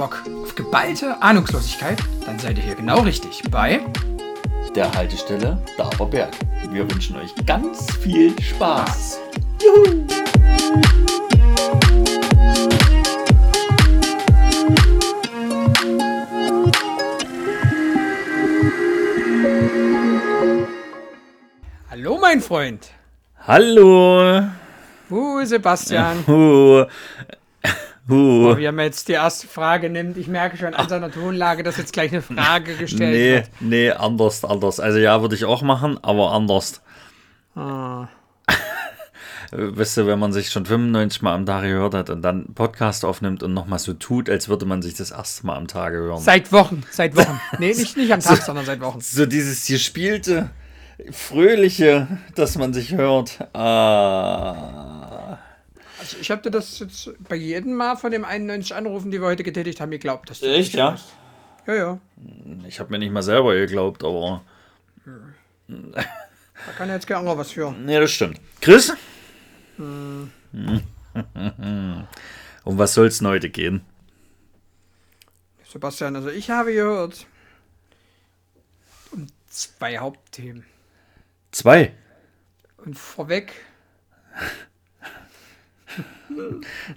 [0.00, 1.98] Bock auf geballte Ahnungslosigkeit?
[2.24, 3.80] Dann seid ihr hier genau richtig bei
[4.74, 6.32] der Haltestelle Daberberg.
[6.70, 9.20] Wir wünschen euch ganz viel Spaß.
[9.62, 10.06] Juhu!
[21.90, 22.88] Hallo, mein Freund.
[23.46, 24.44] Hallo.
[25.10, 26.24] Uh, Sebastian.
[26.26, 26.86] Uh.
[28.10, 28.50] Uh.
[28.50, 30.16] Oh, wie er mir jetzt die erste Frage nimmt.
[30.16, 33.48] Ich merke schon an seiner Tonlage, dass jetzt gleich eine Frage gestellt nee, wird.
[33.60, 34.80] Nee, anders, anders.
[34.80, 36.82] Also ja, würde ich auch machen, aber anders.
[37.54, 38.08] Ah.
[39.52, 43.04] Weißt du, wenn man sich schon 95 Mal am Tag gehört hat und dann Podcast
[43.04, 46.20] aufnimmt und nochmal so tut, als würde man sich das erste Mal am Tag hören.
[46.20, 47.40] Seit Wochen, seit Wochen.
[47.58, 49.00] Nee, nicht, nicht am Tag, so, sondern seit Wochen.
[49.00, 50.50] So dieses gespielte,
[51.10, 53.38] fröhliche, dass man sich hört.
[53.54, 54.99] Ah.
[56.00, 59.26] Also ich habe dir das jetzt bei jedem Mal von den 91 Anrufen, die wir
[59.26, 60.30] heute getätigt haben, geglaubt.
[60.30, 60.92] Dass Echt, ja?
[60.92, 61.12] Hast.
[61.66, 62.00] Ja, ja.
[62.66, 64.42] Ich habe mir nicht mal selber geglaubt, aber...
[65.66, 67.72] Da kann jetzt kein anderer was für.
[67.72, 68.40] Nee, das stimmt.
[68.62, 68.94] Chris?
[69.76, 70.30] Hm.
[72.64, 73.82] um was soll es denn heute gehen?
[75.70, 77.26] Sebastian, also ich habe gehört
[79.12, 80.64] um zwei Hauptthemen.
[81.52, 81.92] Zwei?
[82.78, 83.52] Und vorweg.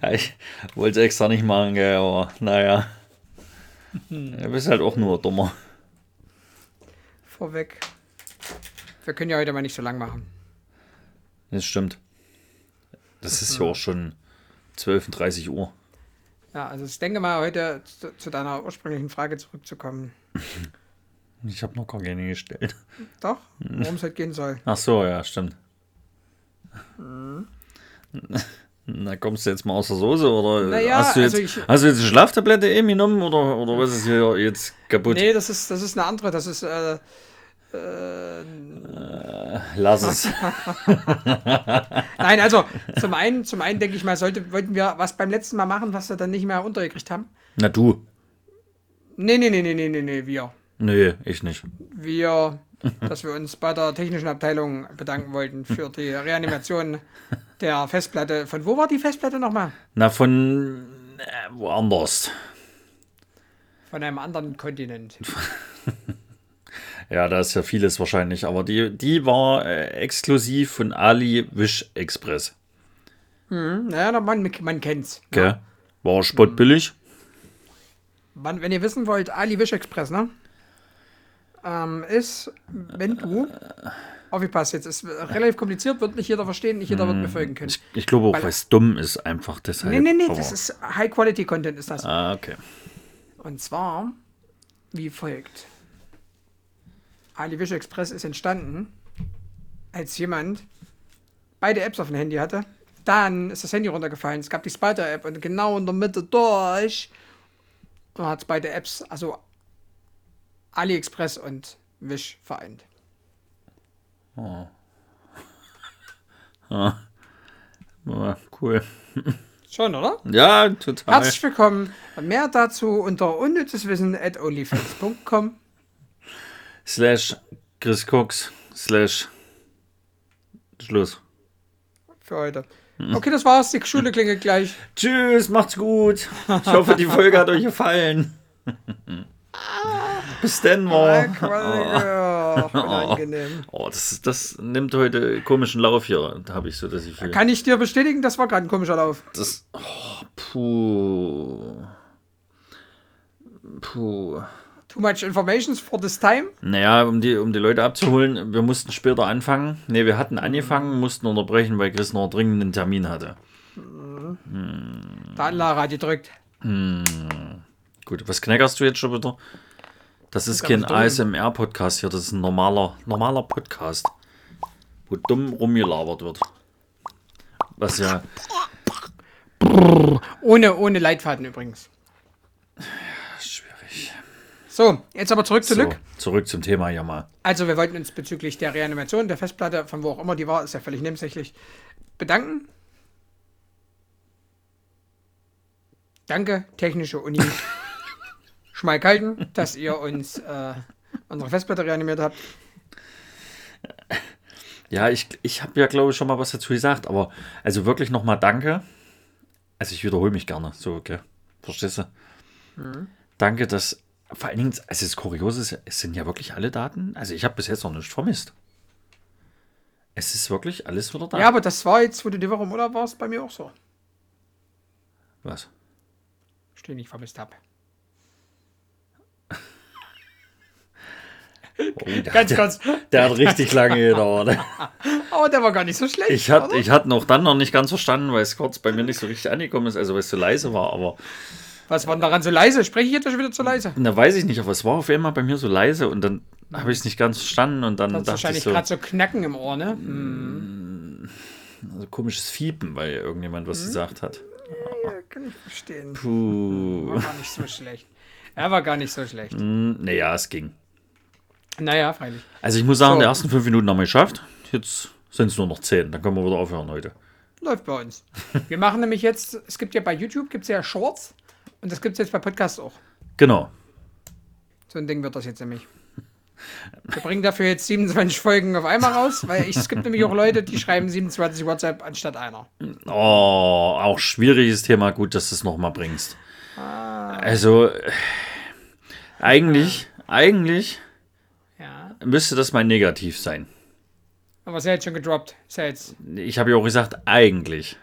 [0.01, 0.35] ja, ich
[0.75, 2.87] wollte es extra nicht machen, gell, aber naja.
[4.09, 5.53] Du bist halt auch nur dummer.
[7.25, 7.79] Vorweg.
[9.05, 10.25] Wir können ja heute mal nicht so lang machen.
[11.51, 11.99] Das stimmt.
[13.21, 14.15] Das ist ja auch schon
[14.77, 15.71] 12.30 Uhr.
[16.53, 20.11] Ja, also ich denke mal, heute zu, zu deiner ursprünglichen Frage zurückzukommen.
[21.45, 22.73] Ich habe noch gar keine gestellt.
[23.19, 24.61] Doch, worum es halt gehen soll.
[24.63, 25.57] Ach so, ja, stimmt.
[26.97, 27.49] Mhm.
[28.85, 31.67] Na, kommst du jetzt mal aus der Soße oder naja, hast, du jetzt, also ich,
[31.67, 35.15] hast du jetzt eine Schlaftablette eben genommen oder, oder was ist hier jetzt kaputt?
[35.15, 36.31] Nee, das ist, das ist eine andere.
[36.31, 36.63] Das ist.
[36.63, 36.95] Äh,
[37.73, 40.27] äh, lass es.
[42.17, 42.65] Nein, also
[42.99, 45.93] zum einen, zum einen denke ich mal, sollte, wollten wir was beim letzten Mal machen,
[45.93, 47.29] was wir dann nicht mehr untergekriegt haben.
[47.55, 48.05] Na du.
[49.15, 50.51] Nee, nee, nee, nee, nee, nee, nee, wir.
[50.77, 51.63] Nee, ich nicht.
[51.95, 52.59] Wir,
[53.01, 56.99] dass wir uns bei der technischen Abteilung bedanken wollten für die Reanimation
[57.61, 58.47] der Festplatte.
[58.47, 59.71] Von wo war die Festplatte nochmal?
[59.95, 60.85] Na, von
[61.17, 62.31] äh, woanders.
[63.89, 65.17] Von einem anderen Kontinent.
[67.09, 71.89] ja, da ist ja vieles wahrscheinlich, aber die, die war äh, exklusiv von Ali Wish
[71.93, 72.55] Express.
[73.49, 75.21] Hm, naja, man, man kennt's.
[75.27, 75.45] Okay.
[75.45, 75.59] Ja.
[76.01, 76.93] War spottbillig.
[78.33, 80.29] Man, wenn ihr wissen wollt, Ali Wish Express, ne?
[81.65, 83.47] Ähm, ist, wenn du
[84.31, 87.69] aufgepasst, jetzt ist relativ kompliziert, wird nicht jeder verstehen, nicht jeder wird mir folgen können.
[87.69, 89.93] Ich, ich glaube auch, weil es dumm ist, einfach deshalb.
[89.93, 92.03] Nee, nee, nee, das ist High-Quality-Content, ist das.
[92.03, 92.55] Ah, okay.
[93.37, 94.11] Und zwar
[94.93, 95.65] wie folgt.
[97.35, 98.93] Ali Wish Express ist entstanden,
[99.91, 100.63] als jemand
[101.59, 102.61] beide Apps auf dem Handy hatte.
[103.03, 104.39] Dann ist das Handy runtergefallen.
[104.39, 107.09] Es gab die Spider-App und genau in der Mitte durch
[108.13, 109.37] und hat beide Apps, also
[110.73, 112.83] AliExpress und Wish vereint.
[114.35, 114.67] Oh.
[116.69, 116.97] Ah.
[118.05, 118.81] Oh, cool.
[119.69, 120.17] Schon, oder?
[120.25, 121.15] Ja, total.
[121.15, 121.93] Herzlich willkommen.
[122.21, 125.55] Mehr dazu unter unnützeswissen at onlyfans.com
[126.85, 127.35] slash
[127.79, 129.27] Chris Cox slash
[130.81, 131.19] Schluss.
[132.21, 132.65] Für heute.
[133.13, 133.71] Okay, das war's.
[133.71, 134.75] Die Schule klingelt gleich.
[134.95, 136.29] Tschüss, macht's gut.
[136.47, 138.37] Ich hoffe, die Folge hat euch gefallen.
[140.41, 141.29] Bis denn mal.
[141.41, 143.63] Oh, unangenehm.
[143.71, 146.41] Oh, das, das nimmt heute komischen Lauf hier.
[146.45, 147.31] Da habe ich so, dass ich viel.
[147.31, 149.23] Kann ich dir bestätigen, das war gerade ein komischer Lauf.
[149.33, 149.65] Das.
[149.73, 149.79] Oh,
[150.35, 151.85] puh.
[153.81, 154.41] Puh.
[154.89, 156.49] Too much information for this time?
[156.61, 159.81] Naja, um die, um die Leute abzuholen, wir mussten später anfangen.
[159.87, 163.35] Ne, wir hatten angefangen, mussten unterbrechen, weil Chris noch dringend einen Termin hatte.
[163.75, 164.37] Mhm.
[164.51, 165.01] Hm.
[165.35, 166.29] Da Lara hat gedrückt.
[166.61, 167.03] Hm.
[168.05, 169.37] Gut, was knackerst du jetzt schon wieder?
[170.29, 174.07] Das ist kein ASMR-Podcast hier, das ist ein normaler, normaler Podcast,
[175.07, 176.39] wo dumm rumgelabert wird.
[177.77, 178.23] Was ja.
[180.41, 181.89] Ohne, ohne Leitfaden übrigens.
[183.39, 184.11] Schwierig.
[184.67, 185.99] So, jetzt aber zurück zurück.
[186.17, 187.29] So, zurück zum Thema hier mal.
[187.43, 190.63] Also, wir wollten uns bezüglich der Reanimation der Festplatte, von wo auch immer die war,
[190.63, 191.53] ist ja völlig nebensächlich,
[192.17, 192.67] bedanken.
[196.25, 197.39] Danke, Technische Uni.
[198.83, 200.73] Schmalkalden, dass ihr uns äh,
[201.29, 202.35] unsere Festplatte reanimiert habt.
[204.89, 207.31] Ja, ich, ich habe ja, glaube ich, schon mal was dazu gesagt, aber
[207.63, 208.83] also wirklich nochmal danke.
[209.79, 211.19] Also ich wiederhole mich gerne, so, okay.
[211.61, 213.07] Verstehst du?
[213.37, 214.01] Danke, dass.
[214.33, 217.15] Vor allen Dingen, also das Kuriose ist, es sind ja wirklich alle Daten.
[217.15, 218.51] Also ich habe bis jetzt noch nichts vermisst.
[220.15, 221.39] Es ist wirklich alles wieder da.
[221.39, 223.51] Ja, aber das war jetzt, wo du die Woche im Urlaub warst, bei mir auch
[223.51, 223.71] so.
[225.43, 225.69] Was?
[226.75, 227.55] Steh nicht vermisst hab.
[231.79, 232.79] Oh, der, Ganz kurz.
[233.11, 234.57] der hat richtig lange gedauert.
[235.31, 236.29] Aber der war gar nicht so schlecht.
[236.29, 239.03] Ich hatte ich hat noch dann noch nicht ganz verstanden, weil es kurz bei mir
[239.03, 241.15] nicht so richtig angekommen ist, also weil es so leise war, aber
[241.87, 242.83] Was war denn daran so leise?
[242.85, 243.91] Spreche ich jetzt schon wieder zu leise?
[243.95, 246.41] da weiß ich nicht, aber es war auf einmal bei mir so leise und dann
[246.71, 249.55] habe ich es nicht ganz verstanden und dann Das wahrscheinlich so, gerade so Knacken im
[249.55, 249.91] Ohr, ne?
[249.91, 251.29] Hm.
[251.95, 253.71] also komisches Fiepen, weil irgendjemand Mhm.
[253.71, 254.41] was gesagt hat.
[255.05, 256.13] Ja, kann ich verstehen.
[256.13, 257.09] Puh.
[257.15, 258.07] War gar nicht so schlecht.
[258.55, 259.53] Er war gar nicht so schlecht.
[259.53, 260.71] Hm, Naja, es ging.
[261.79, 262.41] Naja, freilich.
[262.61, 263.19] Also ich muss sagen, So.
[263.19, 264.43] die ersten fünf Minuten haben wir geschafft.
[264.71, 266.11] Jetzt sind es nur noch zehn.
[266.11, 267.11] Dann können wir wieder aufhören heute.
[267.61, 268.23] Läuft bei uns.
[268.67, 271.33] Wir machen nämlich jetzt, es gibt ja bei YouTube gibt's ja Shorts
[271.81, 272.91] und das gibt es jetzt bei Podcasts auch.
[273.37, 273.71] Genau.
[274.89, 275.87] So ein Ding wird das jetzt nämlich.
[277.03, 280.33] Wir bringen dafür jetzt 27 Folgen auf einmal raus, weil ich, es gibt nämlich auch
[280.33, 282.67] Leute, die schreiben 27 WhatsApp anstatt einer.
[283.05, 285.11] Oh, auch schwieriges Thema.
[285.11, 286.35] Gut, dass du es nochmal bringst.
[286.77, 287.37] Ah.
[287.37, 288.11] Also, äh,
[289.39, 290.99] eigentlich, eigentlich.
[292.25, 293.67] Müsste das mal negativ sein.
[294.65, 295.55] Aber ist ja jetzt schon gedroppt.
[295.67, 296.15] Ist ja jetzt.
[296.35, 297.97] Ich habe ja auch gesagt, eigentlich.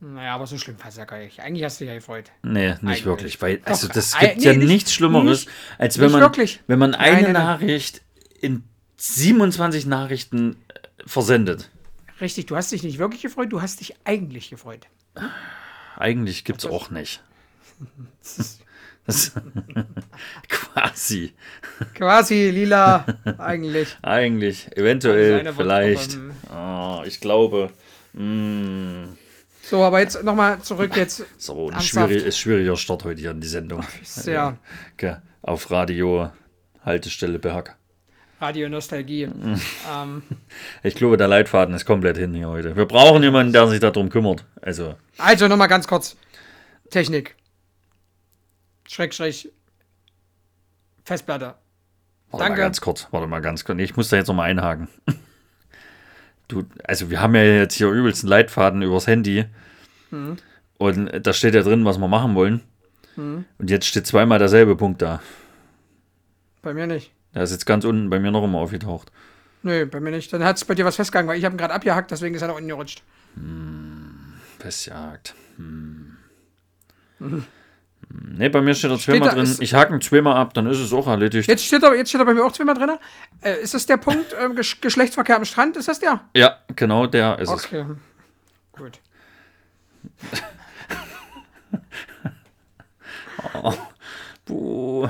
[0.00, 1.40] Naja, aber so schlimm war es ja gar nicht.
[1.40, 2.30] Eigentlich hast du dich ja gefreut.
[2.42, 3.04] Nee, nicht Eigentlich.
[3.04, 3.42] wirklich.
[3.42, 6.60] Weil, also Doch, das gibt nee, ja nicht- nichts Schlimmeres, nicht- als wenn man, wirklich.
[6.66, 7.32] wenn man eine Nein, nein.
[7.34, 8.00] Nachricht
[8.40, 8.64] in
[8.96, 11.70] 27 Nachrichten äh, versendet.
[12.20, 14.86] Richtig, du hast dich nicht wirklich gefreut, du hast dich eigentlich gefreut.
[15.96, 17.22] Eigentlich gibt es auch nicht.
[20.48, 21.32] Quasi.
[21.94, 23.04] Quasi lila,
[23.38, 23.96] eigentlich.
[24.02, 24.68] Eigentlich.
[24.76, 25.52] Eventuell.
[25.52, 26.18] Vielleicht.
[26.54, 27.70] Oh, ich glaube.
[28.12, 29.04] mm,
[29.62, 31.20] So, aber jetzt nochmal zurück jetzt.
[31.38, 33.84] ist aber ein schwierig, ist schwieriger Start heute hier in die Sendung.
[34.02, 34.56] Sehr
[34.94, 35.16] Okay.
[35.42, 36.30] Auf Radio
[36.84, 37.76] Haltestelle Berg.
[38.40, 39.28] Radio Nostalgie.
[39.92, 40.22] Ähm,
[40.82, 42.76] Ich glaube, der Leitfaden ist komplett hin hier heute.
[42.76, 44.44] Wir brauchen jemanden, der sich darum kümmert.
[44.62, 46.16] Also, also nochmal ganz kurz.
[46.90, 47.36] Technik.
[48.90, 49.52] Schrägstrich.
[51.04, 51.54] Festplatte.
[52.30, 52.58] warte Danke.
[52.58, 53.06] mal ganz kurz.
[53.12, 53.78] Warte mal ganz kurz.
[53.78, 54.88] Ich muss da jetzt nochmal einhaken.
[56.48, 59.44] Du, also wir haben ja jetzt hier übelst einen Leitfaden übers Handy.
[60.10, 60.36] Mhm.
[60.78, 62.60] Und da steht ja drin, was wir machen wollen.
[63.14, 65.22] Und jetzt steht zweimal derselbe Punkt da.
[66.60, 67.12] Bei mir nicht.
[67.34, 69.12] Der ist jetzt ganz unten bei mir noch immer aufgetaucht.
[69.62, 70.32] Nö, bei mir nicht.
[70.32, 72.42] Dann hat es bei dir was festgegangen, weil ich habe ihn gerade abgehackt, deswegen ist
[72.42, 73.04] er nach unten gerutscht.
[74.58, 75.36] Festjagt.
[75.56, 76.16] Hm.
[78.12, 79.56] Ne, bei mir steht er zweimal da- drin.
[79.60, 81.48] Ich hake ihn zweimal ab, dann ist es auch erledigt.
[81.48, 82.90] Jetzt steht er, jetzt steht er bei mir auch zweimal drin.
[83.40, 85.76] Äh, ist das der Punkt, ähm, Gesch Geschlechtsverkehr am Strand?
[85.76, 86.20] Ist das der?
[86.34, 87.64] Ja, genau der ist es.
[87.66, 87.84] Okay.
[88.72, 88.98] Gut.
[94.44, 95.08] Puh.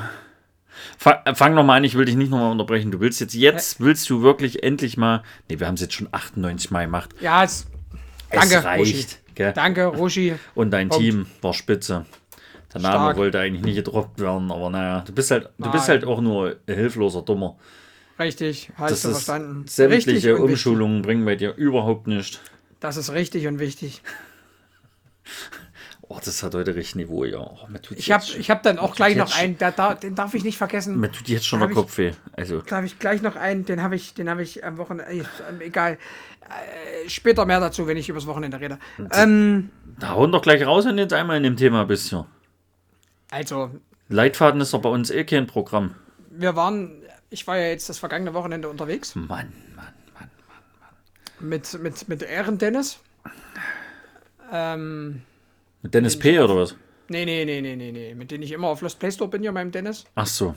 [0.99, 2.91] Fang, äh, fang nochmal an, ich will dich nicht nochmal unterbrechen.
[2.91, 5.23] Du willst jetzt, jetzt willst du wirklich endlich mal.
[5.49, 7.11] Ne, wir haben es jetzt schon 98 Mal gemacht.
[7.21, 7.67] Ja, es,
[8.31, 8.81] danke, es reicht.
[8.95, 9.07] Roshi.
[9.35, 9.53] Gell?
[9.55, 10.35] Danke, Roshi.
[10.55, 11.03] Und dein Punkt.
[11.03, 12.05] Team war spitze.
[12.73, 13.17] Der Name Stark.
[13.17, 16.57] wollte eigentlich nicht gedroppt werden, aber naja, du bist halt, du bist halt auch nur
[16.67, 17.57] hilfloser Dummer.
[18.19, 19.65] Richtig, hast Das du ist verstanden.
[19.67, 20.51] sämtliche Richtig und wichtig.
[20.51, 22.41] Umschulungen bringen bei dir überhaupt nicht.
[22.79, 24.03] Das ist richtig und wichtig.
[26.13, 27.39] Oh, das hat heute richtig Niveau, ja.
[27.39, 27.57] Oh,
[27.95, 30.99] Ich habe ich hab dann auch gleich noch einen, da- den darf ich nicht vergessen.
[30.99, 32.11] Mir tut jetzt schon der hab Kopf weh.
[32.33, 35.09] Also, Da habe ich gleich noch einen, den habe ich, den habe ich am Wochenende,
[35.13, 35.99] äh, egal.
[37.05, 38.81] Äh, später mehr dazu, wenn ich übers Wochenende rede.
[39.13, 42.27] Ähm, da hauen doch gleich raus, wenn du jetzt einmal in dem Thema bist hier.
[43.31, 43.71] Also,
[44.09, 45.95] Leitfaden ist doch bei uns eh kein Programm.
[46.31, 50.31] wir waren, ich war ja jetzt das vergangene Wochenende unterwegs Mann, Mann, Mann.
[51.39, 52.99] mit, mit, mit Ehren Dennis.
[54.53, 55.23] Ähm,
[55.83, 56.39] Mit Dennis P.
[56.41, 56.75] oder was?
[57.09, 59.43] nee, nee, nee, nee, nee, nee, mit denen ich immer auf Lost Play Store bin,
[59.43, 60.05] ja, meinem Dennis.
[60.15, 60.55] Ach so.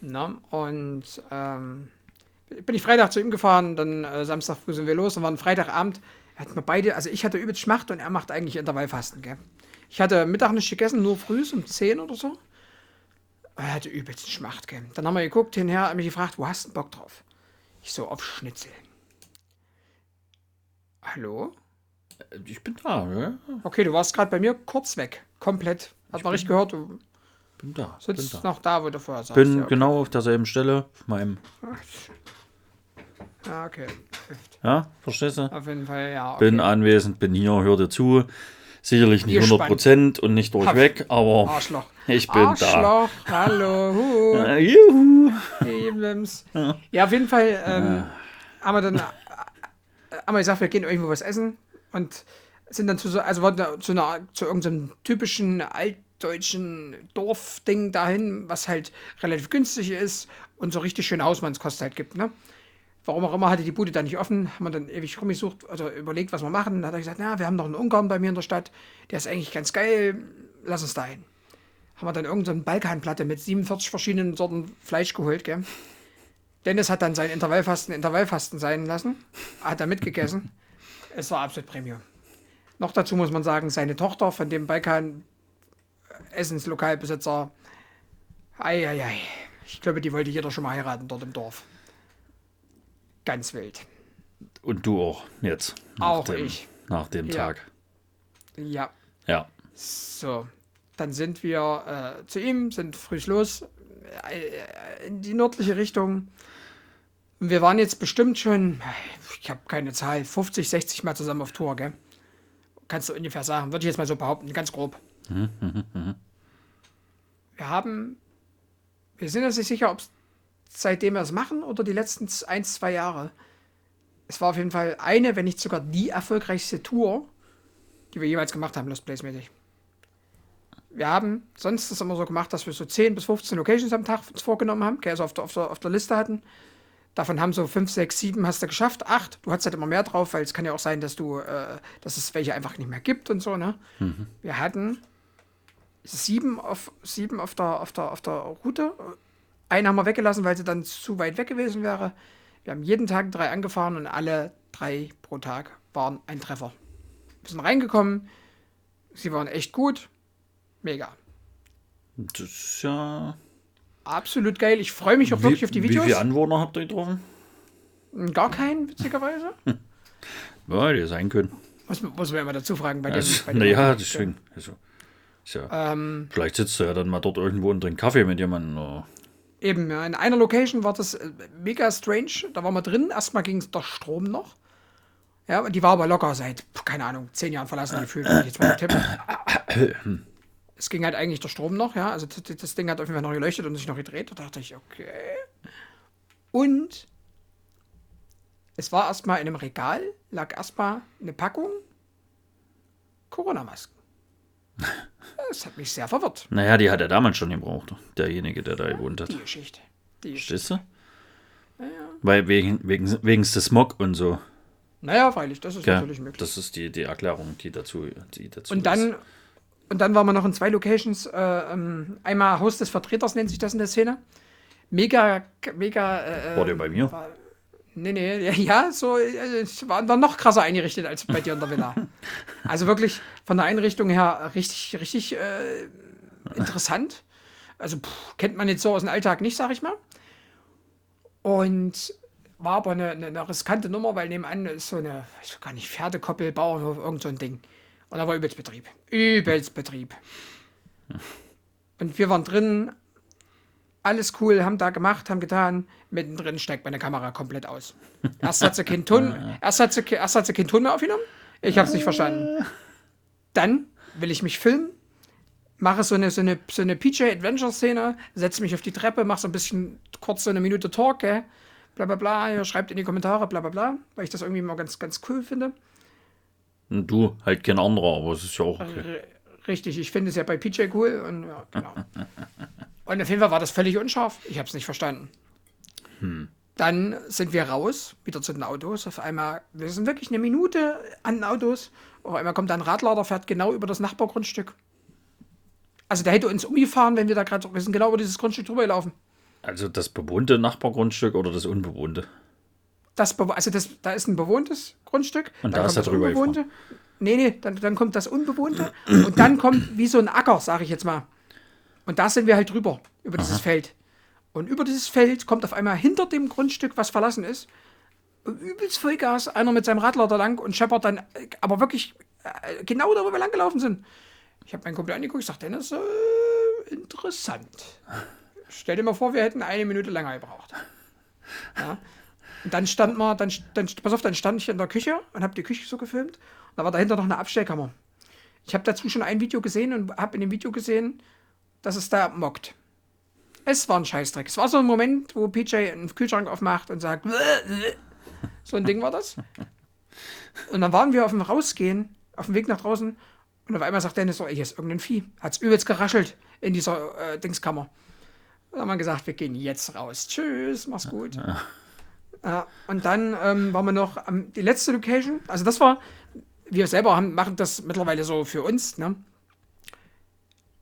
[0.00, 1.88] Na, und ähm,
[2.64, 5.36] bin ich Freitag zu ihm gefahren, dann äh, Samstag früh sind wir los und waren
[5.38, 6.00] Freitagabend.
[6.36, 9.36] Er hat mir beide, also ich hatte übelst Schmacht und er macht eigentlich Intervallfasten, gell.
[9.88, 12.38] Ich hatte Mittag nicht gegessen, nur früh um 10 oder so.
[13.56, 14.84] Er hatte übelst Schmacht, gell.
[14.94, 17.24] Dann haben wir geguckt, hinher, hat mich gefragt, wo hast du Bock drauf?
[17.82, 18.70] Ich so, auf Schnitzel.
[21.02, 21.52] Hallo?
[22.44, 23.38] Ich bin da, ja.
[23.64, 25.24] Okay, du warst gerade bei mir kurz weg.
[25.40, 25.94] Komplett.
[26.12, 26.98] Hat man richtig gehört, du
[27.58, 27.98] Bin da.
[28.06, 28.40] Bin, sitzt da.
[28.42, 29.34] noch da, wo du vorher saßt.
[29.34, 29.68] bin ja, okay.
[29.74, 30.86] genau auf derselben Stelle.
[30.94, 31.38] Auf meinem.
[33.46, 33.86] Ja, okay.
[34.62, 35.52] Ja, verstehst du?
[35.52, 36.34] Auf jeden Fall, ja.
[36.34, 36.50] Okay.
[36.50, 38.24] Bin anwesend, bin hier, hör dir zu.
[38.82, 39.80] Sicherlich nicht Gespannt.
[39.80, 41.84] 100% und nicht durchweg, aber Arschloch.
[42.06, 42.48] ich bin da.
[42.48, 45.32] Arschloch, hallo, hu, Äh, juhu.
[46.90, 48.04] Ja, auf jeden Fall ähm,
[48.60, 49.00] haben wir dann äh,
[50.26, 51.56] haben wir gesagt, wir gehen irgendwo was essen
[51.92, 52.24] und
[52.70, 57.92] sind dann zu so, also wollten da zu, einer, zu irgendeinem typischen alt, deutschen Dorfding
[57.92, 58.92] dahin, was halt
[59.22, 62.30] relativ günstig ist und so richtig schöne Hausmannskost halt gibt, ne?
[63.08, 65.88] Warum auch immer hatte die Bude da nicht offen, haben wir dann ewig rumgesucht, also
[65.88, 66.82] überlegt, was wir machen.
[66.82, 68.70] Dann hat er gesagt, na, wir haben noch einen Ungarn bei mir in der Stadt,
[69.10, 70.18] der ist eigentlich ganz geil,
[70.62, 71.24] lass uns da hin.
[71.96, 75.64] Haben wir dann irgendeine so Balkanplatte mit 47 verschiedenen Sorten Fleisch geholt, gell?
[76.66, 79.16] Dennis hat dann sein Intervallfasten Intervallfasten sein lassen,
[79.62, 80.50] hat da mitgegessen.
[81.16, 82.02] Es war absolut Premium.
[82.78, 85.24] Noch dazu muss man sagen, seine Tochter von dem Balkan
[86.32, 87.50] Essenslokalbesitzer,
[88.58, 89.18] ei, ei, ei.
[89.64, 91.62] Ich glaube, die wollte jeder schon mal heiraten dort im Dorf.
[93.28, 93.80] Ganz wild.
[94.62, 95.74] Und du auch jetzt.
[96.00, 96.66] Auch dem, ich.
[96.88, 97.34] Nach dem Ja.
[97.34, 97.70] Tag.
[98.56, 98.88] Ja,
[99.26, 99.50] Ja.
[99.74, 100.48] so.
[100.96, 103.66] Dann sind wir äh, zu ihm, sind früh los
[104.30, 106.28] äh, in die nördliche Richtung.
[107.38, 108.80] Und wir waren jetzt bestimmt schon,
[109.42, 111.92] ich habe keine Zahl, 50, 60 Mal zusammen auf Tour, gell?
[112.88, 114.98] Kannst du ungefähr sagen, würde ich jetzt mal so behaupten, ganz grob.
[115.28, 116.16] wir
[117.68, 118.16] haben,
[119.18, 120.10] wir sind uns nicht sicher, ob es
[120.68, 123.30] seitdem wir es machen oder die letzten ein, zwei Jahre.
[124.28, 127.26] Es war auf jeden Fall eine, wenn nicht sogar die erfolgreichste Tour,
[128.14, 129.50] die wir jeweils gemacht haben, Lost Place mäßig.
[130.90, 134.04] Wir haben sonst das immer so gemacht, dass wir so 10 bis 15 Locations am
[134.04, 136.42] Tag uns vorgenommen haben, okay, also auf der, auf, der, auf der Liste hatten.
[137.14, 139.40] Davon haben so 5, 6, 7 hast du geschafft, 8.
[139.42, 141.78] Du hast halt immer mehr drauf, weil es kann ja auch sein, dass du, äh,
[142.00, 143.74] dass es welche einfach nicht mehr gibt und so, ne?
[144.42, 144.98] Wir hatten
[146.04, 148.92] sieben auf, sieben auf, der, auf, der, auf der Route.
[149.68, 152.12] Eine haben wir weggelassen, weil sie dann zu weit weg gewesen wäre.
[152.64, 156.72] Wir haben jeden Tag drei angefahren und alle drei pro Tag waren ein Treffer.
[157.42, 158.28] Wir sind reingekommen,
[159.14, 160.08] sie waren echt gut.
[160.82, 161.08] Mega.
[162.16, 163.36] Das ist ja.
[164.04, 164.80] Absolut geil.
[164.80, 166.04] Ich freue mich auch wirklich auf die Wie Videos.
[166.04, 167.20] viele Anwohner habt ihr getroffen?
[168.32, 169.52] Gar keinen, witzigerweise.
[170.66, 171.50] Ja, die sein können.
[171.88, 173.10] Muss, muss man immer dazu fragen bei.
[173.10, 174.36] Also, bei dem naja, deswegen.
[174.54, 174.72] Also,
[175.46, 178.76] ja, Ähm, vielleicht sitzt du ja dann mal dort irgendwo und trinkt Kaffee mit jemandem.
[178.76, 179.06] Oder,
[179.60, 180.06] Eben, ja.
[180.06, 182.50] In einer Location war das äh, mega strange.
[182.52, 183.10] Da waren wir drin.
[183.10, 184.56] Erstmal ging es der Strom noch.
[185.48, 188.28] Ja, und die war aber locker seit, keine Ahnung, zehn Jahren verlassen gefühlt.
[188.28, 189.02] wenn ich Jetzt mal tippen.
[190.76, 192.10] es ging halt eigentlich der Strom noch, ja.
[192.10, 194.30] Also das, das Ding hat auf jeden Fall noch geleuchtet und sich noch gedreht.
[194.30, 195.06] Da dachte ich, okay.
[196.52, 197.08] Und
[198.76, 201.70] es war erstmal in einem Regal, lag erstmal eine Packung
[203.30, 203.97] Corona-Masken.
[205.48, 207.94] Das hat mich sehr verwirrt, naja, die hat er damals schon gebraucht.
[208.18, 209.30] Derjenige, der da gewohnt hat.
[209.30, 209.80] die Geschichte.
[210.22, 210.58] Die Geschichte.
[210.58, 210.70] Verstehst
[211.78, 211.84] du?
[212.22, 214.38] Weil wegen, wegen, wegen des Smog und so.
[215.00, 215.94] Naja, freilich, das ist Gell?
[215.94, 216.38] natürlich möglich.
[216.38, 219.14] Das ist die, die Erklärung, die dazu, die dazu Und dann,
[219.88, 221.26] und dann waren wir noch in zwei Locations.
[221.26, 224.18] Äh, ähm, einmal Haus des Vertreters nennt sich das in der Szene.
[224.90, 225.44] Mega,
[225.76, 226.18] mega.
[226.20, 226.56] Äh, ist.
[226.58, 227.10] War der bei mir?
[227.12, 227.28] war-
[228.02, 231.60] Nee, nee, ja, so, äh, es war dann noch krasser eingerichtet als bei dir in
[231.60, 231.94] der Villa.
[232.64, 235.88] Also wirklich von der Einrichtung her richtig, richtig äh,
[236.54, 237.22] interessant.
[237.78, 239.94] Also pff, kennt man jetzt so aus dem Alltag nicht, sag ich mal.
[241.42, 242.12] Und
[242.58, 245.72] war aber eine, eine, eine riskante Nummer, weil nebenan ist so eine, ich weiß gar
[245.72, 247.60] nicht, Pferdekoppel, Bauernhof, irgend so ein Ding.
[248.10, 248.88] Und da war übelst Betrieb.
[249.10, 250.14] Übelst Betrieb.
[252.00, 252.92] Und wir waren drin,
[254.02, 255.86] alles cool, haben da gemacht, haben getan.
[256.10, 257.94] Mittendrin steigt meine Kamera komplett aus.
[258.40, 261.22] Erst hat sie keinen Ton, erst hat sie, erst hat sie keinen Ton mehr aufgenommen.
[261.60, 262.64] Ich habe es nicht verstanden.
[263.52, 264.90] Dann will ich mich filmen,
[265.78, 269.48] mache so eine, so eine, so eine PJ-Adventure-Szene, setze mich auf die Treppe, mache so
[269.48, 271.42] ein bisschen kurz so eine Minute Talk, gell?
[271.96, 274.76] bla bla bla, schreibt in die Kommentare, bla bla bla, weil ich das irgendwie mal
[274.76, 275.72] ganz, ganz cool finde.
[276.90, 279.00] Und du, halt kein anderer, aber es ist ja auch okay.
[279.00, 279.24] R-
[279.66, 281.92] Richtig, ich finde es ja bei PJ cool und ja, genau.
[283.08, 284.38] und auf jeden Fall war das völlig unscharf.
[284.44, 285.30] Ich habe es nicht verstanden.
[286.76, 289.06] Dann sind wir raus, wieder zu den Autos.
[289.06, 291.90] Auf einmal, wir sind wirklich eine Minute an den Autos.
[292.22, 294.74] Auf einmal kommt da ein Radlader, fährt genau über das Nachbargrundstück.
[296.08, 298.66] Also der hätte uns umgefahren, wenn wir da gerade, wir sind genau über dieses Grundstück
[298.66, 299.12] drüber gelaufen.
[299.62, 302.26] Also das bewohnte Nachbargrundstück oder das unbewohnte?
[303.14, 305.50] Das, also das, da ist ein bewohntes Grundstück.
[305.62, 306.66] Und da ist er drüber Unbewohnte.
[307.20, 308.92] Nee, nee, dann, dann kommt das Unbewohnte.
[309.08, 311.26] und dann kommt wie so ein Acker, sage ich jetzt mal.
[312.08, 313.94] Und da sind wir halt drüber, über dieses Feld.
[314.54, 317.68] Und über dieses Feld kommt auf einmal hinter dem Grundstück, was verlassen ist,
[318.46, 323.14] übelst Vollgas, einer mit seinem Radlader lang und scheppert dann, äh, aber wirklich äh, genau
[323.14, 324.06] da, wo wir lang gelaufen sind.
[324.64, 325.98] Ich habe meinen Kumpel angeguckt, ich sagte, Dennis, äh,
[326.90, 327.68] interessant.
[328.70, 330.72] Stell dir mal vor, wir hätten eine Minute länger gebraucht.
[331.78, 331.98] Ja.
[332.64, 335.42] Und dann stand man, dann, dann, pass auf, dann stand ich in der Küche und
[335.42, 336.38] habe die Küche so gefilmt.
[336.38, 337.90] Und da war dahinter noch eine Abstellkammer.
[338.66, 341.20] Ich habe dazu schon ein Video gesehen und habe in dem Video gesehen,
[341.82, 342.74] dass es da mockt.
[343.64, 344.46] Es war ein Scheißdreck.
[344.46, 347.26] Es war so ein Moment, wo PJ einen Kühlschrank aufmacht und sagt,
[348.64, 349.36] so ein Ding war das.
[350.72, 353.16] Und dann waren wir auf dem Rausgehen, auf dem Weg nach draußen
[353.68, 355.24] Und auf einmal sagt Dennis so, ey, hier ist irgendein Vieh.
[355.40, 357.88] Hat's übelst geraschelt in dieser äh, Dingskammer.
[358.72, 360.26] Da haben wir gesagt, wir gehen jetzt raus.
[360.26, 361.36] Tschüss, mach's gut.
[361.36, 361.60] Ja.
[362.44, 365.40] Ja, und dann ähm, waren wir noch ähm, die letzte Location.
[365.48, 366.00] Also das war,
[366.70, 369.16] wir selber haben, machen das mittlerweile so für uns, ne?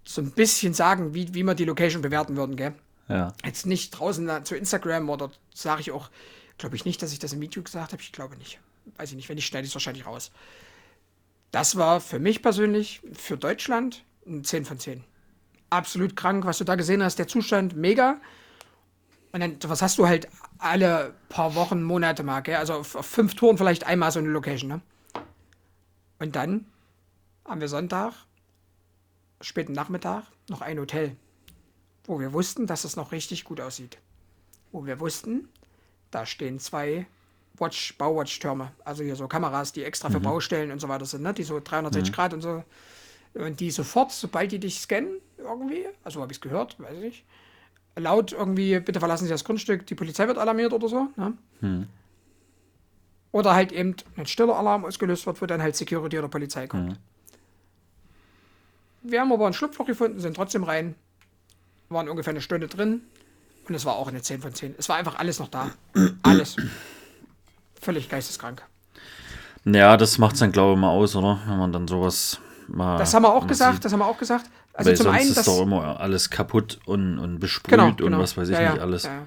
[0.06, 2.74] So ein bisschen sagen, wie, wie wir die Location bewerten würden, gell?
[3.08, 3.32] Ja.
[3.44, 6.10] Jetzt nicht draußen zu Instagram oder sage ich auch,
[6.58, 8.02] glaube ich nicht, dass ich das im Video gesagt habe.
[8.02, 8.58] Ich glaube nicht.
[8.96, 9.28] Weiß ich nicht.
[9.28, 10.30] Wenn ich schneide es wahrscheinlich raus.
[11.50, 15.04] Das war für mich persönlich, für Deutschland, ein 10 von 10.
[15.70, 17.18] Absolut krank, was du da gesehen hast.
[17.18, 18.20] Der Zustand mega.
[19.32, 22.56] Und dann, was hast du halt alle paar Wochen, Monate mal, gell?
[22.56, 24.80] Also auf, auf fünf Touren vielleicht einmal so eine Location, ne?
[26.18, 26.66] Und dann
[27.44, 28.14] haben wir Sonntag,
[29.40, 31.16] späten Nachmittag, noch ein Hotel
[32.06, 33.98] wo wir wussten, dass es noch richtig gut aussieht.
[34.72, 35.48] Wo wir wussten,
[36.10, 37.06] da stehen zwei
[37.58, 40.24] Watch, Bauwatch-Türme, also hier so Kameras, die extra für mhm.
[40.24, 41.32] Baustellen und so weiter sind, ne?
[41.32, 42.14] die so 360 mhm.
[42.14, 42.64] Grad und so.
[43.34, 47.00] Und die sofort, sobald die dich scannen, irgendwie, also habe ich es gehört, weiß ich
[47.00, 47.24] nicht,
[47.96, 51.08] laut irgendwie, bitte verlassen Sie das Grundstück, die Polizei wird alarmiert oder so.
[51.16, 51.34] Ne?
[51.60, 51.86] Mhm.
[53.32, 56.98] Oder halt eben ein stiller Alarm ausgelöst wird, wo dann halt Security oder Polizei kommt.
[59.08, 60.94] Wir haben aber ein Schlupfloch gefunden, sind trotzdem rein,
[61.88, 63.02] waren ungefähr eine Stunde drin
[63.68, 64.74] und es war auch eine 10 von 10.
[64.78, 65.70] Es war einfach alles noch da.
[66.22, 66.56] Alles.
[67.80, 68.62] Völlig geisteskrank.
[69.64, 71.40] Ja, das macht es dann, glaube ich, mal aus, oder?
[71.46, 72.98] Wenn man dann sowas mal.
[72.98, 73.84] Das haben wir auch gesagt, sieht.
[73.84, 74.46] das haben wir auch gesagt.
[74.72, 75.30] Also Weil zum sonst einen.
[75.30, 78.18] ist doch immer alles kaputt und, und besprüht genau, und genau.
[78.18, 79.04] was weiß ich ja, nicht alles.
[79.04, 79.26] Ja.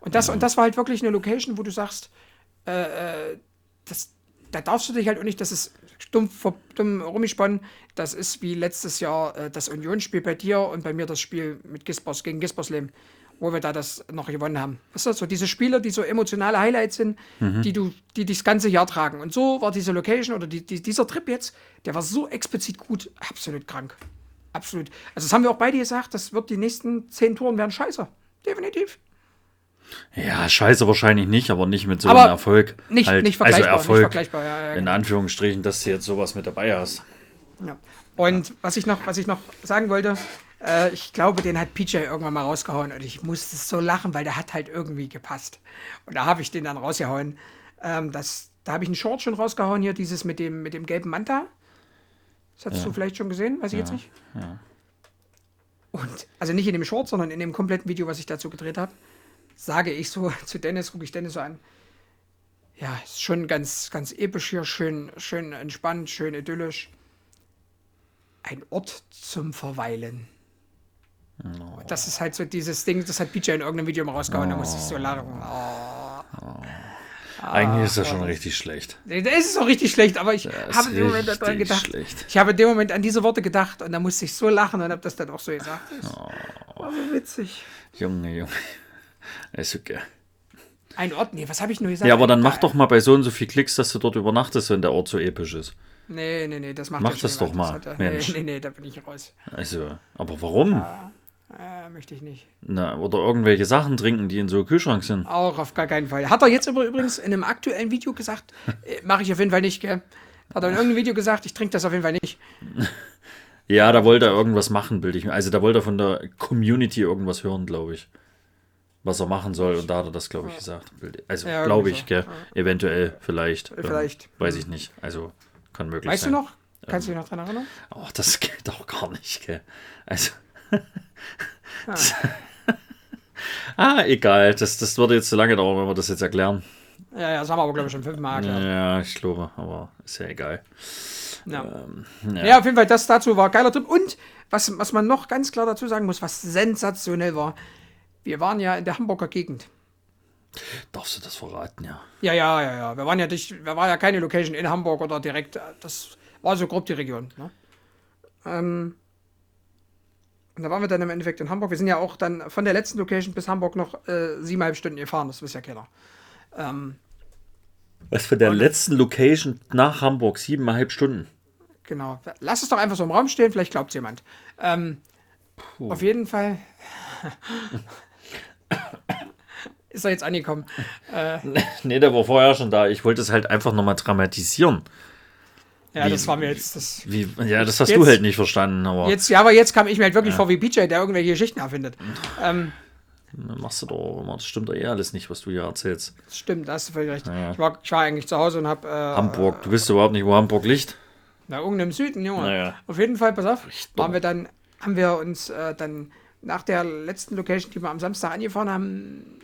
[0.00, 2.10] Und, das, und das war halt wirklich eine Location, wo du sagst,
[2.66, 3.38] äh, äh
[3.84, 4.10] das,
[4.50, 5.72] da darfst du dich halt auch nicht, das ist
[6.10, 6.28] dumm,
[6.74, 7.60] dumm rumgesponnen.
[7.94, 11.60] Das ist wie letztes Jahr äh, das Unionsspiel bei dir und bei mir das Spiel
[11.64, 12.92] mit Gispers gegen Gispersleben,
[13.40, 14.78] wo wir da das noch gewonnen haben.
[14.92, 17.62] Weißt du, so diese Spiele, die so emotionale Highlights sind, mhm.
[17.62, 19.20] die du, die das ganze Jahr tragen.
[19.20, 22.78] Und so war diese Location oder die, die, dieser Trip jetzt, der war so explizit
[22.78, 23.96] gut, absolut krank.
[24.52, 24.90] Absolut.
[25.14, 28.08] Also das haben wir auch beide gesagt, das wird die nächsten zehn Touren werden scheiße.
[28.46, 28.98] Definitiv.
[30.14, 32.76] Ja, scheiße wahrscheinlich nicht, aber nicht mit so aber einem Erfolg.
[32.88, 33.72] Nicht, halt, nicht vergleichbar.
[33.72, 34.92] Also Erfolg, nicht vergleichbar ja, ja, in genau.
[34.92, 37.02] Anführungsstrichen, dass du jetzt sowas mit dabei hast.
[37.64, 37.76] Ja.
[38.16, 40.16] Und was ich noch, was ich noch sagen wollte,
[40.64, 44.24] äh, ich glaube, den hat PJ irgendwann mal rausgehauen und ich musste so lachen, weil
[44.24, 45.60] der hat halt irgendwie gepasst.
[46.06, 47.38] Und da habe ich den dann rausgehauen.
[47.82, 50.84] Ähm, das, da habe ich einen Short schon rausgehauen, hier dieses mit dem, mit dem
[50.86, 51.46] gelben Manta.
[52.56, 54.10] Das hast du vielleicht schon gesehen, weiß ich jetzt nicht.
[54.34, 54.58] Ja.
[55.92, 58.78] Und, also nicht in dem Short, sondern in dem kompletten Video, was ich dazu gedreht
[58.78, 58.90] habe
[59.58, 61.58] sage ich so zu Dennis, gucke ich Dennis so an.
[62.76, 66.90] Ja, ist schon ganz, ganz episch hier, schön, schön entspannt, schön idyllisch.
[68.44, 70.28] Ein Ort zum Verweilen.
[71.44, 71.82] Oh.
[71.88, 74.52] Das ist halt so dieses Ding, das hat PJ in irgendeinem Video mal rausgehauen, oh.
[74.52, 75.26] da musste ich so lachen.
[75.42, 76.22] Oh.
[76.40, 76.62] oh.
[77.42, 78.98] Eigentlich ist das schon richtig schlecht.
[79.04, 81.86] Das ist auch richtig schlecht, aber ich das habe in dem Moment daran gedacht.
[81.86, 82.26] Schlecht.
[82.28, 84.80] Ich habe in dem Moment an diese Worte gedacht und da musste ich so lachen
[84.80, 85.90] und habe das dann auch so gesagt.
[86.00, 86.30] Das oh.
[86.76, 87.64] war so witzig.
[87.94, 88.52] Junge, Junge.
[89.52, 89.98] Ist okay.
[90.98, 91.32] Ein Ort?
[91.32, 92.08] Nee, was habe ich nur gesagt?
[92.08, 94.16] Ja, aber dann mach doch mal bei so und so viel Klicks, dass du dort
[94.16, 95.74] übernachtest, wenn der Ort so episch ist.
[96.08, 97.78] Nee, nee, nee, das macht Mach das doch mal.
[97.78, 98.28] Das Mensch.
[98.30, 99.32] Nee, nee, nee, da bin ich raus.
[99.52, 100.72] Also, aber warum?
[100.72, 101.12] Ja,
[101.56, 102.48] äh, möchte ich nicht.
[102.62, 105.24] Na, oder irgendwelche Sachen trinken, die in so einem Kühlschrank sind.
[105.26, 106.28] Auch auf gar keinen Fall.
[106.28, 109.60] Hat er jetzt übrigens in einem aktuellen Video gesagt, äh, mache ich auf jeden Fall
[109.60, 110.02] nicht, gell?
[110.52, 112.38] Hat er in irgendeinem Video gesagt, ich trinke das auf jeden Fall nicht.
[113.68, 115.32] ja, da wollte er irgendwas machen, bilde ich mir.
[115.32, 118.08] Also da wollte er von der Community irgendwas hören, glaube ich
[119.08, 119.76] was er machen soll.
[119.76, 120.92] Und da hat er das, glaube ich, gesagt.
[121.26, 122.08] Also ja, glaube ich?
[122.08, 122.24] Ja.
[122.54, 123.70] eventuell, vielleicht.
[123.72, 124.24] Ähm, vielleicht.
[124.24, 124.92] Ähm, weiß ich nicht.
[125.00, 125.32] Also
[125.72, 126.32] kann möglich weißt sein.
[126.32, 126.52] Weißt du noch?
[126.86, 127.66] Kannst ähm, du dich noch dran erinnern?
[127.94, 129.60] Oh, das geht auch gar nicht, gell?
[130.06, 130.32] Also.
[131.86, 131.94] ah.
[133.76, 134.54] ah, egal.
[134.54, 136.62] Das, das würde jetzt zu lange dauern, wenn wir das jetzt erklären.
[137.14, 138.62] Ja, ja, das haben wir aber, glaube ich, schon fünfmal erklärt.
[138.62, 140.62] Ja, ich glaube, aber ist ja egal.
[141.46, 141.64] Ja.
[141.64, 142.46] Ähm, ja.
[142.46, 142.58] ja.
[142.58, 143.88] auf jeden Fall, das dazu war geiler Trip.
[143.88, 144.16] Und
[144.50, 147.54] was, was man noch ganz klar dazu sagen muss, was sensationell war,
[148.24, 149.68] wir waren ja in der Hamburger Gegend.
[150.92, 152.00] Darfst du das verraten, ja?
[152.20, 152.96] Ja, ja, ja, ja.
[152.96, 155.58] Wir waren ja nicht, wir waren ja keine Location in Hamburg oder direkt.
[155.80, 157.32] Das war so grob die Region.
[157.36, 157.50] Ne?
[158.44, 158.96] Ähm,
[160.56, 161.70] und da waren wir dann im Endeffekt in Hamburg.
[161.70, 164.96] Wir sind ja auch dann von der letzten Location bis Hamburg noch äh, siebeneinhalb Stunden
[164.96, 165.28] gefahren.
[165.28, 165.86] Das wisst ja keiner.
[166.56, 166.96] Ähm,
[168.10, 171.28] Was von der letzten Location nach Hamburg siebeneinhalb Stunden?
[171.84, 172.20] Genau.
[172.40, 173.52] Lass es doch einfach so im Raum stehen.
[173.52, 174.24] Vielleicht glaubt es jemand.
[174.58, 175.00] Ähm,
[175.78, 176.58] auf jeden Fall.
[179.90, 180.66] Ist er jetzt angekommen?
[181.12, 181.38] Äh,
[181.82, 182.88] nee, der war vorher schon da.
[182.88, 184.82] Ich wollte es halt einfach nochmal dramatisieren.
[185.94, 187.02] Ja, wie, das war mir jetzt das.
[187.06, 188.86] Wie, ja, das hast jetzt, du halt nicht verstanden.
[188.86, 190.36] Aber jetzt, ja, aber jetzt kam ich mir halt wirklich ja.
[190.36, 191.96] vor wie PJ, der irgendwelche Geschichten erfindet.
[192.42, 192.72] Ähm,
[193.32, 196.14] dann machst du doch, das stimmt doch eh alles nicht, was du hier erzählst.
[196.26, 197.26] Das stimmt, da hast du völlig recht.
[197.26, 197.50] Ja.
[197.50, 198.84] Ich, war, ich war eigentlich zu Hause und hab.
[198.84, 200.96] Äh, Hamburg, du weißt überhaupt nicht, wo Hamburg liegt?
[201.48, 202.42] Na, irgendeinem im Süden, Junge.
[202.42, 202.74] Naja.
[202.86, 204.12] Auf jeden Fall, pass auf, waren dumm.
[204.12, 204.48] wir dann,
[204.80, 209.38] haben wir uns äh, dann nach der letzten Location, die wir am Samstag angefahren haben,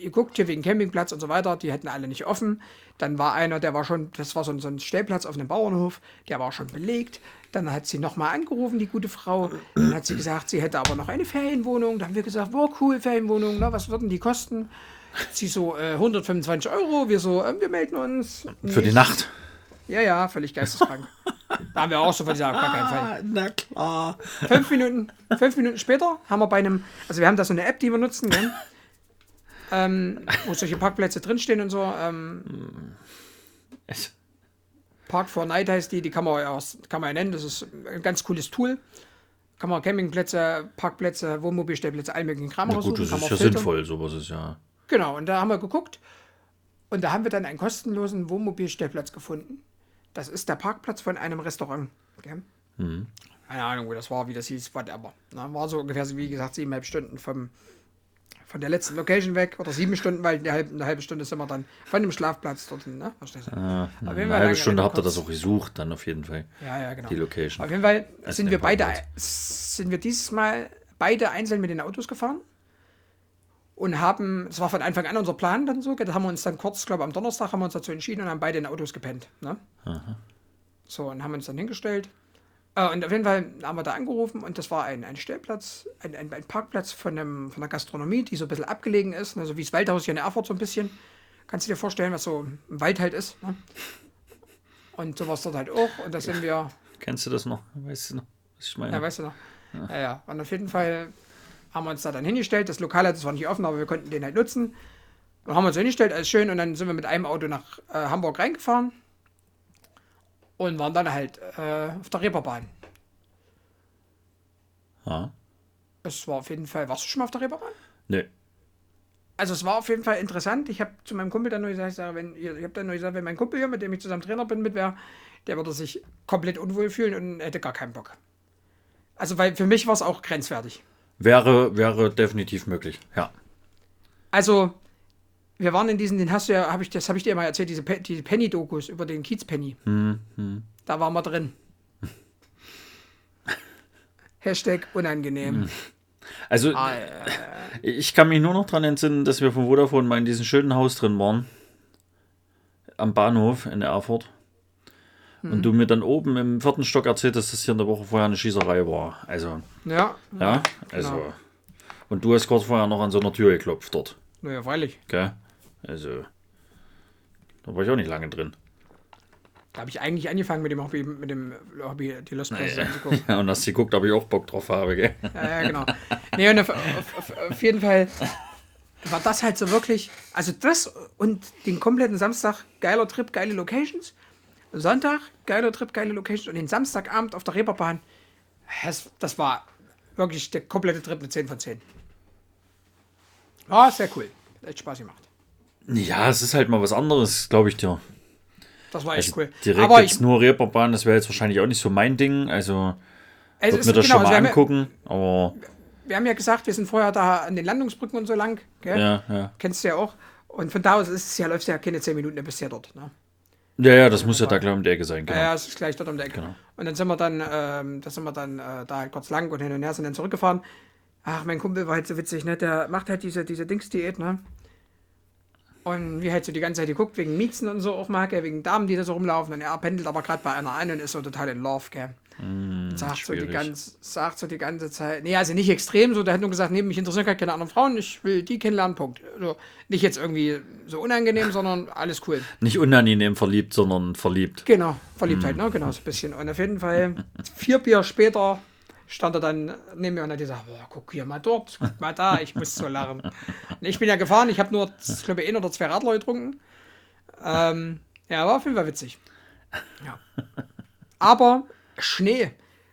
[0.00, 2.62] geguckt, hier wegen Campingplatz und so weiter, die hätten alle nicht offen.
[2.98, 5.48] Dann war einer, der war schon, das war so ein, so ein Stellplatz auf einem
[5.48, 7.20] Bauernhof, der war schon belegt.
[7.52, 9.50] Dann hat sie nochmal angerufen, die gute Frau.
[9.74, 11.98] Dann hat sie gesagt, sie hätte aber noch eine Ferienwohnung.
[11.98, 14.68] Dann haben wir gesagt, wow, cool, Ferienwohnung, na, was würden die kosten?
[15.32, 17.08] Sie so, äh, 125 Euro.
[17.08, 18.46] Wir so, äh, wir melden uns.
[18.64, 19.28] Für die Nacht.
[19.88, 21.06] Ja, ja, völlig geisteskrank.
[21.74, 23.22] da haben wir auch sofort gesagt, auf gar keinen Fall.
[23.24, 24.18] Na klar.
[24.48, 27.66] Fünf Minuten, fünf Minuten später haben wir bei einem, also wir haben da so eine
[27.66, 28.50] App, die wir nutzen, gell?
[29.72, 31.82] ähm, wo solche Parkplätze drinstehen und so.
[31.82, 32.96] Ähm,
[35.08, 36.56] Park for Night heißt die, die kann man ja,
[36.88, 37.32] kann man ja nennen.
[37.32, 38.78] Das ist ein ganz cooles Tool.
[39.58, 42.96] Kann man Campingplätze, Parkplätze, Wohnmobilstellplätze, all möglichen Kram Na raussuchen.
[42.96, 43.52] gut, das kann ist man ja filtern.
[43.58, 44.56] sinnvoll, sowas ist ja.
[44.86, 46.00] Genau, und da haben wir geguckt.
[46.88, 49.62] Und da haben wir dann einen kostenlosen Wohnmobilstellplatz gefunden.
[50.14, 51.90] Das ist der Parkplatz von einem Restaurant.
[52.22, 52.42] Gell?
[53.48, 55.12] Keine Ahnung, wo das war, wie das hieß, whatever.
[55.32, 57.50] Na, war so ungefähr, wie gesagt, siebeneinhalb Stunden vom,
[58.46, 59.56] von der letzten Location weg.
[59.58, 62.68] Oder sieben Stunden, weil eine halbe, eine halbe Stunde sind wir dann von dem Schlafplatz
[62.68, 62.98] dorthin.
[62.98, 63.12] Ne?
[63.18, 63.56] Verstehst du?
[63.56, 66.44] Ah, eine halbe Stunde habt ihr das auch gesucht, dann auf jeden Fall.
[66.60, 67.08] Ja, ja, genau.
[67.08, 67.64] Die Location.
[67.64, 72.06] Auf jeden Fall sind wir beide, sind wir dieses Mal beide einzeln mit den Autos
[72.06, 72.40] gefahren
[73.80, 76.42] und haben, es war von Anfang an unser Plan dann so, da haben wir uns
[76.42, 78.92] dann kurz, glaube am Donnerstag haben wir uns dazu entschieden und haben beide in Autos
[78.92, 79.28] gepennt.
[79.40, 79.56] Ne?
[80.84, 82.10] So, und haben uns dann hingestellt.
[82.74, 85.88] Äh, und auf jeden Fall haben wir da angerufen und das war ein, ein Stellplatz,
[86.00, 89.38] ein, ein, ein Parkplatz von, einem, von der Gastronomie, die so ein bisschen abgelegen ist,
[89.38, 89.46] ne?
[89.46, 90.90] so wie das Waldhaus hier in Erfurt so ein bisschen.
[91.46, 93.42] Kannst du dir vorstellen, was so im Wald halt ist.
[93.42, 93.54] Ne?
[94.92, 96.04] Und so war es dort halt auch.
[96.04, 97.62] Und da sind wir, Kennst du das noch?
[97.72, 98.24] Weißt du noch,
[98.58, 98.92] was ich meine?
[98.92, 99.34] ja, weißt du noch.
[99.72, 100.00] Ja.
[100.00, 101.14] ja, Und auf jeden Fall
[101.72, 102.68] haben wir uns da dann hingestellt.
[102.68, 104.74] Das Lokal hat zwar nicht offen, aber wir konnten den halt nutzen.
[105.44, 106.50] Und haben uns hingestellt, alles schön.
[106.50, 108.92] Und dann sind wir mit einem Auto nach äh, Hamburg reingefahren.
[110.56, 112.68] Und waren dann halt äh, auf der Reeperbahn.
[115.06, 115.32] Ja.
[116.02, 116.88] Es war auf jeden Fall.
[116.88, 117.72] Warst du schon mal auf der Reeperbahn?
[118.08, 118.28] Nee.
[119.36, 120.68] Also es war auf jeden Fall interessant.
[120.68, 123.24] Ich habe zu meinem Kumpel dann nur gesagt, wenn, ich habe dann nur gesagt, wenn
[123.24, 124.98] mein Kumpel hier, mit dem ich zusammen Trainer bin, mit wäre,
[125.46, 128.16] der würde sich komplett unwohl fühlen und hätte gar keinen Bock.
[129.16, 130.82] Also weil für mich war es auch grenzwertig.
[131.20, 132.98] Wäre, wäre definitiv möglich.
[133.14, 133.30] Ja.
[134.30, 134.72] Also,
[135.58, 137.44] wir waren in diesen, den hast du ja, hab ich, das habe ich dir mal
[137.44, 139.76] erzählt, diese, Pe diese Penny-Dokus über den Kiez Penny.
[140.86, 141.52] Da waren wir drin.
[144.38, 145.68] Hashtag unangenehm.
[146.48, 146.94] Also, Ah,
[147.82, 150.74] ich kann mich nur noch daran entsinnen, dass wir von Vodafone mal in diesem schönen
[150.74, 151.44] Haus drin waren.
[152.96, 154.30] Am Bahnhof in Erfurt.
[155.42, 158.04] Und du mir dann oben im vierten Stock erzählt hast, dass hier in der Woche
[158.04, 159.18] vorher eine Schießerei war.
[159.26, 161.10] Also, Ja, ja, also.
[161.10, 161.32] Genau.
[162.10, 164.16] Und du hast kurz vorher noch an so einer Tür geklopft dort.
[164.42, 164.98] naja, freilich.
[165.08, 165.32] Gell?
[165.82, 166.24] Also,
[167.62, 168.54] da war ich auch nicht lange drin.
[169.72, 173.22] Da habe ich eigentlich angefangen mit dem Hobby, mit dem Hobby, die Lost Places anzugucken.
[173.28, 175.14] Ja, und hast geguckt, ob ich auch Bock drauf habe, gell?
[175.34, 175.86] Ja, ja, genau.
[176.36, 178.08] Nee, und auf, auf, auf jeden Fall
[179.04, 184.14] war das halt so wirklich, also das und den kompletten Samstag geiler Trip, geile Locations.
[184.72, 188.00] Sonntag geiler Trip, geile Locations und den Samstagabend auf der Reeperbahn,
[188.84, 189.66] das, das war
[190.16, 191.80] wirklich der komplette Trip eine 10 von 10.
[193.68, 194.28] War sehr cool.
[194.62, 195.22] Hat echt Spaß gemacht.
[195.86, 198.00] Ja, es ist halt mal was anderes, glaube ich dir.
[198.92, 199.52] Das war echt Also cool.
[199.64, 202.50] direkt Aber jetzt ich, nur Reeperbahn, das wäre jetzt wahrscheinlich auch nicht so mein Ding.
[202.50, 202.94] Also,
[203.60, 204.86] es würde mir das genau, schon also mal wir, haben ja, angucken.
[205.04, 205.54] Aber,
[206.06, 208.60] wir haben ja gesagt, wir sind vorher da an den Landungsbrücken und so lang.
[208.80, 208.98] Gell?
[208.98, 209.52] ja, ja.
[209.58, 210.14] Kennst du ja auch.
[210.48, 212.60] Und von da aus ist es ja, läufst du ja keine 10 Minuten, dann bist
[212.60, 212.94] du ja dort.
[212.96, 213.10] Ne?
[213.80, 215.26] Ja, ja, das muss ja da, glaube ich, um die Ecke sein.
[215.26, 215.38] Genau.
[215.38, 216.40] Ja, ja, es ist gleich dort um die Ecke.
[216.40, 216.54] Genau.
[216.76, 219.50] Und dann sind wir dann, ähm, da sind wir dann äh, da halt kurz lang
[219.50, 220.62] und hin und her sind dann zurückgefahren.
[221.22, 222.56] Ach, mein Kumpel war halt so witzig, ne?
[222.56, 224.38] Der macht halt diese, diese Dings-Diät, ne?
[225.84, 228.42] Und wie halt so die ganze Zeit geguckt, wegen Miezen und so auch mal, gell?
[228.42, 229.54] wegen Damen, die da so rumlaufen.
[229.54, 232.10] Und er pendelt aber gerade bei einer ein und ist so total in Love, gell?
[232.42, 236.22] Und sagt, so die ganz, sagt so die ganze Zeit, nee, also nicht extrem so,
[236.22, 238.94] der hat nur gesagt, nee, mich interessieren gar keine anderen Frauen, ich will die kennenlernen,
[238.94, 239.20] Punkt.
[239.34, 239.56] Also
[239.88, 242.42] nicht jetzt irgendwie so unangenehm, sondern alles cool.
[242.60, 244.64] Nicht unangenehm verliebt, sondern verliebt.
[244.64, 245.70] Genau, Verliebtheit, ne?
[245.70, 246.32] Genau, so ein bisschen.
[246.32, 247.14] Und auf jeden Fall,
[247.56, 248.58] vier Bier später
[249.06, 252.14] stand er dann neben mir und hat gesagt, boah, guck hier mal dort, guck mal
[252.14, 253.20] da, ich muss so lachen.
[253.20, 256.60] Und ich bin ja gefahren, ich habe nur, ich glaube, ein oder zwei Radler getrunken.
[257.44, 259.18] Ähm, ja, war auf jeden Fall witzig.
[260.04, 260.18] Ja.
[261.18, 261.64] Aber
[262.00, 262.50] Schnee.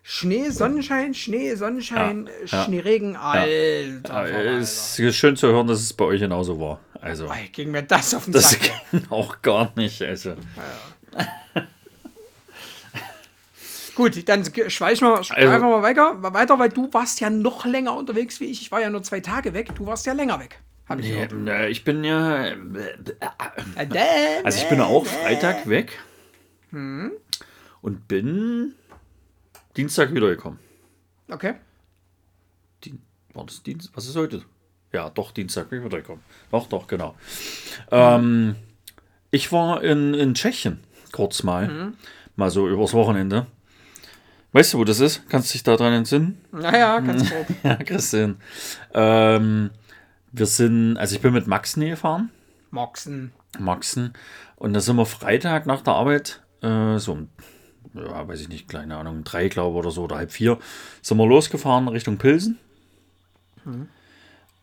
[0.10, 2.64] Schnee, Sonnenschein, Schnee, Sonnenschein, Ja, ja.
[2.64, 4.30] Schneeregen, alter.
[4.30, 6.80] Ja, es ist schön zu hören, dass es bei euch genauso war.
[7.02, 8.72] Also, Ey, ging mir das auf den das Sack.
[9.10, 10.02] auch gar nicht.
[10.02, 10.36] Also,
[13.96, 17.66] Gut, dann schweifen wir, schweifen Also- wir mal weiter, weiter, weil du warst ja noch
[17.66, 18.62] länger unterwegs wie ich.
[18.62, 19.74] Ich war ja nur zwei Tage weg.
[19.76, 20.60] Du warst ja länger weg.
[20.88, 21.34] Hab ich nee, gehört.
[21.34, 22.46] ne, ich bin ja.
[22.48, 22.56] Ja,
[23.76, 23.98] dann,
[24.46, 26.00] Also, ich bin ja auch Freitag weg.
[26.72, 27.12] Und
[27.82, 28.76] Und bin
[29.78, 30.60] Dienstag wiedergekommen.
[31.30, 31.54] Okay.
[32.84, 33.02] Dien
[33.34, 33.96] war das Dienstag?
[33.96, 34.42] Was ist heute?
[34.92, 36.24] Ja, doch, Dienstag bin ich wiedergekommen.
[36.52, 37.16] Doch, doch, genau.
[37.92, 38.56] Ähm,
[39.30, 40.80] ich war in, in Tschechien
[41.12, 41.94] kurz mal.
[42.36, 43.46] Mal so übers Wochenende.
[44.54, 45.30] Weißt du, wo das ist?
[45.30, 46.42] Kannst du dich daran entsinnen?
[46.52, 47.48] Naja, ganz grob.
[47.64, 48.38] Ja, Christian.
[48.94, 49.70] Ähm,
[50.32, 52.32] wir sind, also ich bin mit Max nie gefahren.
[52.72, 53.32] Moxen.
[53.60, 54.14] Maxen.
[54.56, 57.30] Und da sind wir Freitag nach der Arbeit, äh, so um,
[57.94, 60.58] ja, weiß ich nicht, keine Ahnung, drei, glaube ich, oder so, oder halb vier,
[61.02, 62.60] sind wir losgefahren Richtung Pilsen.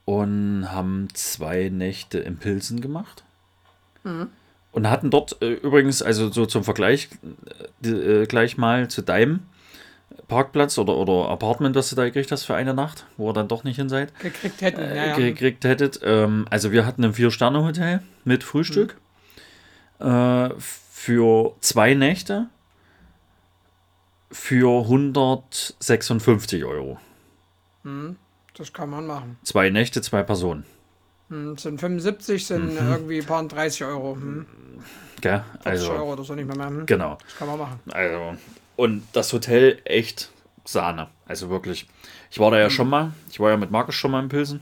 [0.05, 3.25] Und haben zwei Nächte in Pilsen gemacht.
[4.73, 7.09] Und hatten dort äh, übrigens, also so zum Vergleich,
[7.85, 9.41] äh, äh, gleich mal zu deinem
[10.29, 13.49] Parkplatz oder, oder Apartment, was du da gekriegt hast für eine Nacht, wo ihr dann
[13.49, 14.81] doch nicht hin seid Gekriegt hätten.
[14.81, 15.17] äh, ja, ja.
[15.17, 16.01] gekriegt hättet.
[16.03, 18.97] Ähm, also wir hatten ein Vier-Sterne-Hotel mit Frühstück
[20.01, 22.49] äh, für zwei Nächte
[24.35, 26.99] für 156 Euro.
[28.57, 29.39] Das kann man machen.
[29.45, 30.65] Zwei Nächte, zwei Personen.
[31.29, 32.91] Hm, sind 75, sind Mhm.
[32.91, 34.15] irgendwie ein paar 30 Euro.
[34.15, 34.47] Hm,
[35.21, 35.43] Gell?
[35.63, 36.57] 40 Also, Euro oder so nicht mehr.
[36.57, 36.67] mehr.
[36.69, 36.87] Hm.
[36.87, 37.17] genau.
[37.25, 37.81] Das kann man machen.
[37.93, 38.37] Also,
[38.77, 40.31] und das Hotel echt
[40.65, 41.09] Sahne.
[41.27, 41.87] Also wirklich.
[42.31, 42.63] Ich war da Mhm.
[42.63, 43.13] ja schon mal.
[43.31, 44.61] Ich war ja mit Markus schon mal in Pilsen.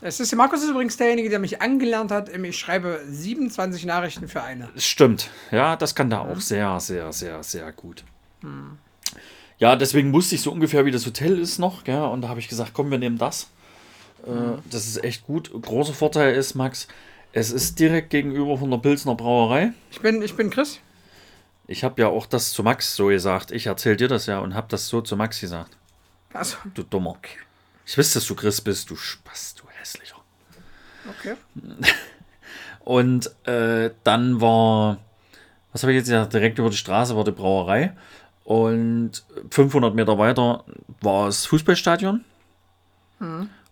[0.00, 2.28] Es ist, Markus ist übrigens derjenige, der mich angelernt hat.
[2.28, 4.68] Ich schreibe 27 Nachrichten für eine.
[4.76, 5.30] Stimmt.
[5.50, 8.04] Ja, das kann da auch sehr, sehr, sehr, sehr gut.
[9.58, 11.84] Ja, deswegen wusste ich so ungefähr, wie das Hotel ist noch.
[11.84, 12.02] Gell?
[12.02, 13.48] Und da habe ich gesagt, komm, wir nehmen das.
[14.26, 15.50] Äh, das ist echt gut.
[15.52, 16.88] Großer Vorteil ist, Max,
[17.32, 19.72] es ist direkt gegenüber von der Pilsner Brauerei.
[19.90, 20.80] Ich bin, ich bin Chris.
[21.66, 23.50] Ich habe ja auch das zu Max so gesagt.
[23.52, 25.76] Ich erzähle dir das ja und habe das so zu Max gesagt.
[26.32, 27.16] Also, Du Dummer.
[27.86, 30.16] Ich wusste, dass du Chris bist, du Spaß, du hässlicher.
[31.08, 31.34] okay.
[32.84, 34.98] Und äh, dann war,
[35.72, 37.96] was habe ich jetzt gesagt, direkt über die Straße war die Brauerei.
[38.44, 40.64] Und 500 Meter weiter
[41.00, 42.24] war das Fußballstadion.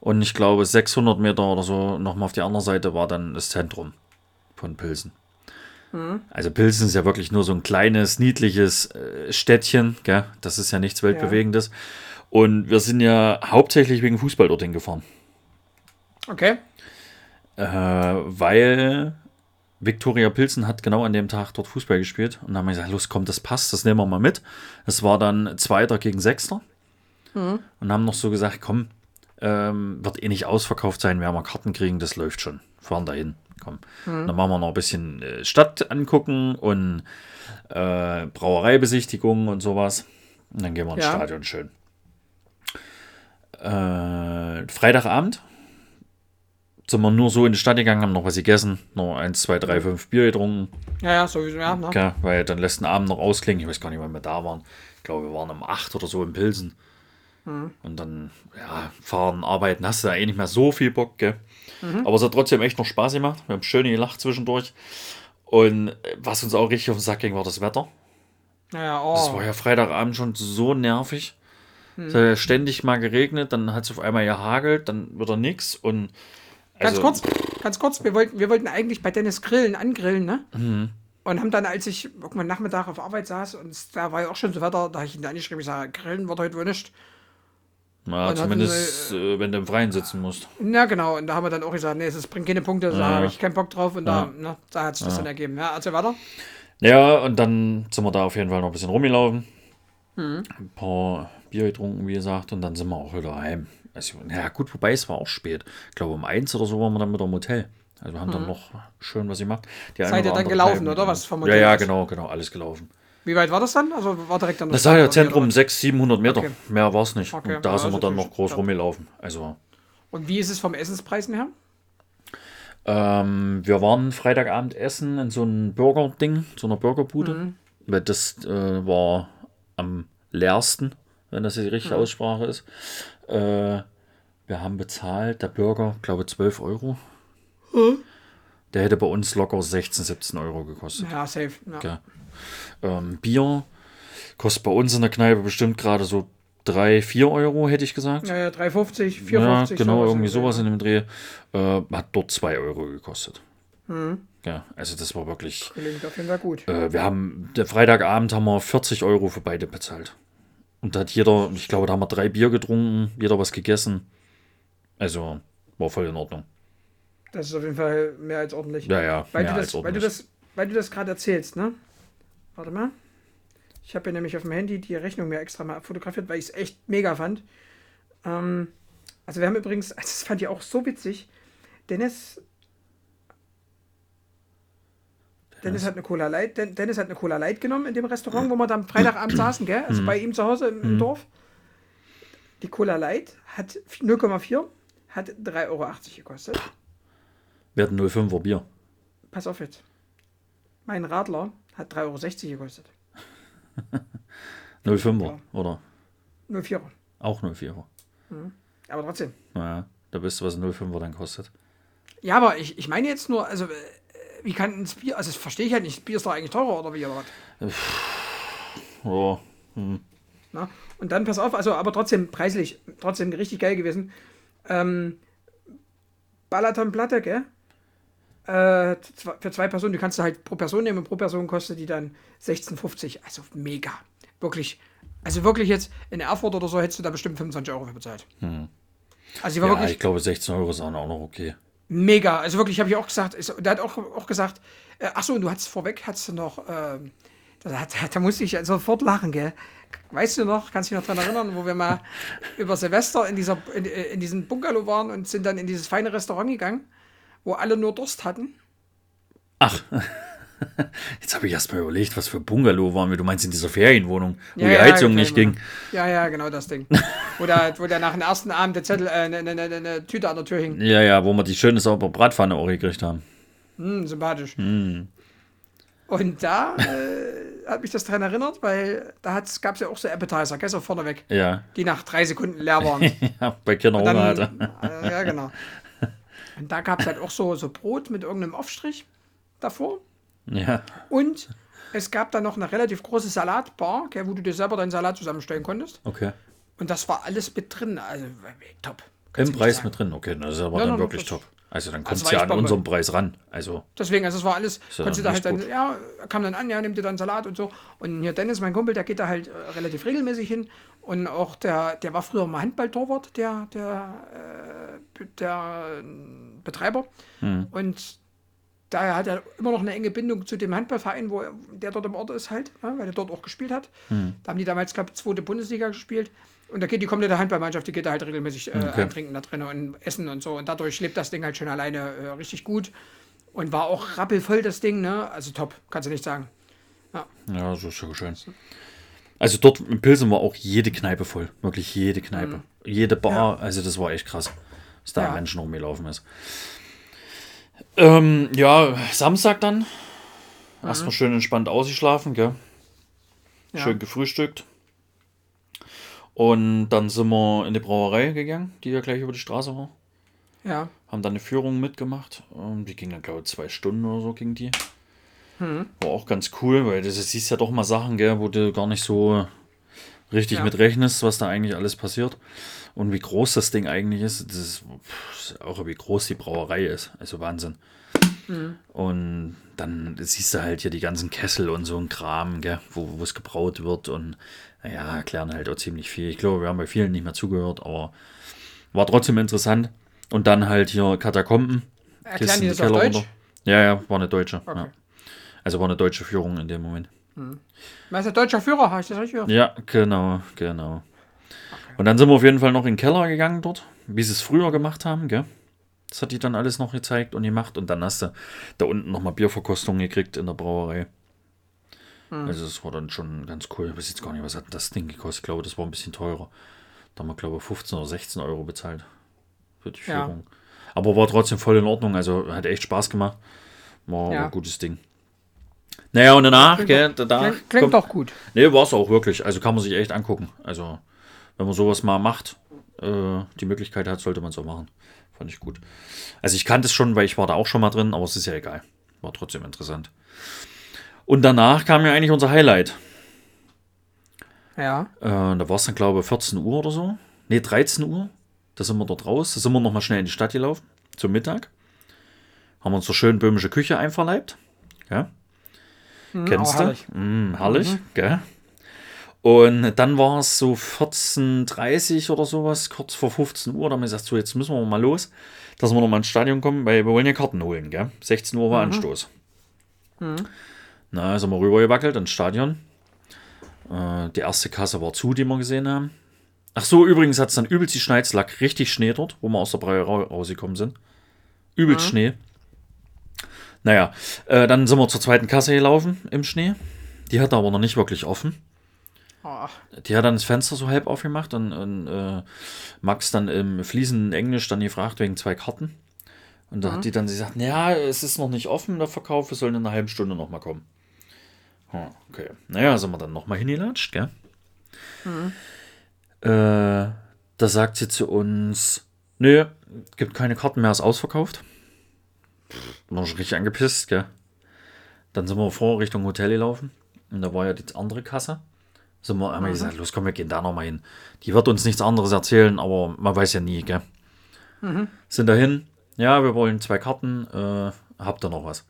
[0.01, 3.51] Und ich glaube, 600 Meter oder so nochmal auf die andere Seite war dann das
[3.51, 3.93] Zentrum
[4.57, 5.13] von Pilsen.
[6.31, 9.97] Also Pilsen ist ja wirklich nur so ein kleines, niedliches äh, Städtchen.
[10.05, 10.25] Gell?
[10.41, 11.71] Das ist ja nichts Weltbewegendes.
[12.31, 15.03] Und wir sind ja hauptsächlich wegen Fußball dorthin gefahren.
[16.29, 16.57] Okay.
[17.57, 19.15] Äh, weil
[19.85, 22.91] Viktoria Pilsen hat genau an dem Tag dort Fußball gespielt und dann haben wir gesagt,
[22.91, 24.41] los, komm, das passt, das nehmen wir mal mit.
[24.87, 26.61] Es war dann Zweiter gegen Sechster
[27.35, 28.89] und haben noch so gesagt, komm,
[29.41, 32.61] ähm, wird eh nicht ausverkauft sein, wir haben Karten kriegen, das läuft schon.
[32.81, 33.79] Fahren dahin, komm.
[34.07, 37.03] Dann machen wir noch ein bisschen äh, Stadt angucken und
[37.71, 40.05] äh, Brauereibesichtigung und sowas.
[40.51, 41.17] Und dann gehen wir ins Ja.
[41.17, 41.71] Stadion schön.
[43.59, 45.43] Äh, Freitagabend
[46.93, 49.59] sind wir nur so in die Stadt gegangen, haben noch was gegessen, noch eins, zwei,
[49.59, 50.69] drei, fünf Bier getrunken.
[51.03, 51.59] Ja, ja, sowieso.
[51.59, 51.91] Ja, ne?
[51.93, 53.61] Ja, weil dann lässt den Abend noch ausklingen.
[53.61, 54.63] Ich weiß gar nicht, wann wir da waren.
[54.99, 56.77] Ich glaube, wir waren um 8 oder so in Pilsen.
[57.45, 61.35] Und dann, ja, fahren, arbeiten, hast du da eh nicht mehr so viel Bock, gell?
[62.05, 63.43] Aber es hat trotzdem echt noch Spaß gemacht.
[63.49, 64.73] Wir haben schön gelacht zwischendurch.
[65.45, 67.89] Und äh, was uns auch richtig auf den Sack ging, war das Wetter.
[68.73, 69.35] Ja, ja, Das oh.
[69.35, 71.35] war ja Freitagabend schon so nervig.
[71.97, 75.75] Es hat ja ständig mal geregnet, dann hat es auf einmal gehagelt, dann wieder nix.
[75.75, 76.11] Und
[76.83, 77.23] Ganz also- kurz,
[77.63, 80.45] ganz kurz, wir wollten, wir wollten eigentlich bei Dennis grillen, angrillen, ne?
[80.57, 80.91] Mhm.
[81.25, 84.37] Und haben dann, als ich irgendwann Nachmittag auf Arbeit saß, und da war ja auch
[84.37, 86.65] schon so Wetter, da habe ich ihn da angeschrieben, ich sage, grillen wird heute wohl
[86.65, 86.93] nicht.
[88.07, 90.49] Ja, hatten zumindest, äh, wenn du im Freien sitzen musst.
[90.59, 93.11] Na genau, und da haben wir dann auch gesagt, nee, es bringt keine Punkte, da
[93.17, 94.23] habe ich keinen Bock drauf und Ja.
[94.37, 95.57] da, ne, da hat sich das dann ergeben.
[95.57, 96.15] Ja, also weiter.
[96.81, 99.47] Ja, und dann sind wir da auf jeden Fall noch ein bisschen rumgelaufen.
[100.17, 100.43] Mhm.
[100.59, 103.69] Ein paar Bier getrunken, wie gesagt, und dann sind wir auch wieder heim.
[103.95, 105.65] Also, ja, gut, wobei es war auch spät.
[105.91, 107.69] Ich glaube, um eins oder so waren wir dann wieder im Hotel.
[108.01, 109.67] Also, wir haben dann noch schön was gemacht.
[109.97, 110.07] Die Mhm.
[110.07, 111.03] Seid ihr dann gelaufen, oder?
[111.03, 111.81] mit- Was vom Ja, Hotel ja, aus?
[111.81, 112.89] genau, genau, alles gelaufen.
[113.25, 113.93] Wie weit war das dann?
[113.93, 116.39] Also war direkt dann Das war ja Zentrum oder- 600, 700 Meter.
[116.41, 116.51] Okay.
[116.69, 117.33] Mehr war es nicht.
[117.33, 117.55] Okay.
[117.57, 119.07] Und da Ja, sind wir also dann noch groß rumgelaufen.
[119.21, 119.55] Also,
[120.11, 121.47] Und wie ist es vom Essenspreisen her?
[122.85, 127.35] Ähm, wir waren Freitagabend essen in so einem Burger-Ding, so einer Burgerbude.
[127.35, 127.55] Mhm.
[127.87, 129.29] Weil das äh, war
[129.77, 130.95] am leersten,
[131.31, 132.01] wenn das die richtige Mhm.
[132.03, 132.65] Aussprache ist.
[133.29, 133.83] Äh,
[134.47, 136.97] wir haben bezahlt, der Burger, glaube 12 Euro.
[138.75, 141.07] Der hätte bei uns locker 16, 17 Euro gekostet.
[141.11, 141.53] Ja, safe.
[141.67, 141.81] Ja.
[141.83, 142.01] Ja.
[142.83, 143.65] Ähm, Bier
[144.39, 146.29] kostet bei uns in der Kneipe bestimmt gerade so
[146.65, 148.29] 3, 4 Euro, hätte ich gesagt.
[148.29, 149.31] Ja, ja, 3,50, 4,50.
[149.33, 151.03] Ja, genau, irgendwie sowas in dem Dreh.
[151.53, 153.41] Äh, hat dort 2 Euro gekostet.
[153.89, 154.23] Mhm.
[154.45, 155.71] Ja, also das war wirklich.
[155.75, 156.67] Klingt auf jeden Fall gut.
[156.69, 160.17] Äh, wir haben, der Freitagabend haben wir 40 Euro für beide bezahlt.
[160.83, 164.07] Und da hat jeder, ich glaube, da haben wir drei Bier getrunken, jeder was gegessen.
[164.99, 165.41] Also,
[165.79, 166.45] war voll in Ordnung.
[167.33, 168.87] Das ist auf jeden Fall mehr als ordentlich.
[168.87, 170.05] Ja, ja, Weil, mehr du als das, weil du ordentlich.
[170.05, 171.73] das, weil du das gerade erzählst, ne?
[172.57, 172.91] Warte mal.
[173.85, 176.47] Ich habe ja nämlich auf dem Handy die Rechnung mir extra mal fotografiert, weil ich
[176.47, 177.43] es echt mega fand.
[178.25, 178.69] Ähm,
[179.25, 181.29] also wir haben übrigens, also das fand ich auch so witzig,
[181.89, 182.41] Dennis
[185.63, 188.57] Dennis hat eine Cola Light, Dennis hat eine Cola Light genommen in dem Restaurant, wo
[188.57, 189.85] wir dann Freitagabend saßen, gell?
[189.87, 191.27] Also bei ihm zu Hause im, im Dorf.
[192.63, 194.65] Die Cola Light hat 0,4,
[195.09, 196.61] hat 3,80 Euro gekostet.
[197.75, 198.65] Wir hatten 0,5er Bier.
[199.31, 199.83] Pass auf jetzt.
[200.85, 202.87] Mein Radler hat 3,60 Euro gekostet.
[204.85, 205.39] 0,5er, ja.
[205.53, 205.81] oder?
[206.51, 206.81] 0,4er.
[207.19, 207.85] Auch 0,4er.
[208.31, 208.53] Mhm.
[208.89, 209.33] Aber trotzdem.
[209.55, 211.51] Naja, da wisst du, was ein 0,5er dann kostet.
[212.21, 213.69] Ja, aber ich, ich meine jetzt nur, also
[214.43, 216.81] wie kann ein Bier, also das verstehe ich halt nicht, Bier ist doch eigentlich teurer
[216.81, 217.25] oder wie oder
[217.61, 217.75] was?
[219.05, 219.39] Oh.
[219.75, 220.01] Hm.
[220.53, 224.13] Na, und dann pass auf, also aber trotzdem preislich, trotzdem richtig geil gewesen.
[224.69, 225.19] Ähm,
[226.51, 227.43] Balaton Platte, gell?
[228.47, 228.97] Äh,
[229.41, 231.87] für zwei Personen, die kannst du halt pro Person nehmen und pro Person kostet die
[231.87, 233.21] dann 16,50.
[233.25, 233.93] Also mega.
[234.41, 234.79] Wirklich.
[235.25, 238.27] Also wirklich jetzt in Erfurt oder so hättest du da bestimmt 25 Euro für bezahlt.
[238.41, 238.69] Hm.
[239.43, 239.93] Also ich war ja, wirklich.
[239.93, 241.55] Ich glaube 16 Euro sind auch noch okay
[241.93, 242.41] mega.
[242.41, 244.61] Also wirklich, habe ich auch gesagt, ist, der hat auch, auch gesagt,
[244.99, 246.99] äh, achso, du hattest vorweg, hattest du noch, äh,
[247.61, 249.53] da, da, musste ich sofort lachen, gell?
[250.11, 252.01] Weißt du noch, kannst du dich noch daran erinnern, wo wir mal
[252.59, 256.13] über Silvester in, dieser, in, in diesem Bungalow waren und sind dann in dieses feine
[256.13, 256.89] Restaurant gegangen,
[257.45, 258.55] wo alle nur Durst hatten?
[259.59, 259.83] Ach.
[261.21, 263.17] Jetzt habe ich erst mal überlegt, was für Bungalow waren wir.
[263.17, 265.57] Du meinst in dieser Ferienwohnung, wo ja, die ja, Heizung nicht ging.
[265.93, 266.87] Ja, ja, genau das Ding.
[267.39, 269.81] wo, der, wo der nach dem ersten Abend der Zettel, eine äh, ne, ne, ne,
[269.81, 270.81] ne, Tüte an der Tür hing.
[270.81, 273.23] Ja, ja, wo wir die schöne saubere Bratpfanne auch gekriegt haben.
[273.77, 274.57] Hm, sympathisch.
[274.57, 275.09] Hm.
[276.09, 280.09] Und da äh, hat mich das daran erinnert, weil da gab es ja auch so
[280.09, 281.25] Appetizer, gell, so vorneweg.
[281.29, 281.63] Ja.
[281.77, 283.03] Die nach drei Sekunden leer waren.
[283.41, 284.51] ja, bei Kindern dann, hatte.
[284.83, 285.51] Äh, ja, genau.
[286.59, 289.07] Und da gab es halt auch so, so Brot mit irgendeinem Aufstrich
[289.61, 290.01] davor.
[290.47, 290.83] Ja.
[291.09, 291.49] Und
[291.93, 295.17] es gab dann noch eine relativ große Salatbar, okay, wo du dir selber deinen Salat
[295.17, 296.01] zusammenstellen konntest.
[296.05, 296.33] Okay.
[296.79, 297.99] Und das war alles mit drin.
[297.99, 298.27] Also
[298.81, 299.03] top.
[299.37, 301.43] Im Preis mit drin, okay, das ist aber ja, dann wirklich top.
[301.71, 302.63] Also dann kommt es ja an Bombe.
[302.65, 303.35] unseren Preis ran.
[303.51, 305.97] Also Deswegen, also es war alles, konntest du da halt dann, ja,
[306.29, 307.71] kam dann an, ja, nimm dir dann Salat und so.
[307.99, 310.69] Und hier Dennis, mein Kumpel, der geht da halt äh, relativ regelmäßig hin.
[311.01, 316.03] Und auch der, der war früher mal Handballtorwart, der, der, äh, der äh,
[316.63, 317.07] Betreiber.
[317.41, 317.69] Hm.
[317.71, 318.19] Und
[318.93, 322.07] daher hat er immer noch eine enge Bindung zu dem Handballverein, wo er, der dort
[322.07, 323.89] im Ort ist halt, ne, weil er dort auch gespielt hat.
[324.09, 324.35] Hm.
[324.43, 326.31] Da haben die damals, glaube ich, zweite Bundesliga gespielt.
[326.69, 329.03] Und da geht die komplette Handballmannschaft, die geht da halt regelmäßig äh, okay.
[329.03, 330.57] eintrinken da drin und essen und so.
[330.57, 332.93] Und dadurch lebt das Ding halt schon alleine äh, richtig gut.
[333.53, 335.31] Und war auch rappelvoll, das Ding, ne?
[335.31, 336.49] Also top, kannst du nicht sagen.
[337.13, 338.35] Ja, ja so ist ja schön.
[339.39, 341.51] Also dort in Pilsen war auch jede Kneipe voll.
[341.61, 342.57] Wirklich jede Kneipe.
[342.57, 342.63] Mhm.
[342.87, 343.59] Jede Bar.
[343.59, 343.63] Ja.
[343.63, 344.51] Also das war echt krass,
[345.03, 345.33] was da ja.
[345.33, 346.25] Menschen rumgelaufen ist.
[347.97, 349.87] Ähm, ja, Samstag dann.
[350.83, 350.89] Mhm.
[350.89, 352.55] Erstmal schön entspannt ausgeschlafen, gell?
[353.73, 353.81] Ja.
[353.81, 354.65] Schön gefrühstückt.
[356.35, 359.91] Und dann sind wir in die Brauerei gegangen, die ja gleich über die Straße war.
[360.65, 360.89] Ja.
[361.09, 362.43] Haben dann eine Führung mitgemacht.
[362.55, 364.71] Die ging dann, glaube ich, zwei Stunden oder so ging die.
[365.59, 365.87] Mhm.
[366.01, 368.87] War auch ganz cool, weil das siehst ja doch mal Sachen, gell, wo du gar
[368.87, 369.47] nicht so
[370.33, 370.65] richtig ja.
[370.65, 372.37] mit rechnest, was da eigentlich alles passiert.
[372.95, 376.85] Und wie groß das Ding eigentlich ist, das ist, pff, auch wie groß die Brauerei
[376.85, 377.11] ist.
[377.19, 377.77] Also Wahnsinn.
[378.49, 378.77] Mhm.
[378.93, 383.23] Und dann siehst du halt hier die ganzen Kessel und so ein Kram, gell, wo
[383.23, 384.09] es gebraut wird.
[384.09, 384.37] Und
[384.83, 386.29] naja, erklären halt auch ziemlich viel.
[386.29, 388.13] Ich glaube, wir haben bei vielen nicht mehr zugehört, aber
[388.93, 389.91] war trotzdem interessant.
[390.31, 391.83] Und dann halt hier Katakomben.
[392.25, 393.17] Erklären die das auf Deutsch?
[393.17, 393.29] Runter.
[393.65, 394.63] Ja, ja, war eine deutsche.
[394.65, 394.79] Okay.
[394.79, 394.93] Ja.
[395.65, 397.09] Also war eine deutsche Führung in dem Moment.
[397.37, 397.61] Hm.
[398.11, 398.91] Was ist der deutsche Führer?
[398.91, 399.51] Habe ich das richtig gehört?
[399.51, 401.03] Ja, genau, genau.
[401.99, 404.33] Und dann sind wir auf jeden Fall noch in den Keller gegangen dort, wie sie
[404.33, 405.45] es früher gemacht haben, gell?
[406.09, 407.79] Das hat die dann alles noch gezeigt und gemacht.
[407.79, 408.33] Und dann hast du
[408.77, 411.07] da unten nochmal Bierverkostung gekriegt in der Brauerei.
[412.29, 412.47] Hm.
[412.47, 413.89] Also das war dann schon ganz cool.
[413.89, 415.43] Ich weiß jetzt gar nicht, was hat das Ding gekostet.
[415.43, 416.51] Ich glaube, das war ein bisschen teurer.
[417.15, 419.05] Da haben wir, glaube ich, 15 oder 16 Euro bezahlt
[419.81, 420.45] für die Führung.
[420.47, 420.57] Ja.
[420.95, 422.15] Aber war trotzdem voll in Ordnung.
[422.15, 423.39] Also hat echt Spaß gemacht.
[424.07, 424.45] War ja.
[424.45, 424.99] ein gutes Ding.
[426.13, 428.33] Naja, und danach, klingt, gell, danach klingt, klingt kommt, doch gut.
[428.55, 429.45] Nee, war es auch wirklich.
[429.45, 430.49] Also kann man sich echt angucken.
[430.63, 430.99] Also,
[431.57, 432.57] wenn man sowas mal macht,
[433.01, 434.89] äh, die Möglichkeit hat, sollte man es auch machen.
[435.33, 435.81] Fand ich gut.
[436.43, 438.37] Also ich kannte es schon, weil ich war da auch schon mal drin, aber es
[438.37, 438.83] ist ja egal.
[439.23, 440.11] War trotzdem interessant.
[441.25, 442.95] Und danach kam ja eigentlich unser Highlight.
[444.77, 445.09] Ja.
[445.21, 447.17] Äh, da war es dann, glaube ich, 14 Uhr oder so.
[447.49, 448.31] Ne, 13 Uhr.
[448.75, 449.55] Da sind wir dort raus.
[449.55, 450.85] Da sind wir nochmal schnell in die Stadt gelaufen.
[451.17, 451.71] Zum Mittag.
[452.81, 454.57] Haben uns so schön böhmische Küche einverleibt.
[455.11, 455.31] Ja.
[456.33, 456.79] Mhm, Kennst du?
[456.79, 457.99] Herrlich, mm, herrlich mhm.
[458.15, 458.39] gell?
[459.43, 463.89] Und dann war es so 14.30 oder sowas, kurz vor 15 Uhr.
[463.89, 465.33] Da haben wir gesagt, so, jetzt müssen wir mal los,
[465.79, 468.11] dass wir nochmal ins Stadion kommen, weil wir wollen ja Karten holen, gell?
[468.21, 468.93] 16 Uhr war mhm.
[468.93, 469.29] Anstoß.
[470.21, 470.37] Mhm.
[471.11, 472.79] Na, sind wir rübergewackelt ins Stadion.
[473.91, 476.13] Äh, die erste Kasse war zu, die wir gesehen haben.
[476.75, 479.59] Ach so, übrigens hat es dann übelst die Schneiz, lag richtig Schnee dort, wo wir
[479.59, 480.95] aus der Brauerei rausgekommen sind.
[481.75, 482.11] Übelst mhm.
[482.11, 482.33] Schnee.
[483.85, 484.13] Naja,
[484.47, 486.75] äh, dann sind wir zur zweiten Kasse gelaufen im Schnee.
[487.31, 488.55] Die hatte aber noch nicht wirklich offen.
[489.45, 489.67] Oh.
[490.07, 492.43] Die hat dann das Fenster so halb aufgemacht und, und äh,
[493.01, 495.97] Max dann im fließenden Englisch dann gefragt wegen zwei Karten.
[496.71, 496.93] Und da mhm.
[496.95, 499.85] hat die dann gesagt, ja, es ist noch nicht offen, der Verkauf, wir sollen in
[499.85, 500.87] einer halben Stunde nochmal kommen.
[501.93, 502.51] Oh, okay.
[502.69, 504.31] Naja, sind wir dann nochmal hingelatscht, gell?
[505.25, 505.53] Mhm.
[506.41, 507.11] Äh,
[507.59, 509.05] da sagt sie zu uns,
[509.39, 509.67] nö,
[510.17, 511.63] gibt keine Karten mehr, ist ausverkauft.
[513.11, 514.25] War schon richtig angepisst, gell?
[515.33, 516.91] Dann sind wir vor Richtung Hotel gelaufen.
[517.31, 518.61] Und da war ja die andere Kasse.
[519.23, 519.75] Sind wir einmal mhm.
[519.75, 521.01] gesagt, los komm, wir gehen da nochmal hin.
[521.45, 524.03] Die wird uns nichts anderes erzählen, aber man weiß ja nie, gell?
[524.81, 525.09] Mhm.
[525.29, 528.85] Sind dahin, ja, wir wollen zwei Karten, äh, habt ihr noch was?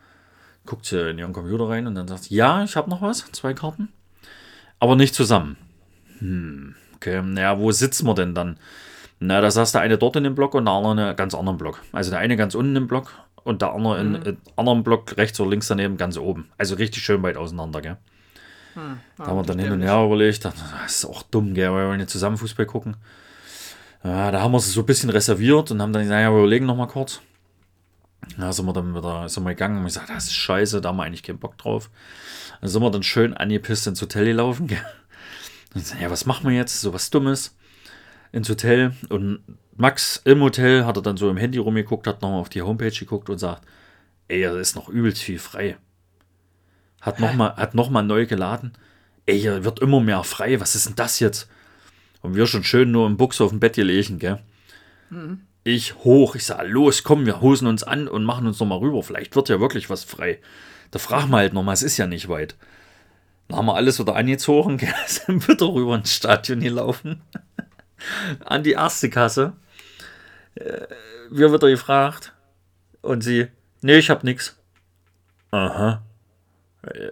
[0.65, 3.31] Guckt sie in ihren Computer rein und dann sagt sie, ja, ich habe noch was,
[3.33, 3.89] zwei Karten.
[4.79, 5.57] Aber nicht zusammen.
[6.19, 8.59] Hm, okay, naja, wo sitzen wir denn dann?
[9.21, 11.35] Na, da saß der eine dort in dem Block und der andere in einem ganz
[11.35, 11.83] anderen Block.
[11.93, 13.13] Also der eine ganz unten im Block
[13.45, 14.15] und der andere mhm.
[14.15, 16.49] in einem anderen Block rechts oder links daneben ganz oben.
[16.59, 17.97] Also richtig schön weit auseinander, gell?
[18.75, 20.55] Hm, da haben wir dann hin und her überlegt, das
[20.87, 21.71] ist auch dumm, gell?
[21.71, 22.97] Wir wollen nicht zusammen Fußball gucken.
[24.05, 26.39] Ja, da haben wir es so ein bisschen reserviert und haben dann gesagt, ja, wir
[26.39, 27.21] überlegen noch mal kurz.
[28.39, 30.97] Da sind wir dann wieder sind wir gegangen und gesagt, das ist scheiße, da haben
[30.97, 31.91] wir eigentlich keinen Bock drauf.
[32.61, 34.69] Dann sind wir dann schön angepisst ins Hotel gelaufen.
[34.69, 34.85] Gell?
[35.75, 36.81] Und sagen, ja, was machen wir jetzt?
[36.81, 37.57] So was Dummes
[38.31, 38.95] ins Hotel.
[39.09, 39.41] Und
[39.77, 42.91] Max im Hotel hat er dann so im Handy rumgeguckt, hat nochmal auf die Homepage
[42.91, 43.67] geguckt und sagt,
[44.29, 45.77] ey, da ist noch übelst viel frei.
[47.01, 48.73] Hat nochmal noch neu geladen.
[49.27, 50.61] Ey, hier wird immer mehr frei.
[50.61, 51.49] Was ist denn das jetzt?
[52.21, 54.39] Und wir schon schön nur im Buchs auf dem Bett gelegen, gell?
[55.11, 55.41] Mhm.
[55.65, 59.03] Ich hoch, ich sag, los, komm, wir hosen uns an und machen uns nochmal rüber.
[59.03, 60.41] Vielleicht wird ja wirklich was frei.
[60.91, 62.57] Da fragen wir halt nochmal, es ist ja nicht weit.
[63.49, 64.95] Dann haben wir alles wieder angezogen, gell?
[65.07, 67.23] sind wieder rüber ins Stadion gelaufen.
[68.45, 69.53] An die erste Kasse.
[70.55, 70.87] Äh,
[71.31, 72.33] wir wieder gefragt.
[73.01, 73.49] Und sie,
[73.81, 74.57] nee, ich hab nix.
[75.51, 76.03] Aha.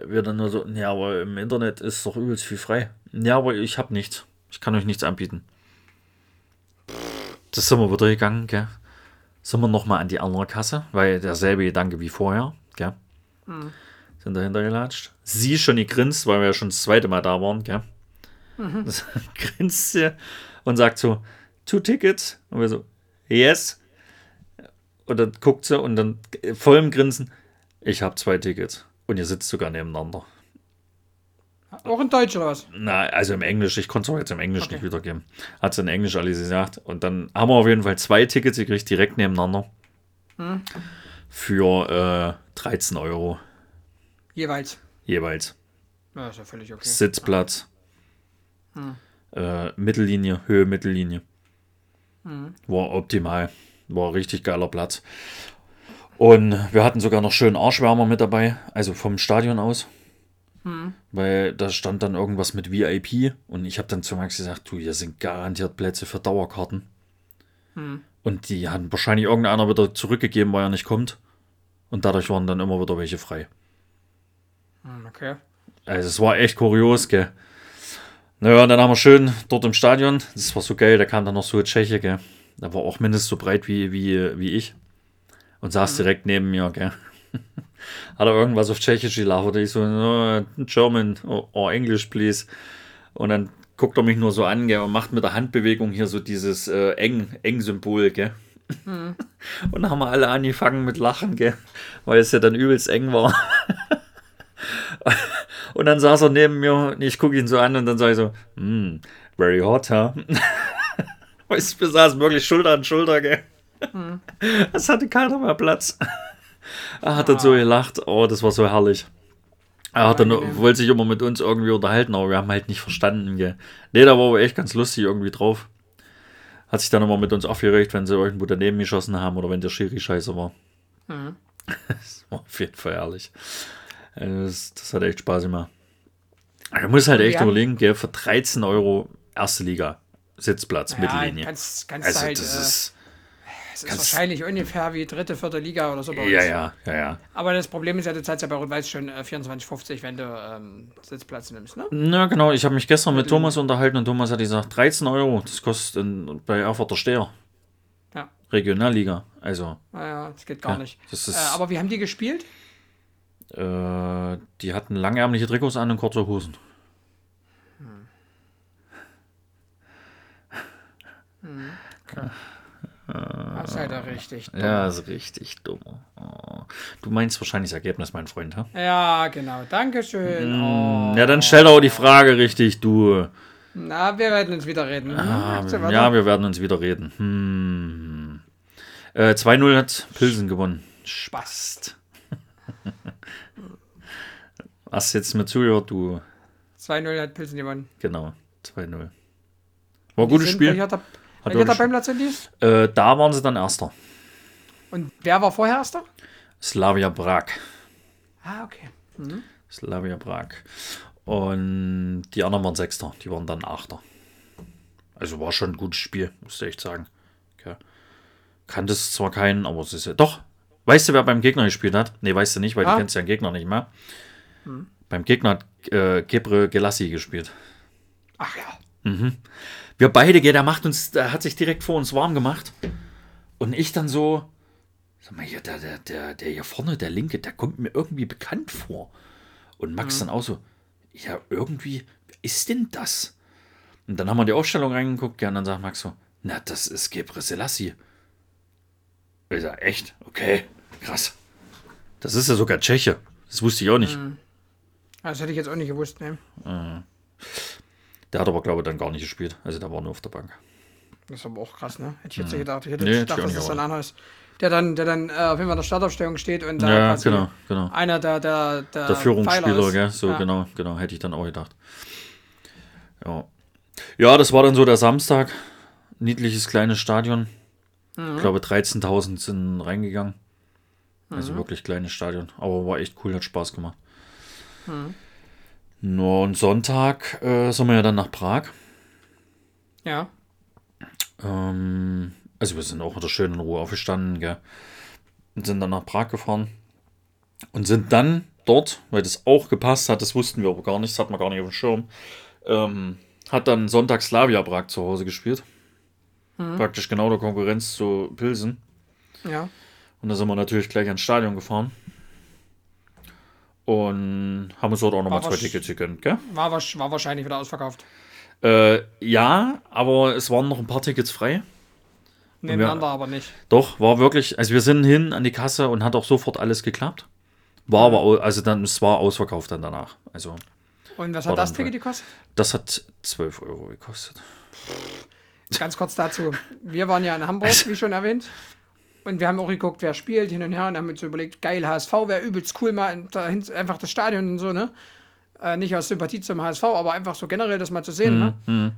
[0.05, 2.89] Wir dann nur so, ja, aber im Internet ist doch übelst viel frei.
[3.13, 4.25] Ja, aber ich hab nichts.
[4.49, 5.43] Ich kann euch nichts anbieten.
[7.51, 8.67] Das sind wir wieder gegangen, gell?
[9.41, 12.93] Sind wir nochmal an die andere Kasse, weil derselbe Gedanke wie vorher, gell?
[13.45, 13.71] Mhm.
[14.19, 15.11] Sind dahinter gelatscht.
[15.23, 17.81] Sie schon gegrinst, weil wir ja schon das zweite Mal da waren, gell?
[18.57, 18.85] Mhm.
[18.85, 20.13] Das grinst sie
[20.63, 21.23] und sagt so,
[21.65, 22.39] two Tickets.
[22.49, 22.85] Und wir so,
[23.27, 23.79] yes.
[25.05, 26.19] Und dann guckt sie und dann
[26.53, 27.31] voll im Grinsen,
[27.81, 28.85] ich habe zwei Tickets.
[29.07, 30.25] Und ihr sitzt sogar nebeneinander.
[31.83, 32.67] Auch in Deutsch oder was?
[32.73, 33.77] Na, also im Englisch.
[33.77, 34.75] Ich konnte es auch jetzt im Englisch okay.
[34.75, 35.23] nicht wiedergeben.
[35.61, 36.77] Hat sie in Englisch alles gesagt.
[36.77, 39.69] Und dann haben wir auf jeden Fall zwei Tickets gekriegt, direkt nebeneinander.
[40.37, 40.61] Hm.
[41.29, 43.39] Für äh, 13 Euro.
[44.33, 44.79] Jeweils.
[45.05, 45.55] Jeweils.
[46.15, 46.87] Ja, ist ja völlig okay.
[46.87, 47.67] Sitzplatz.
[48.73, 48.95] Hm.
[49.31, 51.21] Äh, Mittellinie, Höhe Mittellinie.
[52.23, 52.53] Hm.
[52.67, 53.49] War optimal.
[53.87, 55.01] War richtig geiler Platz.
[56.17, 59.87] Und wir hatten sogar noch schön Arschwärmer mit dabei, also vom Stadion aus.
[60.63, 60.93] Hm.
[61.11, 64.77] Weil da stand dann irgendwas mit VIP und ich habe dann zu Max gesagt, du,
[64.77, 66.83] hier sind garantiert Plätze für Dauerkarten.
[67.73, 68.01] Hm.
[68.23, 71.17] Und die haben wahrscheinlich irgendeiner wieder zurückgegeben, weil er nicht kommt.
[71.89, 73.47] Und dadurch waren dann immer wieder welche frei.
[74.83, 75.35] Hm, okay.
[75.85, 77.31] Also es war echt kurios, gell.
[78.43, 81.25] Naja, und dann haben wir schön dort im Stadion, das war so geil, da kam
[81.25, 82.17] dann noch so ein Tscheche, gell.
[82.59, 84.73] Der war auch mindestens so breit wie, wie, wie ich.
[85.59, 85.97] Und saß mhm.
[85.97, 86.91] direkt neben mir, gell.
[88.17, 89.57] Hat er irgendwas auf Tschechisch gelabert.
[89.57, 92.47] Ich so, no, German or, or English, please.
[93.13, 96.07] Und dann guckt er mich nur so an, gell, und macht mit der Handbewegung hier
[96.07, 98.31] so dieses äh, eng, eng Symbol, gell.
[98.85, 99.15] Mhm.
[99.71, 101.53] Und dann haben wir alle angefangen mit Lachen, gell,
[102.05, 103.35] weil es ja dann übelst eng war.
[105.73, 108.11] und dann saß er neben mir und ich gucke ihn so an und dann sage
[108.11, 109.01] ich so, mm,
[109.37, 110.13] very hot, huh?
[111.47, 113.43] wir saßen wirklich Schulter an Schulter, gell.
[113.93, 114.21] Mhm.
[114.73, 115.97] Es hatte keiner mehr Platz.
[117.01, 117.99] Er hat dann so gelacht.
[118.05, 119.05] Oh, das war so herrlich.
[119.93, 122.79] Er hat dann, wollte sich immer mit uns irgendwie unterhalten, aber wir haben halt nicht
[122.79, 123.35] verstanden.
[123.35, 123.57] Gell.
[123.91, 125.67] Nee, da war aber echt ganz lustig irgendwie drauf.
[126.69, 129.59] Hat sich dann immer mit uns aufgeregt, wenn sie irgendwo daneben geschossen haben oder wenn
[129.59, 130.53] der Schiri scheiße war.
[131.07, 131.35] Mhm.
[131.87, 133.31] Das war auf jeden Fall herrlich.
[134.15, 135.69] Also das, das hat echt Spaß gemacht.
[136.81, 137.43] Du musst halt echt ja.
[137.43, 139.99] überlegen, gell, für 13 Euro erste Liga
[140.37, 141.45] Sitzplatz, ja, Mittellinie.
[141.45, 142.95] Ganz, ganz also halt, das äh, ist
[143.71, 146.31] das ist wahrscheinlich ungefähr wie dritte, vierte Liga oder so bei uns.
[146.31, 147.19] Ja, ja, ja, ja.
[147.33, 150.23] Aber das Problem ist ja, du zahlst ja bei Rot-Weiß schon äh, 24,50, wenn du
[150.23, 151.85] ähm, Sitzplatz nimmst, ne?
[151.91, 152.51] Na, genau.
[152.51, 156.03] Ich habe mich gestern mit Thomas unterhalten und Thomas hat gesagt, 13 Euro, das kostet
[156.03, 157.29] in, bei Erfurter Steher.
[158.13, 158.29] Ja.
[158.51, 159.77] Regionalliga, also.
[159.91, 160.99] Naja, das geht gar ja, nicht.
[161.11, 162.45] Äh, aber wie haben die gespielt?
[163.53, 166.55] Äh, die hatten langärmliche Trikots an und kurze Hosen.
[167.79, 168.07] Hm.
[171.41, 171.69] Hm.
[172.15, 172.31] Ja.
[173.61, 174.61] Das ist halt richtig dumm.
[174.61, 175.79] Ja, ist richtig dumm.
[176.15, 176.61] Oh.
[177.01, 178.67] Du meinst wahrscheinlich das Ergebnis, mein Freund, ha?
[178.73, 179.63] Ja, genau.
[179.69, 180.59] Dankeschön.
[180.59, 181.17] Mm, oh.
[181.17, 183.27] Ja, dann stell doch die Frage richtig, du.
[183.73, 185.17] Na, wir werden uns wieder reden.
[185.17, 187.11] Ah, hm, ja, wir werden uns wieder reden.
[187.17, 188.39] Hm.
[189.13, 190.83] Äh, 2-0 hat Pilsen gewonnen.
[191.03, 191.95] Spaß.
[194.91, 196.19] Hast jetzt mir zugehört, du.
[196.79, 197.89] 2-0 hat Pilsen gewonnen.
[197.99, 198.33] Genau,
[198.65, 198.91] 2-0.
[198.91, 199.09] War
[200.25, 200.69] ein gutes sind- Spiel.
[200.69, 201.01] Welcher, Tab
[201.45, 202.65] Hat welcher Tabellenplatz sind die?
[202.65, 203.91] Äh, da waren sie dann Erster.
[204.91, 206.03] Und wer war vorher Erster?
[206.61, 207.45] Slavia Prag.
[208.43, 208.89] Ah, okay.
[209.71, 210.49] Slavia Prag.
[211.25, 213.13] Und die anderen waren Sechster.
[213.23, 213.99] Die waren dann Achter.
[215.15, 217.05] Also war schon ein gutes Spiel, muss ich echt sagen.
[217.59, 217.75] Okay.
[218.67, 220.13] Kannte es zwar keinen, aber es ist ja.
[220.13, 220.41] Doch!
[220.85, 222.11] Weißt du, wer beim Gegner gespielt hat?
[222.21, 222.93] Nee, weißt du nicht, weil Ah.
[222.93, 223.87] du kennst ja den Gegner nicht mehr.
[225.09, 227.51] Beim Gegner hat äh, Gebre Gelassi gespielt.
[228.37, 228.79] Ach ja.
[229.97, 232.73] Wir beide, der macht uns, der hat sich direkt vor uns warm gemacht.
[233.57, 234.49] Und ich dann so,
[235.19, 238.25] sag mal, hier, der, der, der, der hier vorne, der Linke, der kommt mir irgendwie
[238.25, 239.11] bekannt vor.
[239.77, 240.59] Und Max dann auch so,
[241.13, 243.37] ja, irgendwie, wer ist denn das?
[244.07, 246.87] Und dann haben wir die Aufstellung reingeguckt, ja, und dann sagt Max so, na, das
[246.87, 247.93] ist Gebre Selassie.
[249.49, 250.15] Ich sag, echt?
[250.21, 250.65] Okay,
[251.01, 251.35] krass.
[252.19, 253.19] Das ist ja sogar Tscheche.
[253.47, 254.17] Das wusste ich auch nicht.
[255.23, 256.37] Das hätte ich jetzt auch nicht gewusst, ne?
[256.65, 259.57] Der hat aber, glaube ich, dann gar nicht gespielt.
[259.63, 260.51] Also der war nur auf der Bank.
[261.27, 262.15] Das ist aber auch krass, ne?
[262.23, 262.85] Hätte ich jetzt nicht gedacht.
[262.85, 264.15] Ich hätte Nee, gedacht, dass das dann einer ist.
[264.59, 267.15] Der dann, der dann äh, auf jeden Fall in der Startaufstellung steht und da Ja,
[267.15, 267.89] genau, genau.
[267.91, 270.09] einer der, der, der, der Führungsspieler, gell?
[270.11, 270.37] So, ja.
[270.37, 271.75] genau, genau, hätte ich dann auch gedacht.
[273.25, 273.45] Ja.
[274.17, 275.51] Ja, das war dann so der Samstag.
[276.19, 277.47] Niedliches kleines Stadion.
[278.17, 278.35] Mhm.
[278.35, 280.35] Ich glaube, 13.000 sind reingegangen.
[281.31, 282.51] Also wirklich kleines Stadion.
[282.57, 283.97] Aber war echt cool, hat Spaß gemacht.
[284.87, 285.13] Mhm.
[286.01, 288.69] Nur und Sonntag äh, sind wir ja dann nach Prag.
[290.03, 290.29] Ja.
[291.43, 294.57] Ähm, also wir sind auch wieder schön in Ruhe aufgestanden, gell?
[295.55, 296.69] Und sind dann nach Prag gefahren.
[297.71, 301.13] Und sind dann dort, weil das auch gepasst hat, das wussten wir aber gar nicht,
[301.13, 302.07] das hatten wir gar nicht auf dem Schirm,
[302.65, 303.17] ähm,
[303.51, 305.63] hat dann Sonntag Slavia Prag zu Hause gespielt.
[306.77, 308.77] Praktisch genau der Konkurrenz zu Pilsen.
[309.43, 309.67] Ja.
[310.21, 311.91] Und da sind wir natürlich gleich ans Stadion gefahren.
[313.85, 316.37] Und haben uns dort auch nochmal zwei Tickets gegönnt, gell?
[316.53, 318.05] War, war wahrscheinlich wieder ausverkauft.
[318.63, 321.63] Äh, ja, aber es waren noch ein paar Tickets frei.
[322.61, 323.51] Nebeneinander aber nicht.
[323.69, 326.83] Doch, war wirklich, also wir sind hin an die Kasse und hat auch sofort alles
[326.83, 327.27] geklappt.
[327.87, 330.15] War aber, also dann, es war ausverkauft dann danach.
[330.31, 330.55] Also,
[331.17, 332.25] Und was hat das Ticket gekostet?
[332.55, 334.37] das hat 12 Euro gekostet.
[335.79, 336.51] Ganz kurz dazu.
[336.83, 338.45] Wir waren ja in Hamburg, wie schon erwähnt.
[339.23, 341.87] Und wir haben auch geguckt, wer spielt hin und her und haben uns überlegt, geil,
[341.87, 344.91] HSV wäre übelst cool, mal dahin, einfach das Stadion und so, ne?
[345.61, 348.93] Äh, nicht aus Sympathie zum HSV, aber einfach so generell das mal zu sehen, ne?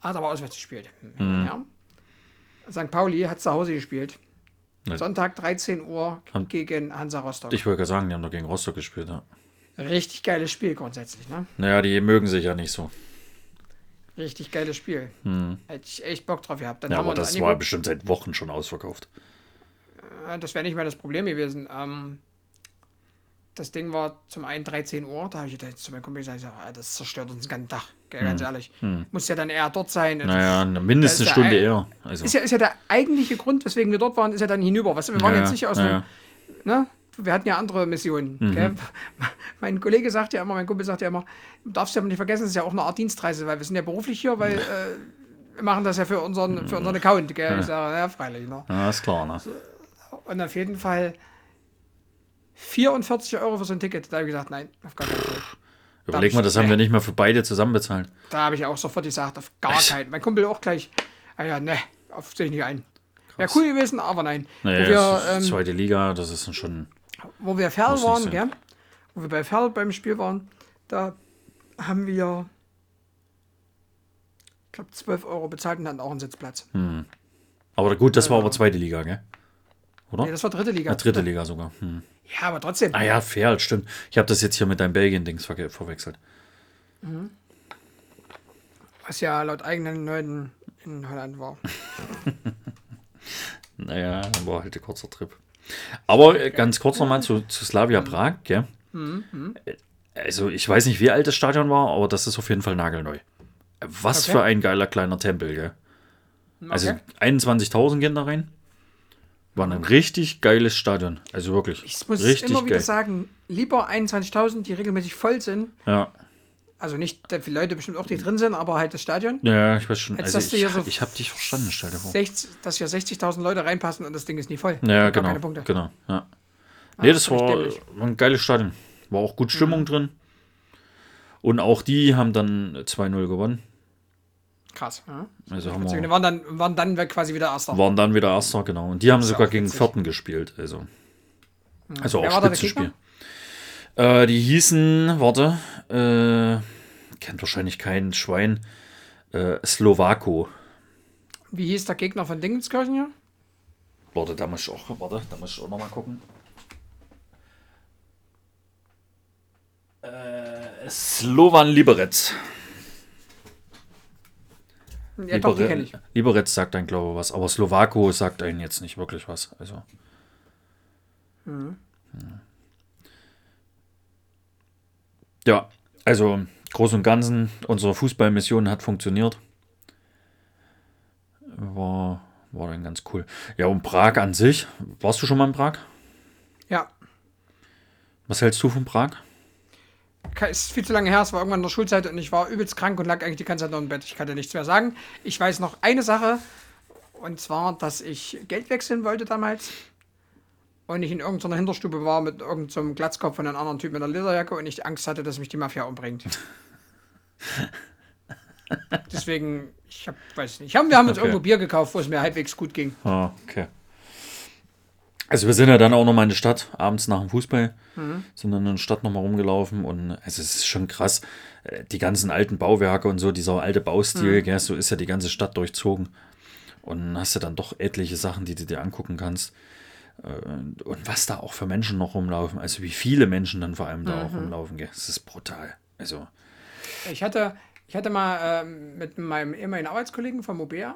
[0.00, 0.90] Hat aber auswärts gespielt.
[1.18, 1.64] Ja.
[2.70, 2.90] St.
[2.90, 4.18] Pauli hat zu Hause gespielt.
[4.86, 4.96] Ne.
[4.96, 7.52] Sonntag 13 Uhr gegen Hansa Rostock.
[7.52, 9.08] Ich wollte gerade sagen, die haben doch gegen Rostock gespielt.
[9.08, 9.22] Ja.
[9.78, 11.46] Richtig geiles Spiel grundsätzlich, ne?
[11.58, 12.90] Naja, die mögen sich ja nicht so.
[14.20, 15.10] Richtig geiles Spiel.
[15.66, 16.84] Hätte ich echt Bock drauf gehabt.
[16.84, 16.94] Dann Hm.
[16.96, 19.08] Ja, aber das war bestimmt seit Wochen schon ausverkauft.
[20.40, 21.68] Das wäre nicht mehr das Problem gewesen.
[21.74, 22.18] Ähm,
[23.54, 26.44] das Ding war zum einen 13 Uhr, da habe ich jetzt zu meinem Kumpel gesagt,
[26.44, 28.70] ah, das zerstört uns den ganzen Tag, ganz ehrlich.
[29.10, 30.20] Muss ja dann eher dort sein.
[30.20, 30.26] Hm.
[30.28, 31.88] Naja, mindestens eine Stunde eher.
[32.04, 34.62] Also, Ist ja, ist ja der eigentliche Grund, weswegen wir dort waren, ist ja dann
[34.62, 34.94] hinüber.
[34.94, 36.04] Weißt du, wir waren Ja, jetzt nicht aus ja, dem,
[36.64, 36.80] ja.
[36.80, 36.86] ne?
[37.16, 38.38] Wir hatten ja andere Missionen.
[38.38, 38.74] Gell?
[39.60, 41.24] Mein Kollege sagt ja immer, mein Kumpel sagt ja immer,
[41.64, 43.76] du darfst ja nicht vergessen, es ist ja auch eine Art Dienstreise, weil wir sind
[43.76, 47.34] ja beruflich hier, weil äh, wir machen das ja für unseren, für unseren Account.
[47.34, 47.60] Gell?
[47.60, 48.48] Ich sage, ja, freilich.
[48.48, 48.64] Ne?
[48.68, 49.38] ja, ist klar, ne?
[50.24, 51.14] Und auf jeden Fall
[52.54, 54.12] 44 Euro für so ein Ticket.
[54.12, 55.42] Da habe ich gesagt, nein, auf gar keinen Fall.
[56.06, 58.08] Überleg mal, das haben wir nicht mal für beide zusammen bezahlt.
[58.30, 60.10] Da habe ich auch sofort gesagt, auf gar keinen.
[60.10, 60.90] Mein Kumpel auch gleich,
[61.36, 61.76] ah ja, ne,
[62.10, 62.84] auf sehe ich nicht ein.
[63.36, 64.46] Wäre cool gewesen, aber nein.
[64.62, 66.88] Naja, wir, das ist ähm, zweite Liga, das ist schon.
[67.38, 68.50] Wo wir Ferl waren, gell?
[69.14, 70.48] wo wir bei Ferl beim Spiel waren,
[70.88, 71.14] da
[71.78, 72.46] haben wir,
[74.66, 76.66] ich glaube, 12 Euro bezahlt und hatten auch einen Sitzplatz.
[77.76, 79.22] Aber gut, das war aber zweite Liga, gell?
[80.12, 80.24] Oder?
[80.24, 80.90] Nee, das war dritte Liga.
[80.90, 81.70] Ja, dritte Liga sogar.
[81.80, 82.02] Hm.
[82.40, 82.94] Ja, aber trotzdem.
[82.94, 83.88] Ah ja, fair, stimmt.
[84.10, 86.18] Ich habe das jetzt hier mit deinem Belgien-Dings verge- verwechselt.
[89.06, 90.52] Was ja laut eigenen Leuten
[90.84, 91.56] in Holland war.
[93.76, 95.34] Naja, war halt ein kurzer Trip.
[96.06, 98.66] Aber ganz kurz nochmal zu, zu Slavia Prag, gell?
[98.94, 99.74] Äh,
[100.26, 102.76] Also, ich weiß nicht, wie alt das Stadion war, aber das ist auf jeden Fall
[102.76, 103.18] nagelneu.
[103.80, 104.32] Was Okay.
[104.32, 105.72] für ein geiler kleiner Tempel, gell?
[106.68, 107.00] Also, Okay.
[107.20, 108.48] 21.000 gehen da rein.
[109.54, 111.18] War ein richtig geiles Stadion.
[111.32, 111.82] Also wirklich.
[111.84, 112.84] Ich muss richtig immer wieder geil.
[112.84, 116.12] sagen, lieber 21.000, die regelmäßig voll sind, Ja,
[116.80, 119.38] Also nicht viele Leute bestimmt auch, die drin sind, aber halt das Stadion.
[119.42, 120.18] Ja, ich weiß schon.
[120.18, 122.10] Also ich, so ich habe dich verstanden, stell dir vor.
[122.10, 124.78] 60, dass hier 60.000 Leute reinpassen und das Ding ist nie voll.
[124.82, 125.28] Ja, genau.
[125.28, 125.62] Keine Punkte.
[125.62, 126.26] Genau, ja.
[127.02, 128.72] Nee, das das war, war ein geiles Stadion.
[129.10, 130.08] War auch gut Stimmung drin.
[131.42, 133.62] Und auch die haben dann 2-0 gewonnen.
[134.74, 135.02] Krass.
[135.06, 135.26] Ja.
[135.50, 137.76] Also haben wir, waren dann, waren dann quasi wieder Erster.
[137.76, 138.90] waren dann wieder Erster, genau.
[138.90, 139.78] Und die haben sogar gegen witzig.
[139.78, 140.54] Vierten gespielt.
[140.56, 140.86] Also,
[142.00, 142.92] also Wer auch Spitzenspiel.
[143.96, 145.58] Äh, die hießen, warte,
[145.90, 146.60] äh,
[147.20, 148.60] kennt wahrscheinlich kein Schwein,
[149.32, 150.48] äh, Slowako.
[151.50, 153.10] Wie hieß der Gegner von Dingenskirchen hier?
[154.14, 156.20] Warte, da muss ich auch, warte, da muss ich auch nochmal gucken.
[160.02, 162.34] Äh, Slovan Liberec.
[165.26, 165.92] Ja, doch, die kenne ich.
[166.14, 169.50] Liberec sagt ein glaube was, aber Slowako sagt einen jetzt nicht wirklich was.
[169.58, 169.82] Also.
[171.44, 171.76] Mhm.
[172.12, 172.40] Hm.
[175.46, 175.68] Ja,
[176.10, 176.40] also
[176.72, 179.38] groß und ganzen, unsere Fußballmission hat funktioniert.
[181.40, 183.24] War, war dann ganz cool.
[183.56, 184.66] Ja, und Prag an sich,
[184.98, 185.78] warst du schon mal in Prag?
[186.68, 186.90] Ja.
[188.26, 189.10] Was hältst du von Prag?
[190.50, 192.76] Ist viel zu lange her, es war irgendwann in der Schulzeit und ich war übelst
[192.76, 194.02] krank und lag eigentlich die ganze Zeit noch im Bett.
[194.02, 194.96] Ich kann dir nichts mehr sagen.
[195.22, 196.40] Ich weiß noch eine Sache,
[197.12, 199.70] und zwar, dass ich Geld wechseln wollte damals.
[200.90, 204.02] Und ich in irgendeiner Hinterstube war mit irgendeinem so Glatzkopf von einem anderen Typ mit
[204.02, 206.24] einer Lederjacke und ich Angst hatte, dass mich die Mafia umbringt.
[209.12, 210.74] Deswegen, ich hab, weiß nicht.
[210.74, 211.28] Wir haben uns Okay.
[211.28, 212.96] irgendwo Bier gekauft, wo es mir halbwegs gut ging.
[213.04, 213.68] Ah, okay.
[215.28, 217.72] Also wir sind ja dann auch nochmal in der Stadt, abends nach dem Fußball,
[218.34, 221.20] sind dann in der Stadt nochmal rumgelaufen und also es ist schon krass,
[221.62, 225.06] äh, die ganzen alten Bauwerke und so, dieser alte Baustil, gell, so ist ja die
[225.06, 226.08] ganze Stadt durchzogen.
[226.82, 229.52] Und dann hast du dann doch etliche Sachen, die du dir angucken kannst.
[230.22, 233.86] Äh, Und was da auch für Menschen noch rumlaufen, also wie viele Menschen dann vor
[233.86, 235.76] allem da auch rumlaufen, gell, das ist brutal.
[235.98, 236.26] Also,
[237.10, 237.56] Ich hatte,
[237.88, 240.94] ich hatte mal ähm, mit meinem ehemaligen Arbeitskollegen vom Mobea,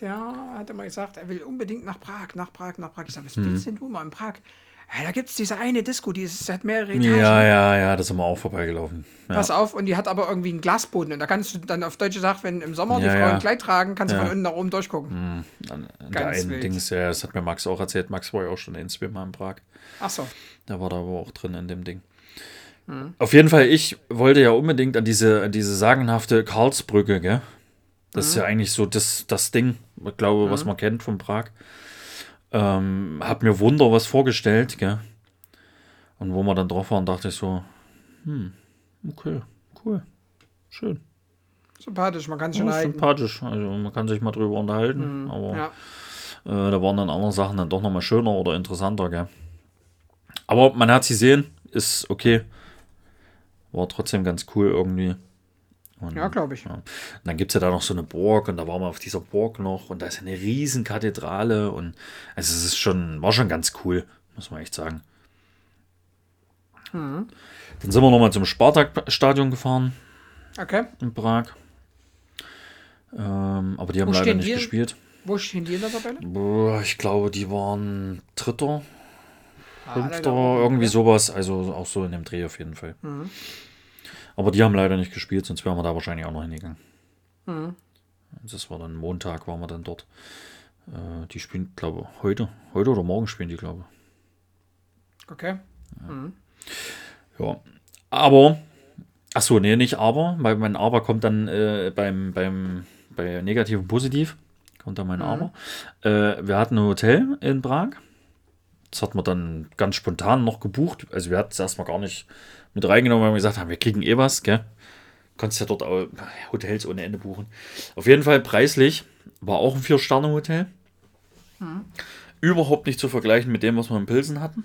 [0.00, 0.16] der
[0.58, 3.04] hat immer gesagt, er will unbedingt nach Prag, nach Prag, nach Prag.
[3.08, 3.44] Ich sage, was Mhm.
[3.46, 4.34] willst denn du mal in Prag?
[5.04, 7.16] Da gibt es diese eine Disco, die ist, hat mehrere Etagen.
[7.18, 9.04] ja, ja, ja, da sind wir auch vorbeigelaufen.
[9.28, 9.34] Ja.
[9.34, 11.12] Pass auf, und die hat aber irgendwie einen Glasboden.
[11.12, 13.34] Und da kannst du dann auf deutsche Sache, wenn im Sommer die Ja, Frauen ja.
[13.34, 14.16] ein Kleid tragen, kannst du.
[14.18, 14.22] Mhm.
[14.22, 15.10] von unten nach oben durchgucken.
[15.12, 16.62] An, an der Ganz einen wild.
[16.62, 18.10] Dings, ja, das hat mir Max auch erzählt.
[18.10, 19.56] Max war ja auch schon in zweimal in Prag.
[20.00, 20.26] Ach so.
[20.68, 22.00] Der war da aber auch drin in dem Ding.
[22.86, 23.14] Hm.
[23.18, 27.42] Auf jeden Fall, ich wollte ja unbedingt an diese, an diese sagenhafte Karlsbrücke, gell?
[28.12, 28.42] Das ist Hm.
[28.42, 31.46] ja eigentlich so das, das Ding, ich glaube, was man kennt von Prag.
[32.52, 34.98] Ähm, hab mir Wunder was vorgestellt, gell?
[36.18, 37.62] Und wo wir dann drauf waren, dachte ich so,
[38.24, 38.52] hm,
[39.08, 39.42] okay,
[39.84, 40.02] cool,
[40.70, 41.00] schön.
[41.78, 43.42] Sympathisch, man kann schon Ja, sympathisch.
[43.42, 45.56] Also man kann sich mal drüber unterhalten, aber Hm.
[45.58, 45.66] Ja.
[46.44, 49.28] äh, da waren dann andere Sachen dann doch nochmal schöner oder interessanter, gell?
[50.46, 52.42] Aber man hat sie sehen, ist okay.
[53.72, 55.16] War trotzdem ganz cool irgendwie.
[55.98, 56.64] Und, ja, glaube ich.
[56.64, 56.74] ja.
[56.74, 56.82] Und
[57.24, 59.20] dann gibt es ja da noch so eine Burg und da waren wir auf dieser
[59.20, 61.94] Burg noch und da ist eine riesen Kathedrale und
[62.34, 65.00] also es ist schon, war schon ganz cool, muss man echt sagen.
[66.92, 67.28] Mhm.
[67.80, 69.92] Dann sind wir nochmal zum Spartak-Stadion gefahren
[70.60, 70.84] Okay.
[71.00, 71.46] in Prag.
[73.16, 74.52] Ähm, aber die haben Wo leider nicht die?
[74.54, 74.96] gespielt.
[75.24, 76.18] Wo stehen die in der Tabelle?
[76.22, 78.82] Boah, ich glaube, die waren Dritter,
[79.88, 81.30] Ah, Fünfter, irgendwie sowas.
[81.30, 82.94] Also auch so in dem Dreh auf jeden Fall.
[84.36, 86.76] Aber die haben leider nicht gespielt, sonst wären wir da wahrscheinlich auch noch hingegangen.
[88.42, 90.06] Das war dann Montag, waren wir dann dort.
[90.88, 92.48] Äh, die spielen, glaube ich, heute.
[92.74, 93.84] Heute oder morgen spielen die, glaube
[95.30, 95.56] Okay.
[95.96, 97.44] ich.
[97.44, 97.60] Ja.
[98.10, 98.58] Aber,
[99.34, 103.80] ach so, nee, nicht aber, weil mein Aber kommt dann äh, beim, beim, bei negativ
[103.80, 104.36] und positiv.
[104.82, 105.52] Kommt dann mein Aber.
[106.02, 107.90] Äh, wir hatten ein Hotel in Prag.
[108.90, 111.06] Das hat man dann ganz spontan noch gebucht.
[111.10, 112.26] Also wir hatten es erstmal gar nicht
[112.76, 114.64] mit reingenommen, weil wir gesagt haben, wir kriegen eh was, gell?
[115.38, 116.06] Konntest ja dort auch
[116.52, 117.46] Hotels ohne Ende buchen.
[117.96, 119.04] Auf jeden Fall preislich
[119.40, 120.66] war auch ein Vier-Sterne-Hotel.
[122.40, 124.64] Überhaupt nicht zu vergleichen mit dem, was wir in Pilsen hatten.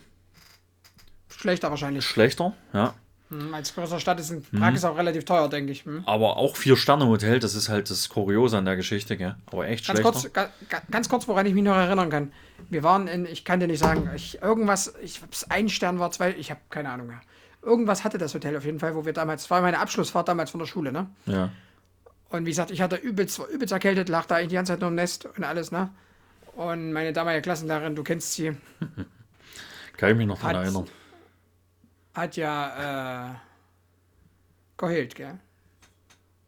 [1.30, 2.06] Schlechter wahrscheinlich.
[2.06, 2.94] Schlechter, ja.
[3.30, 4.60] Hm, Als größere Stadt ist in Mhm.
[4.60, 5.86] Prag ist auch relativ teuer, denke ich.
[5.86, 6.04] Hm.
[6.06, 9.36] Aber auch Vier-Sterne-Hotel, das ist halt das Kuriose an der Geschichte, gell?
[9.46, 10.12] Aber echt Ganz schlechter.
[10.22, 12.34] kurz, ga, ga, ganz kurz, woran ich mich noch erinnern kann.
[12.70, 16.12] Wir waren in, ich kann dir nicht sagen, ich, irgendwas, ich hab's ein Stern war
[16.12, 17.22] zwei, ich habe keine Ahnung mehr.
[17.64, 20.60] Irgendwas hatte das Hotel auf jeden Fall, wo wir damals, war meine Abschlussfahrt damals von
[20.60, 21.10] der Schule, ne?
[21.28, 21.50] Ja.
[22.30, 24.80] Und wie gesagt, ich hatte übelst, war übelst erkältet, lag da eigentlich die ganze Zeit
[24.80, 25.90] nur im Nest und alles, ne?
[26.56, 28.56] Und meine damalige Klassenlehrerin, du kennst sie,
[29.98, 30.88] Kann ich mich noch dran Hat- erinnern.
[32.16, 33.36] hat ja äh,
[34.78, 35.38] geheult, gell?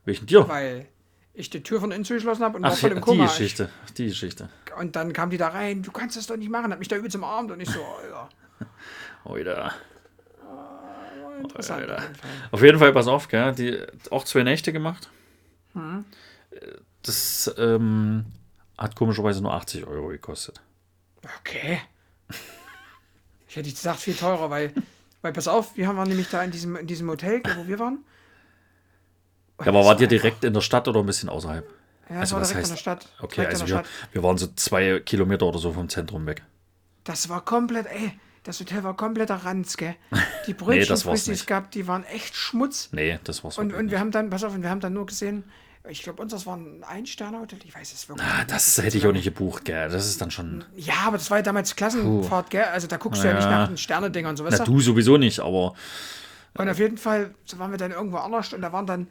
[0.06, 0.48] Welchen dir?
[0.50, 0.88] Weil
[1.34, 3.24] ich die Tür von innen zugeschlossen habe und war Ach, voll ja, im die Koma.
[3.26, 3.70] Geschichte.
[3.98, 4.50] Die Geschichte.
[4.80, 6.96] Und dann kam die da rein, du kannst das doch nicht machen, hat mich da
[6.96, 8.30] übelst umarmt und ich so, Alter.
[9.26, 9.74] Oida.
[11.40, 11.82] Interessant.
[11.90, 11.96] Alter.
[11.98, 12.30] auf jeden Fall.
[12.52, 13.54] Auf jeden Fall, pass auf, gell?
[13.56, 13.80] Die
[14.12, 15.10] auch zwei Nächte gemacht.
[17.02, 18.26] Das ähm,
[18.78, 20.62] hat komischerweise nur 80 Euro gekostet.
[21.42, 21.80] Okay.
[23.48, 24.74] Ich hätte gesagt, viel teurer, weil,
[25.22, 28.00] weil pass auf, wir waren nämlich da in diesem, in diesem Hotel, wo wir waren.
[29.62, 31.64] Ja, aber wart ihr direkt in der Stadt oder ein bisschen außerhalb?
[32.10, 33.08] Ja, Also war was direkt in heißt- der Stadt.
[33.20, 33.86] Okay, direkt also wir, Stadt.
[34.12, 36.42] wir waren so zwei Kilometer oder so vom Zentrum weg.
[37.04, 39.96] Das war komplett, ey, das Hotel war kompletter Ranz, gell?
[40.48, 41.48] Die Brötchen, das war's die es nicht.
[41.48, 42.90] gab, die waren echt Schmutz.
[42.92, 44.00] Nee, das war's Und, und wir nicht.
[44.00, 45.44] haben dann, pass auf, und wir haben dann nur gesehen,
[45.90, 48.52] ich glaube, unseres war ein Ein-Sterne-Hotel, ich weiß es wirklich Ah, nicht.
[48.52, 49.90] das ist hätte ich auch nicht gebucht, gell?
[49.90, 50.64] Das ist dann schon.
[50.78, 52.64] Ja, aber das war ja damals Klassenfahrt, gell?
[52.64, 53.50] Also da guckst du ja, nicht Ja.
[53.50, 54.80] nach den Sterne-Dingern und so, weißt Na, du?
[54.80, 55.74] sowieso nicht, aber
[56.58, 59.08] Und auf jeden Fall so waren wir dann irgendwo anders und da waren dann,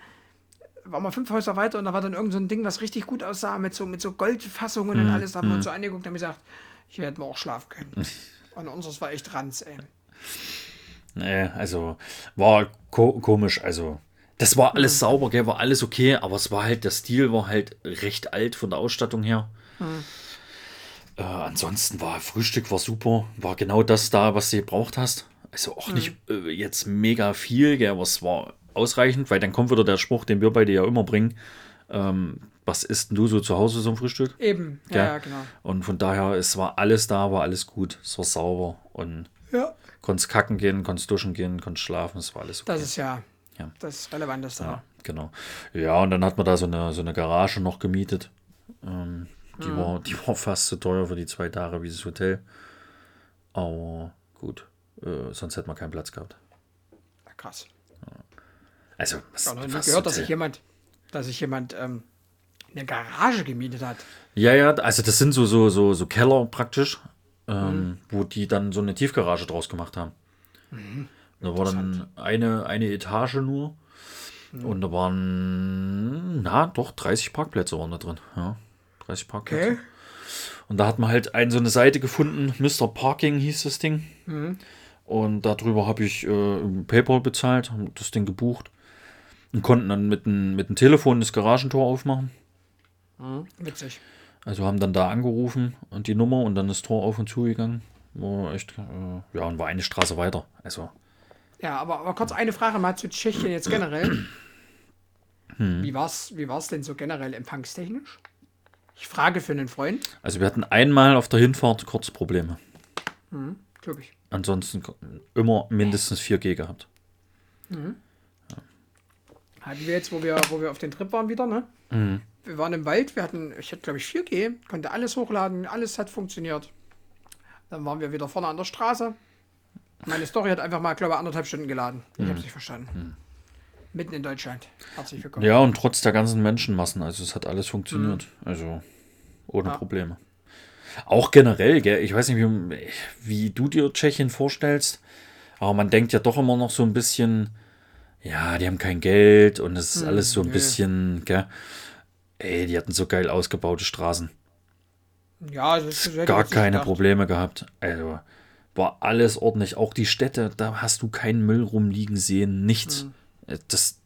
[0.84, 3.04] waren wir fünf Häuser weiter und da war dann irgend so ein Ding, was richtig
[3.06, 5.06] gut aussah, mit so, mit so Goldfassungen Mhm.
[5.08, 5.32] und alles.
[5.32, 6.38] Da haben wir uns so angeguckt und haben gesagt,
[6.88, 7.92] hier hätten wir auch schlafen können.
[8.54, 9.76] Und unseres war echt Ranz, ey.
[11.14, 11.96] nee, also
[12.36, 13.62] war ko komisch.
[13.62, 14.00] Also,
[14.38, 15.46] das war alles sauber, gell?
[15.46, 18.78] War alles okay, aber es war halt, der Stil war halt recht alt von der
[18.78, 19.48] Ausstattung her.
[21.16, 25.26] Äh, ansonsten war Frühstück war super, war genau das da, was du gebraucht hast.
[25.50, 29.70] Also auch nicht äh, jetzt mega viel, gell, aber es war ausreichend, weil dann kommt
[29.70, 31.36] wieder der Spruch, den wir beide ja immer bringen.
[31.90, 34.34] Ähm, was isst denn du so zu Hause zum Frühstück?
[34.38, 35.44] Eben, ja, ja, genau.
[35.62, 39.74] Und von daher, es war alles da, war alles gut, es war sauber und Ja.
[40.00, 42.72] konntest kacken gehen, konntest duschen gehen, konntest schlafen, es war alles okay.
[42.72, 43.22] Das ist ja,
[43.58, 43.70] Ja.
[43.80, 44.64] das Relevanteste.
[44.64, 45.30] Ja, genau.
[45.72, 48.30] Ja, und dann hat man da so eine, so eine Garage noch gemietet.
[48.84, 49.26] Ähm,
[49.62, 49.76] die, Mhm.
[49.76, 52.42] war, die war fast so teuer für die zwei Tage wie das Hotel.
[53.52, 54.66] Aber gut,
[55.02, 56.36] äh, sonst hätte man keinen Platz gehabt.
[57.36, 57.66] Krass.
[58.98, 60.60] Also, was, Ich habe noch nie gehört, dass sich jemand,
[61.10, 62.04] dass sich jemand ähm,
[62.74, 63.96] eine Garage gemietet hat.
[64.34, 66.98] Ja, ja, also das sind so, so, so, so Keller praktisch,
[67.46, 67.52] Mhm.
[67.54, 70.12] ähm, wo die dann so eine Tiefgarage draus gemacht haben.
[70.70, 71.08] Mhm.
[71.40, 73.74] Da war dann eine, eine Etage nur.
[74.52, 74.64] Mhm.
[74.64, 78.20] Und da waren, na doch, 30 Parkplätze waren da drin.
[78.36, 78.56] Ja,
[79.06, 79.70] 30 Parkplätze.
[79.72, 79.78] Okay.
[80.68, 82.86] Und da hat man halt ein, so eine Seite gefunden, Mr.
[82.94, 84.04] Parking hieß das Ding.
[84.26, 84.56] Mhm.
[85.04, 88.70] Und darüber habe ich äh, PayPal bezahlt, das Ding gebucht.
[89.52, 92.30] Und konnten dann mit dem, mit dem Telefon das Garagentor aufmachen.
[93.58, 94.00] Witzig.
[94.44, 97.82] Also haben dann da angerufen und die Nummer und dann das Tor auf und zugegangen.
[98.14, 100.46] War echt, äh, ja, und war eine Straße weiter.
[100.62, 100.90] Also,
[101.60, 104.26] Ja, aber, aber kurz eine Frage mal zu Tschechien jetzt generell.
[105.56, 105.82] Hm.
[105.82, 108.18] Wie war's, wie war's denn so generell empfangstechnisch?
[108.96, 112.58] Ich frage für einen Freund, also wir hatten einmal auf der Hinfahrt kurz Probleme.
[113.80, 114.12] glaube ich.
[114.30, 114.82] Ansonsten
[115.34, 116.88] immer mindestens 4G gehabt.
[119.60, 121.64] Hatten wir jetzt, wo wir, wo wir auf den Trip waren wieder, ne?
[121.90, 122.22] Mhm.
[122.44, 125.98] Wir waren im Wald, wir hatten, ich hatte glaube ich 4G, konnte alles hochladen, alles
[125.98, 126.70] hat funktioniert.
[127.70, 129.14] Dann waren wir wieder vorne an der Straße.
[130.06, 132.02] Meine Story hat einfach mal, glaube ich, anderthalb Stunden geladen.
[132.18, 133.16] Ich habe es nicht verstanden.
[133.92, 134.66] Mitten in Deutschland.
[134.96, 135.44] Herzlich willkommen.
[135.44, 135.50] Mhm.
[135.50, 138.26] Ja, und trotz der ganzen Menschenmassen, also es hat alles funktioniert.
[138.44, 138.82] Also
[139.46, 139.76] ohne Ja.
[139.76, 140.16] Probleme.
[141.06, 142.88] Auch generell, gell, ich weiß nicht, wie,
[143.22, 145.00] wie du dir Tschechien vorstellst,
[145.58, 147.50] aber man denkt ja doch immer noch so ein bisschen,
[148.22, 151.46] ja, die haben kein Geld und es ist alles so ein bisschen, gell.
[152.42, 154.30] Ey, die hatten so geil ausgebaute Straßen.
[155.50, 156.84] Ja, das ist hätte ich Gar keine gedacht.
[156.84, 157.66] Probleme gehabt.
[157.80, 158.18] Also
[158.74, 159.76] war alles ordentlich.
[159.76, 163.04] Auch die Städte, da hast du keinen Müll rumliegen sehen, nichts.
[163.04, 163.12] Mhm.
[163.54, 163.98] Äh, Das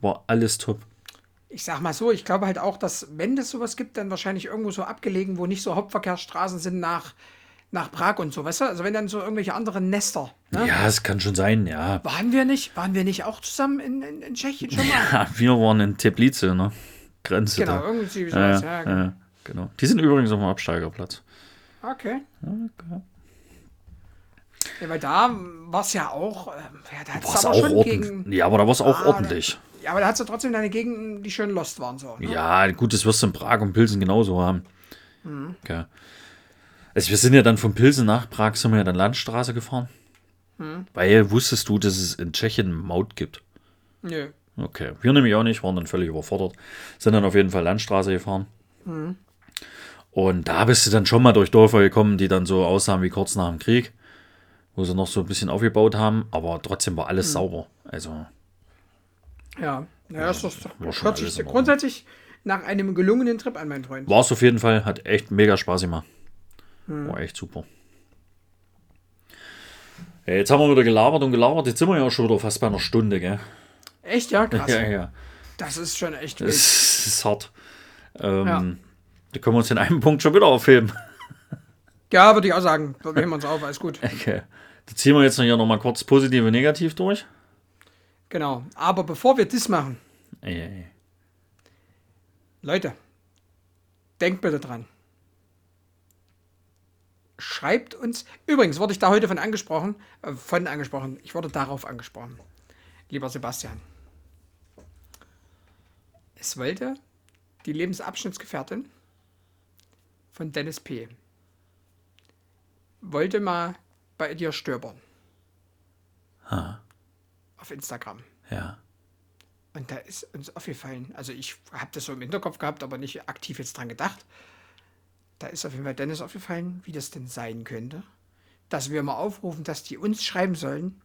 [0.00, 0.80] war alles top.
[1.48, 4.46] Ich sag mal so, ich glaube halt auch, dass wenn es sowas gibt, dann wahrscheinlich
[4.46, 7.14] irgendwo so abgelegen, wo nicht so Hauptverkehrsstraßen sind nach,
[7.70, 8.64] nach Prag und so, weißt du?
[8.66, 10.32] Also wenn dann so irgendwelche anderen Nester.
[10.50, 10.66] Ne?
[10.66, 12.04] Ja, es kann schon sein, ja.
[12.04, 12.76] Waren wir nicht?
[12.76, 14.94] Waren wir nicht auch zusammen in, in, in Tschechien schon mal?
[15.12, 16.72] Ja, wir waren in Teplice, ne?
[17.26, 17.84] Grenze Genau, da.
[17.86, 18.62] irgendwie Ja, sowas.
[18.62, 18.96] ja, Ja, genau.
[19.04, 19.12] ja,
[19.44, 19.70] genau.
[19.80, 21.22] Die sind übrigens auf dem Absteigerplatz.
[21.82, 22.20] Okay.
[24.80, 25.30] Ja, weil da
[25.68, 28.64] war es ja auch, ähm, ja, da hat's aber auch schon gegen, Ja, aber da
[28.64, 29.58] war es auch Ah, ordentlich.
[29.82, 32.16] ja, aber da hat es trotzdem deine Gegenden, die schön lost waren so.
[32.18, 32.30] Ne?
[32.32, 34.64] Ja, gut, das wirst du in Prag und Pilsen genauso haben.
[35.24, 35.54] Mhm.
[35.62, 35.84] Okay.
[36.94, 39.88] Also wir sind ja dann von Pilsen nach Prag, sind wir ja dann Landstraße gefahren.
[40.58, 40.86] Mhm.
[40.94, 43.42] Weil wusstest du, dass es in Tschechien Maut gibt?
[44.02, 44.28] Nö.
[44.58, 46.54] Okay, wir nämlich auch nicht, waren dann völlig überfordert.
[46.98, 48.46] Sind dann auf jeden Fall Landstraße gefahren.
[48.84, 49.16] Mhm.
[50.12, 53.10] Und da bist du dann schon mal durch Dörfer gekommen, die dann so aussahen wie
[53.10, 53.92] kurz nach dem Krieg,
[54.74, 57.10] wo sie noch so ein bisschen aufgebaut haben, aber trotzdem war Mhm.
[57.10, 57.66] alles sauber.
[57.84, 58.24] Also,
[59.60, 62.06] Ja, ja das ist schon hört sich grundsätzlich
[62.44, 64.08] nach einem gelungenen Trip an, mein Freund.
[64.08, 66.06] war es auf jeden Fall, hat echt mega Spaß gemacht.
[66.86, 67.08] Mhm.
[67.08, 67.64] War echt super.
[70.26, 71.66] Ja, jetzt haben wir wieder gelabert und gelabert.
[71.66, 73.38] Jetzt sind wir ja auch schon wieder fast bei einer Stunde, gell?
[74.06, 74.70] Echt, ja, krass.
[74.70, 75.12] Ja, ja.
[75.58, 76.50] Das ist schon echt wild.
[76.50, 77.50] Das ist hart.
[78.18, 78.64] Ähm, Ja.
[79.32, 80.92] Da können wir uns in einem Punkt schon wieder aufheben.
[82.12, 82.94] Ja, würde ich auch sagen.
[83.02, 83.98] Da nehmen wir uns auf, alles gut.
[84.02, 84.42] Okay.
[84.86, 87.26] Da ziehen wir jetzt noch hier nochmal kurz positiv und negativ durch.
[88.28, 88.64] Genau.
[88.76, 89.98] Aber bevor wir das machen,
[90.42, 90.86] Ey, ey.
[92.62, 92.92] Leute,
[94.20, 94.86] denkt bitte dran.
[97.38, 98.24] Schreibt uns.
[98.46, 101.18] Übrigens wurde ich da heute von angesprochen, äh, von angesprochen.
[101.22, 102.38] Ich wurde darauf angesprochen.
[103.10, 103.80] Lieber Sebastian.
[106.56, 106.94] Wollte
[107.66, 108.88] die Lebensabschnittsgefährtin
[110.32, 111.08] von Dennis P.
[113.00, 113.74] wollte mal
[114.18, 115.00] bei dir stöbern.
[117.56, 118.22] Auf Instagram.
[118.50, 118.78] Ja.
[119.72, 123.28] Und da ist uns aufgefallen, also ich habe das so im Hinterkopf gehabt, aber nicht
[123.28, 124.24] aktiv jetzt dran gedacht.
[125.38, 128.02] Da ist auf jeden Fall Dennis aufgefallen, wie das denn sein könnte,
[128.68, 131.00] dass wir mal aufrufen, dass die uns schreiben sollen.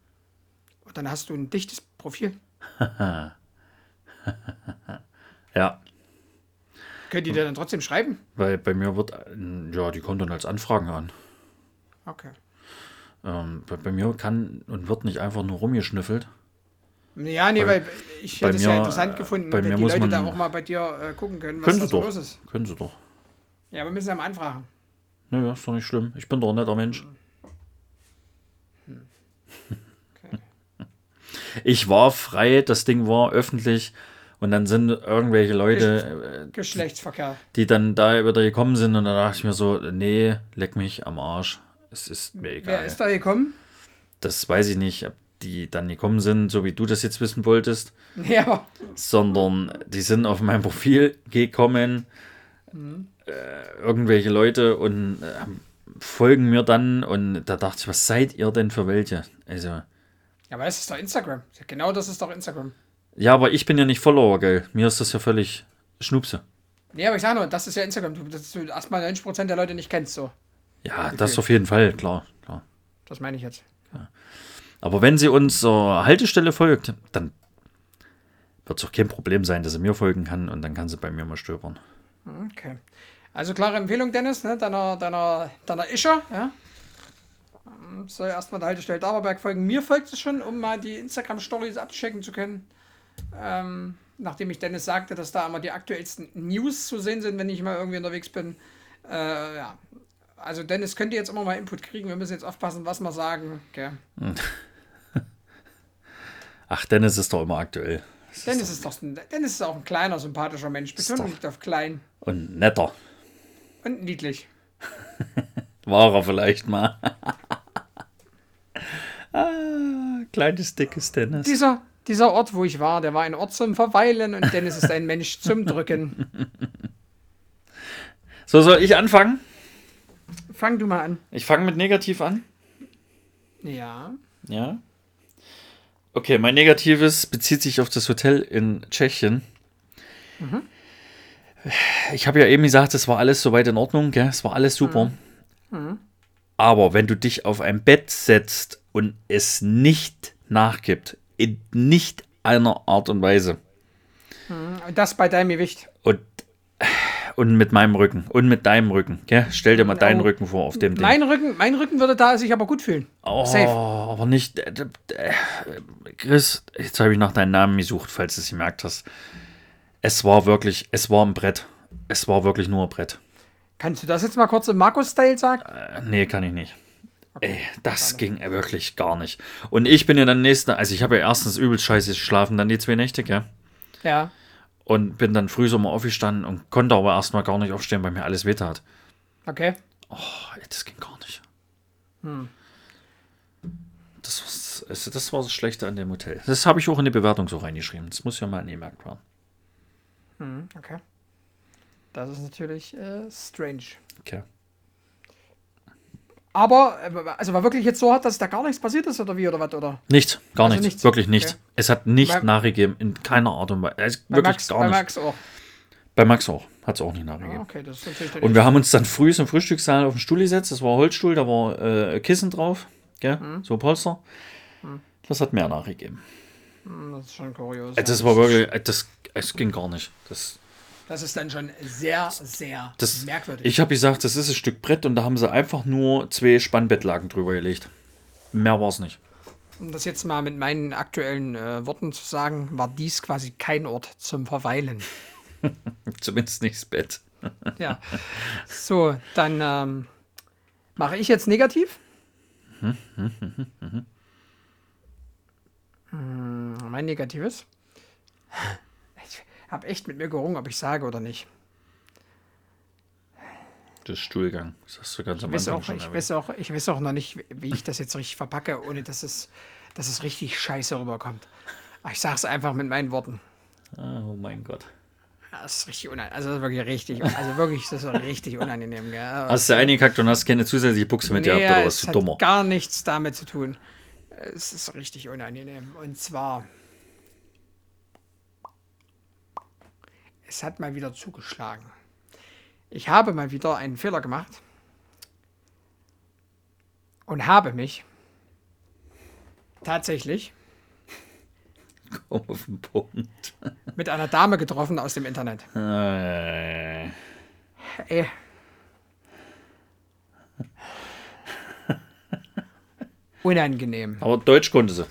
[0.82, 2.40] Und dann hast du ein dichtes Profil.
[5.56, 5.82] Ja.
[7.10, 8.18] Könnt ihr dir dann trotzdem schreiben?
[8.36, 9.12] Weil bei mir wird,
[9.74, 11.12] ja, die kommen dann als Anfragen an.
[12.06, 12.30] Okay.
[13.24, 16.28] Ähm, bei, bei mir kann und wird nicht einfach nur rumgeschnüffelt.
[17.18, 17.86] Ja, nee, Bei- weil
[18.24, 20.62] ich hätte es ja interessant äh, gefunden, wenn die Leute da man- auch mal bei
[20.62, 22.06] dir äh, gucken können, was da so doch.
[22.06, 22.40] los ist.
[22.48, 22.94] Können sie doch.
[23.72, 24.64] Ja, wir müssen ja mal anfragen.
[25.30, 26.14] Naja, ist doch nicht schlimm.
[26.16, 27.06] Ich bin doch ein netter Mensch.
[28.88, 30.38] Okay.
[31.66, 33.94] Ich war frei, das Ding war öffentlich
[34.42, 37.38] und dann sind irgendwelche Leute, äh, Geschlechtsverkehr.
[37.56, 41.08] die dann da wieder gekommen sind und dann dachte ich mir so, nee, leck mich
[41.08, 41.62] am Arsch.
[41.92, 42.86] Es ist mir Wer egal.
[42.86, 43.54] ist da gekommen?
[44.20, 47.46] Das weiß ich nicht, ob die dann gekommen sind, so wie du das jetzt wissen
[47.46, 47.94] wolltest,
[48.38, 52.06] aber sondern die sind auf mein Profil gekommen,
[53.26, 55.46] äh, irgendwelche Leute und äh,
[56.00, 59.24] folgen mir dann und da dachte ich, was seid ihr denn für welche?
[59.48, 59.84] Also, Ja,
[60.52, 61.42] aber das ist doch Instagram.
[61.68, 62.72] Genau das ist doch Instagram.
[63.16, 64.68] Ja, aber ich bin ja nicht Follower, gell?
[64.74, 65.66] Mir ist das ja völlig
[66.00, 66.42] Schnupse.
[66.94, 68.16] Nee, aber ich sag nur, das ist ja Instagram.
[68.16, 70.32] Du, dass du erstmal 90% der Leute nicht kennst, so.
[70.84, 72.64] Ja, das auf jeden Fall, klar, klar.
[73.06, 73.64] Das meine ich jetzt.
[74.82, 77.32] Aber wenn sie uns zur Haltestelle folgt, dann
[78.66, 80.98] wird es auch kein Problem sein, dass sie mir folgen kann und dann kann sie
[80.98, 81.78] bei mir mal stöbern.
[82.52, 82.78] Okay.
[83.34, 84.58] Also klare Empfehlung, Dennis, ne?
[84.58, 86.52] deiner, deiner, deiner Ischer, ja.
[87.66, 89.66] Ähm, Soll erstmal der Haltestelle Daberberg folgen.
[89.66, 92.68] Mir folgt es schon, um mal die Instagram-Stories abchecken zu können.
[93.40, 97.50] Ähm, nachdem ich Dennis sagte, dass da immer die aktuellsten News zu sehen sind, wenn
[97.50, 98.56] ich mal irgendwie unterwegs bin.
[99.10, 99.78] Äh, ja.
[100.38, 102.08] Also Dennis könnt ihr jetzt immer mal Input kriegen.
[102.10, 103.62] Wir müssen jetzt aufpassen, was wir sagen.
[103.72, 103.92] Okay.
[106.68, 108.02] Ach, Dennis ist doch immer aktuell.
[108.34, 110.96] Das Dennis ist doch ein, Dennis ist auch ein kleiner, sympathischer Mensch.
[110.96, 112.94] Betonung liegt auf klein Und netter.
[113.84, 114.48] und niedlich.
[115.86, 116.98] War er vielleicht mal.
[119.34, 121.46] ah, kleines, dickes Dennis.
[121.46, 124.92] Dieser, dieser Ort, wo ich war, der war ein Ort zum Verweilen und Dennis ist
[124.92, 126.28] ein Mensch zum Drücken.
[128.48, 129.40] So, soll ich anfangen?
[130.54, 131.20] Fang du mal an.
[131.32, 132.44] Ich fange mit negativ an.
[133.64, 134.14] Ja.
[134.50, 134.78] Ja.
[136.12, 139.42] Okay, mein Negatives bezieht sich auf das Hotel in Tschechien.
[142.14, 144.28] Ich habe ja eben gesagt, es war alles soweit in Ordnung, gell?
[144.28, 145.14] es war alles super.
[146.58, 152.82] Aber wenn du dich auf ein Bett setzt und es nicht nachgibt, in nicht einer
[152.88, 153.58] Art und Weise,
[154.88, 155.88] Und das bei deinem Gewicht.
[156.04, 156.20] und,
[157.36, 159.46] und mit meinem Rücken und mit deinem Rücken, gell?
[159.52, 160.24] stell dir mal deinen Oh.
[160.24, 161.02] Rücken vor auf dem Ding.
[161.02, 163.08] Mein Rücken, mein Rücken würde da sich aber gut fühlen.
[163.24, 163.70] Oh, Safe.
[163.70, 164.60] aber nicht.
[164.60, 164.74] Äh,
[165.16, 165.32] äh,
[166.18, 169.06] Chris, jetzt habe ich nach deinem Namen gesucht, falls du es gemerkt hast.
[170.02, 171.66] Es war wirklich, es war ein Brett.
[172.08, 173.20] Es war wirklich nur ein Brett.
[173.78, 175.62] Kannst du das jetzt mal kurz im Markus-Style sagen?
[175.64, 176.76] Äh, nee, kann ich nicht.
[177.40, 179.42] Ey, das ging wirklich gar nicht.
[179.70, 182.68] Und ich bin ja dann nächsten, also ich habe ja erstens übelst scheiße geschlafen, dann
[182.68, 183.46] die zwei Nächte, gell?
[184.04, 184.32] Ja.
[184.84, 188.12] Und bin dann früh so mal aufgestanden und konnte aber erstmal gar nicht aufstehen, weil
[188.12, 188.84] mir alles weh tat.
[189.46, 189.76] Okay.
[190.10, 190.18] Oh,
[190.56, 191.42] ey, das ging gar nicht.
[194.22, 196.42] Das, war, also das war das Schlechte an dem Hotel.
[196.46, 198.10] Das habe ich auch in die Bewertung so reingeschrieben.
[198.10, 199.20] Das muss ja mal angemerkt werden.
[200.40, 200.98] Hm, okay.
[202.14, 203.84] Das ist natürlich äh, strange.
[204.20, 204.44] Okay.
[206.54, 209.38] Aber, äh, also war wirklich jetzt so hart, dass da gar nichts passiert ist oder
[209.38, 209.74] wie oder was?
[209.74, 210.00] Oder?
[210.10, 211.04] Nichts, gar Also nichts, nichts.
[211.04, 211.52] Wirklich nichts.
[211.54, 211.62] Okay.
[211.78, 213.96] Es hat nicht Bei- nachgegeben, in keiner Art und Weise.
[213.98, 214.96] Also Bei wirklich Max, gar bei nicht.
[214.96, 215.34] Max auch.
[216.16, 216.64] Bei Max auch.
[216.86, 217.60] Hat es auch nicht Ah, nachgegeben.
[217.62, 220.20] okay, das ist natürlich dann Und wir haben uns dann früh im Frühstückssaal auf den
[220.20, 220.72] Stuhl gesetzt.
[220.72, 222.88] Das war Holzstuhl, da war äh, Kissen drauf.
[223.24, 223.64] Mhm.
[223.64, 224.20] So Polster.
[225.28, 226.20] Das hat mehr nachgegeben.
[226.84, 227.96] Hm, Das ist schon kurios.
[227.98, 230.12] Also Das war wirklich, äh, das, es ging gar nicht.
[230.28, 230.58] Das,
[231.08, 233.66] Das ist dann schon sehr, sehr das, merkwürdig.
[233.66, 236.60] ich habe gesagt, das ist ein Stück Brett und da haben sie einfach nur zwei
[236.60, 237.90] Spannbettlaken drüber gelegt.
[238.54, 239.20] Mehr war es nicht.
[239.80, 243.86] Um das jetzt mal mit meinen aktuellen äh, Worten zu sagen, war dies quasi kein
[243.86, 245.02] Ort zum Verweilen.
[246.22, 247.22] Zumindest nicht das Bett.
[247.80, 248.00] Ja.
[248.68, 250.08] So, dann ähm,
[250.96, 252.00] mache ich jetzt negativ.
[256.12, 257.66] Hm, mein Negatives.
[259.72, 261.48] Habe echt mit mir gerungen, ob ich sage oder nicht.
[264.04, 264.76] Das Stuhlgang.
[264.86, 267.14] Das hast du ganz am Anfang auch, schon ich weiß, auch, ich weiß auch noch
[267.14, 269.48] nicht, wie ich das jetzt richtig verpacke, ohne dass es,
[269.94, 271.48] dass es richtig scheiße rüberkommt.
[272.04, 273.40] Aber ich sage es einfach mit meinen Worten.
[273.98, 274.86] Oh mein Gott.
[275.52, 276.36] Das ist richtig unangenehm.
[276.36, 279.12] Also wirklich richtig, also wirklich, das ist richtig unangenehm.
[279.12, 279.22] Gell?
[279.22, 282.02] Hast du eingekackt und hast keine zusätzliche Buchse mit nee, dir gehabt oder was?
[282.02, 282.38] Es hat dummer.
[282.38, 283.78] gar nichts damit zu tun.
[284.30, 285.96] Es ist richtig unangenehm.
[286.02, 286.66] Und zwar,
[290.52, 291.86] es hat mal wieder zugeschlagen.
[292.90, 294.62] Ich habe mal wieder einen Fehler gemacht
[297.26, 298.04] und habe mich
[299.86, 300.54] tatsächlich
[302.28, 303.54] Komm auf den Punkt.
[303.96, 305.64] Mit einer Dame getroffen aus dem Internet.
[305.74, 307.06] Äh.
[308.10, 308.26] Ey.
[313.44, 314.18] Unangenehm.
[314.20, 315.06] Aber Deutsch konnte sie.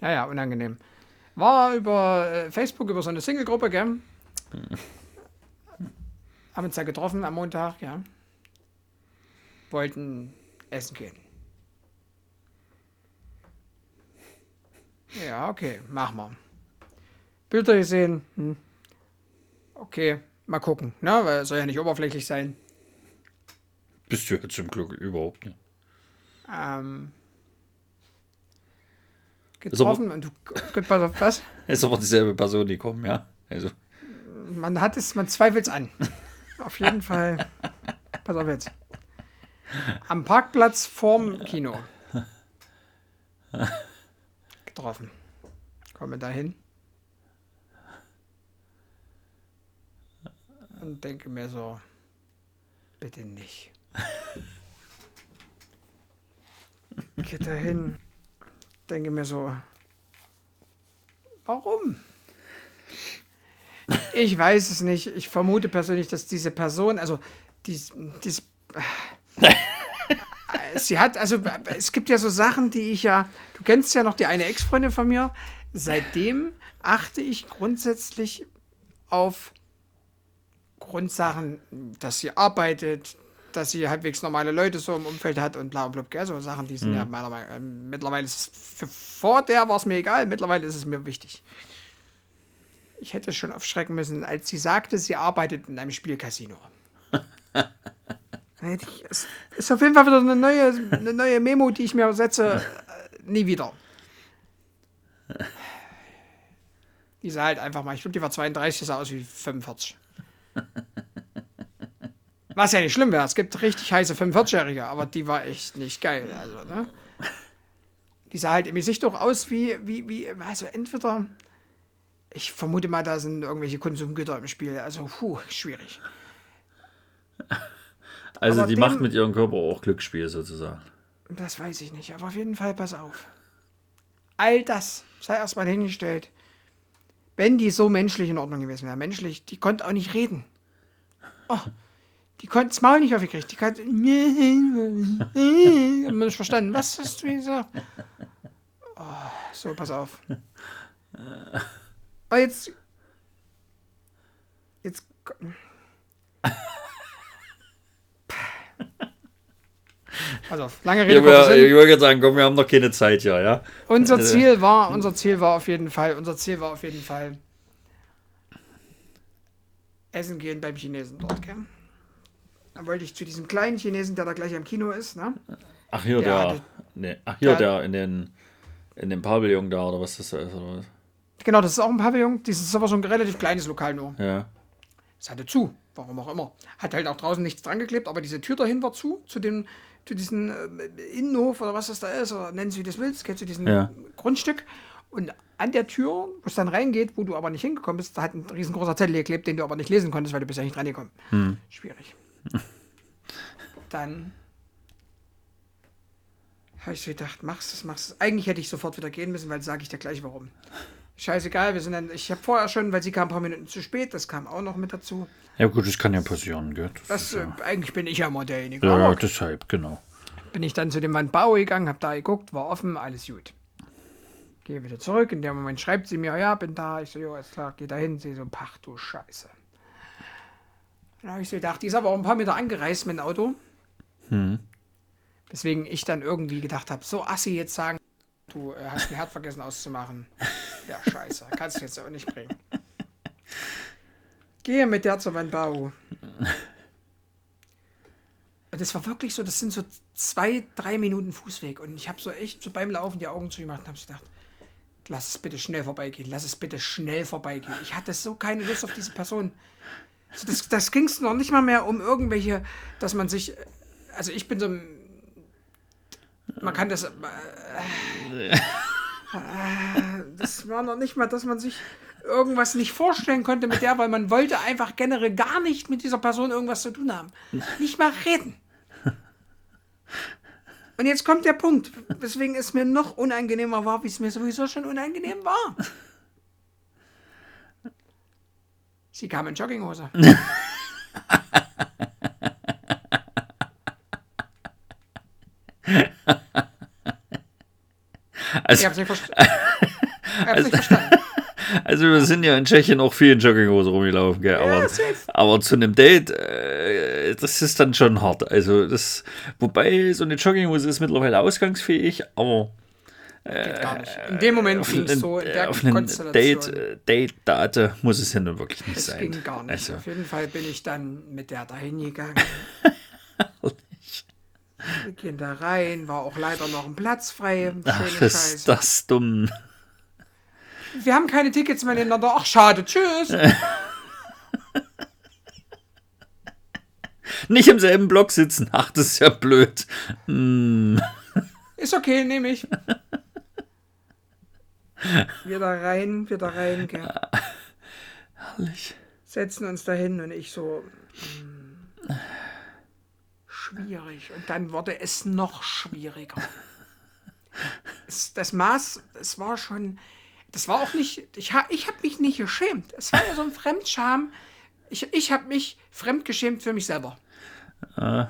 [0.00, 0.78] Ja, ja, unangenehm.
[1.34, 3.98] War über äh, Facebook, über so eine Single-Gruppe, gell?
[6.54, 8.02] Haben uns da getroffen am Montag, ja.
[9.70, 10.34] Wollten
[10.70, 11.16] essen gehen.
[15.26, 16.36] Ja, okay, machen wir.
[17.50, 18.22] Bilder gesehen.
[18.36, 18.56] Hm.
[19.74, 20.94] Okay, mal gucken.
[21.00, 21.20] Ne?
[21.24, 22.56] Weil soll ja nicht oberflächlich sein.
[24.08, 25.58] Bist du ja zum Glück überhaupt nicht.
[26.50, 27.12] Ähm,
[29.60, 31.42] getroffen und du pass auf was?
[31.66, 33.26] Ist aber dieselbe Person, die kommt, ja.
[33.48, 33.70] Also.
[34.50, 35.90] Man hat es, man zweifelt es an.
[36.58, 37.48] auf jeden Fall.
[38.24, 38.70] Pass auf jetzt.
[40.08, 41.78] Am Parkplatz vorm Kino
[44.66, 45.10] getroffen.
[45.94, 46.54] Komme dahin.
[50.80, 51.80] Und denke mir so,
[52.98, 53.70] bitte nicht.
[57.16, 57.98] Geh dahin.
[58.90, 59.56] Denke mir so,
[61.44, 62.00] warum?
[64.14, 65.06] Ich weiß es nicht.
[65.08, 67.18] Ich vermute persönlich, dass diese Person, also
[67.66, 67.92] dies,
[68.24, 68.42] dies,
[70.76, 71.38] sie hat, also
[71.76, 74.90] es gibt ja so Sachen, die ich ja, du kennst ja noch die eine Ex-Freundin
[74.90, 75.32] von mir.
[75.72, 76.52] Seitdem
[76.82, 78.46] achte ich grundsätzlich
[79.08, 79.52] auf
[80.80, 81.60] Grundsachen,
[82.00, 83.16] dass sie arbeitet,
[83.52, 86.26] dass sie halbwegs normale Leute so im Umfeld hat und bla bla bla.
[86.26, 86.96] So Sachen, die sind mhm.
[86.96, 90.26] ja meiner Meinung nach, äh, mittlerweile ist es, für, vor der war es mir egal,
[90.26, 91.42] mittlerweile ist es mir wichtig.
[93.02, 96.56] Ich hätte schon aufschrecken müssen, als sie sagte, sie arbeitet in einem Spielcasino.
[98.64, 99.26] Es
[99.56, 102.64] ist auf jeden Fall wieder eine neue, eine neue Memo, die ich mir setze.
[102.64, 103.72] Äh, nie wieder.
[107.22, 109.96] Die sah halt einfach mal, ich glaube, die war 32, sah aus wie 45.
[112.54, 113.24] Was ja nicht schlimm wäre.
[113.24, 116.30] Es gibt richtig heiße 45-Jährige, aber die war echt nicht geil.
[116.38, 116.86] Also, ne?
[118.32, 121.26] Die sah halt im Gesicht doch aus wie, wie, wie, also entweder,
[122.34, 124.78] ich vermute mal, da sind irgendwelche Konsumgüter im Spiel.
[124.78, 126.00] Also, puh, schwierig.
[128.40, 130.80] Also aber die dem, macht mit ihrem Körper auch Glücksspiel sozusagen.
[131.28, 133.26] Das weiß ich nicht, aber auf jeden Fall pass auf.
[134.36, 136.28] All das sei erstmal hingestellt.
[137.36, 140.44] Wenn die so menschlich in Ordnung gewesen wäre, menschlich, die konnte auch nicht reden.
[141.48, 141.60] Oh,
[142.40, 143.52] die konnte das Maul nicht aufgekriegt.
[143.52, 143.82] Die konnte.
[143.82, 143.88] Ich
[146.06, 146.74] hab nicht verstanden.
[146.74, 147.68] Was hast du gesagt?
[148.96, 150.18] Oh, so, pass auf.
[152.32, 152.72] Oh, jetzt.
[154.82, 155.06] Jetzt.
[160.50, 163.62] Also, lange Rede, Ich würde sagen, komm, wir haben noch keine Zeit ja, ja.
[163.88, 167.00] Unser äh, Ziel war, unser Ziel war auf jeden Fall, unser Ziel war auf jeden
[167.00, 167.38] Fall
[170.12, 171.56] Essen gehen beim Chinesen dort, gell?
[172.74, 175.34] Dann wollte ich zu diesem kleinen Chinesen, der da gleich am Kino ist, ne?
[175.90, 176.60] Ach, hier der, der
[176.94, 178.30] nee, ach, hier der, der, in den
[178.96, 180.86] in dem Pavillon da, oder was das da ist, oder was?
[181.44, 182.42] Genau, das ist auch ein Pavillon.
[182.42, 184.14] Das ist aber so ein relativ kleines Lokal nur.
[184.18, 184.48] Ja.
[185.20, 186.52] Es hatte zu, warum auch immer.
[186.78, 189.66] Hat halt auch draußen nichts dran geklebt, aber diese Tür dahin war zu, zu dem,
[190.04, 193.24] zu diesem äh, Innenhof oder was das da ist, oder nennen Sie wie das willst,
[193.24, 193.90] kennst du diesen ja.
[194.16, 194.64] Grundstück.
[195.10, 198.22] Und an der Tür, wo es dann reingeht, wo du aber nicht hingekommen bist, da
[198.22, 200.64] hat ein riesengroßer Zettel geklebt, den du aber nicht lesen konntest, weil du bist ja
[200.64, 201.12] nicht reingekommen.
[201.30, 201.58] Hm.
[201.68, 202.16] Schwierig.
[203.90, 204.32] dann
[206.80, 208.20] habe ich so gedacht, machst es, machst es.
[208.20, 210.48] Eigentlich hätte ich sofort wieder gehen müssen, weil sage ich dir gleich warum.
[211.22, 213.80] Scheißegal, wir sind dann, ich habe vorher schon, weil sie kam ein paar Minuten zu
[213.80, 215.28] spät, das kam auch noch mit dazu.
[215.56, 216.90] Ja gut, das kann ja passieren, gell?
[217.06, 217.56] Das, das ja.
[217.60, 218.84] Äh, eigentlich bin ich ja immer derjenige.
[218.84, 220.02] Ja, ja, deshalb, genau.
[220.52, 223.54] Bin ich dann zu dem Mann Bau gegangen, habe da geguckt, war offen, alles gut.
[224.64, 227.00] Gehe wieder zurück, in dem Moment schreibt sie mir, ja, bin da.
[227.00, 228.18] Ich so, jo, ist klar, geh da hin.
[228.18, 229.48] Sie so, pach du Scheiße.
[231.22, 233.20] Dann habe ich so gedacht, die ist aber auch ein paar Meter angereist mit dem
[233.20, 233.54] Auto.
[234.28, 234.58] Hm.
[235.52, 237.98] Deswegen ich dann irgendwie gedacht habe, so assi jetzt sagen,
[238.52, 240.26] du äh, hast den Herd vergessen auszumachen.
[240.88, 242.52] Ja, scheiße, kannst du jetzt auch nicht bringen.
[244.64, 245.92] Gehe mit der zur Wandbau.
[248.72, 249.84] Und das war wirklich so, das sind so
[250.14, 251.78] zwei, drei Minuten Fußweg.
[251.78, 254.24] Und ich habe so echt so beim Laufen die Augen zugemacht und habe gedacht,
[255.08, 257.74] lass es bitte schnell vorbeigehen, lass es bitte schnell vorbeigehen.
[257.82, 259.52] Ich hatte so keine Lust auf diese Person.
[260.30, 262.64] Also das, das ging es noch nicht mal mehr um irgendwelche,
[262.98, 263.54] dass man sich,
[264.16, 264.68] also ich bin so,
[266.60, 267.08] man kann das, äh,
[268.50, 268.58] äh,
[270.36, 271.76] das war noch nicht mal, dass man sich
[272.24, 276.18] irgendwas nicht vorstellen konnte mit der, weil man wollte einfach generell gar nicht mit dieser
[276.18, 277.32] Person irgendwas zu tun haben.
[277.78, 278.56] Nicht mal reden.
[280.98, 281.90] Und jetzt kommt der Punkt,
[282.20, 285.76] weswegen es mir noch unangenehmer war, wie es mir sowieso schon unangenehm war.
[289.10, 290.10] Sie kam in Jogginghose.
[298.72, 299.34] also, ich hab's nicht, versta
[300.46, 301.16] also, nicht verstanden.
[301.84, 304.56] Also wir sind ja in Tschechien auch viel in Jogginghose rumgelaufen, gell?
[304.56, 304.88] Aber, ja,
[305.28, 308.50] aber zu einem Date, äh, das ist dann schon hart.
[308.50, 309.24] Also das,
[309.58, 312.72] wobei so eine Jogginghose ist mittlerweile ausgangsfähig, aber
[313.44, 314.18] Geht gar nicht.
[314.28, 316.32] In dem Moment ging es so in der auf Konstellation.
[316.32, 319.18] Date, Date Date muss es ja nun wirklich nicht es sein.
[319.18, 319.72] ging gar nicht.
[319.72, 319.94] Also.
[319.94, 322.34] Auf jeden Fall bin ich dann mit der dahin gegangen.
[325.04, 327.72] Wir gehen da rein, war auch leider noch ein Platz frei.
[327.84, 328.66] Ach, ist Scheiße.
[328.66, 329.48] das dumm.
[331.02, 332.34] Wir haben keine Tickets mehr nebeneinander.
[332.36, 332.84] Ach, schade.
[332.84, 333.34] Tschüss.
[337.48, 338.68] Nicht im selben Block sitzen.
[338.72, 339.86] Ach, das ist ja blöd.
[340.26, 341.00] Hm.
[341.76, 342.66] Ist okay, nehme ich.
[345.44, 346.86] Wir da rein, wir da rein.
[346.86, 347.08] Gell.
[348.34, 348.94] Herrlich.
[349.24, 350.84] Setzen uns da hin und ich so.
[351.38, 352.16] Hm,
[353.74, 354.30] schwierig.
[354.34, 356.40] Und dann wurde es noch schwieriger.
[358.06, 359.98] Es, das Maß, es war schon
[360.52, 362.92] das war auch nicht, ich, ha, ich habe mich nicht geschämt.
[362.96, 364.32] Es war ja so ein Fremdscham.
[364.90, 367.16] Ich, ich habe mich fremdgeschämt für mich selber.
[367.96, 368.26] Äh.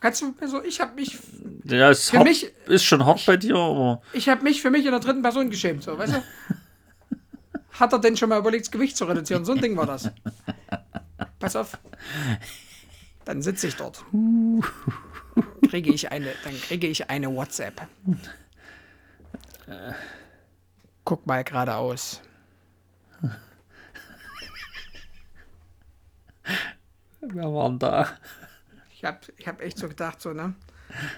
[0.00, 1.18] Kannst du mir so, ich habe mich.
[1.64, 4.02] Ja, es für hart, mich, ist schon hart bei dir, aber.
[4.12, 6.22] Ich habe mich für mich in der dritten Person geschämt, so, weißt du?
[7.80, 9.44] Hat er denn schon mal überlegt, das Gewicht zu reduzieren?
[9.44, 10.10] So ein Ding war das.
[11.38, 11.78] Pass auf.
[13.28, 14.06] Dann sitze ich dort.
[15.68, 17.86] Kriege ich eine, dann kriege ich eine WhatsApp.
[19.66, 19.92] Äh
[21.04, 22.22] guck mal geradeaus.
[27.20, 28.08] Wer war denn da?
[28.94, 30.54] Ich habe ich hab echt so gedacht, so, ne?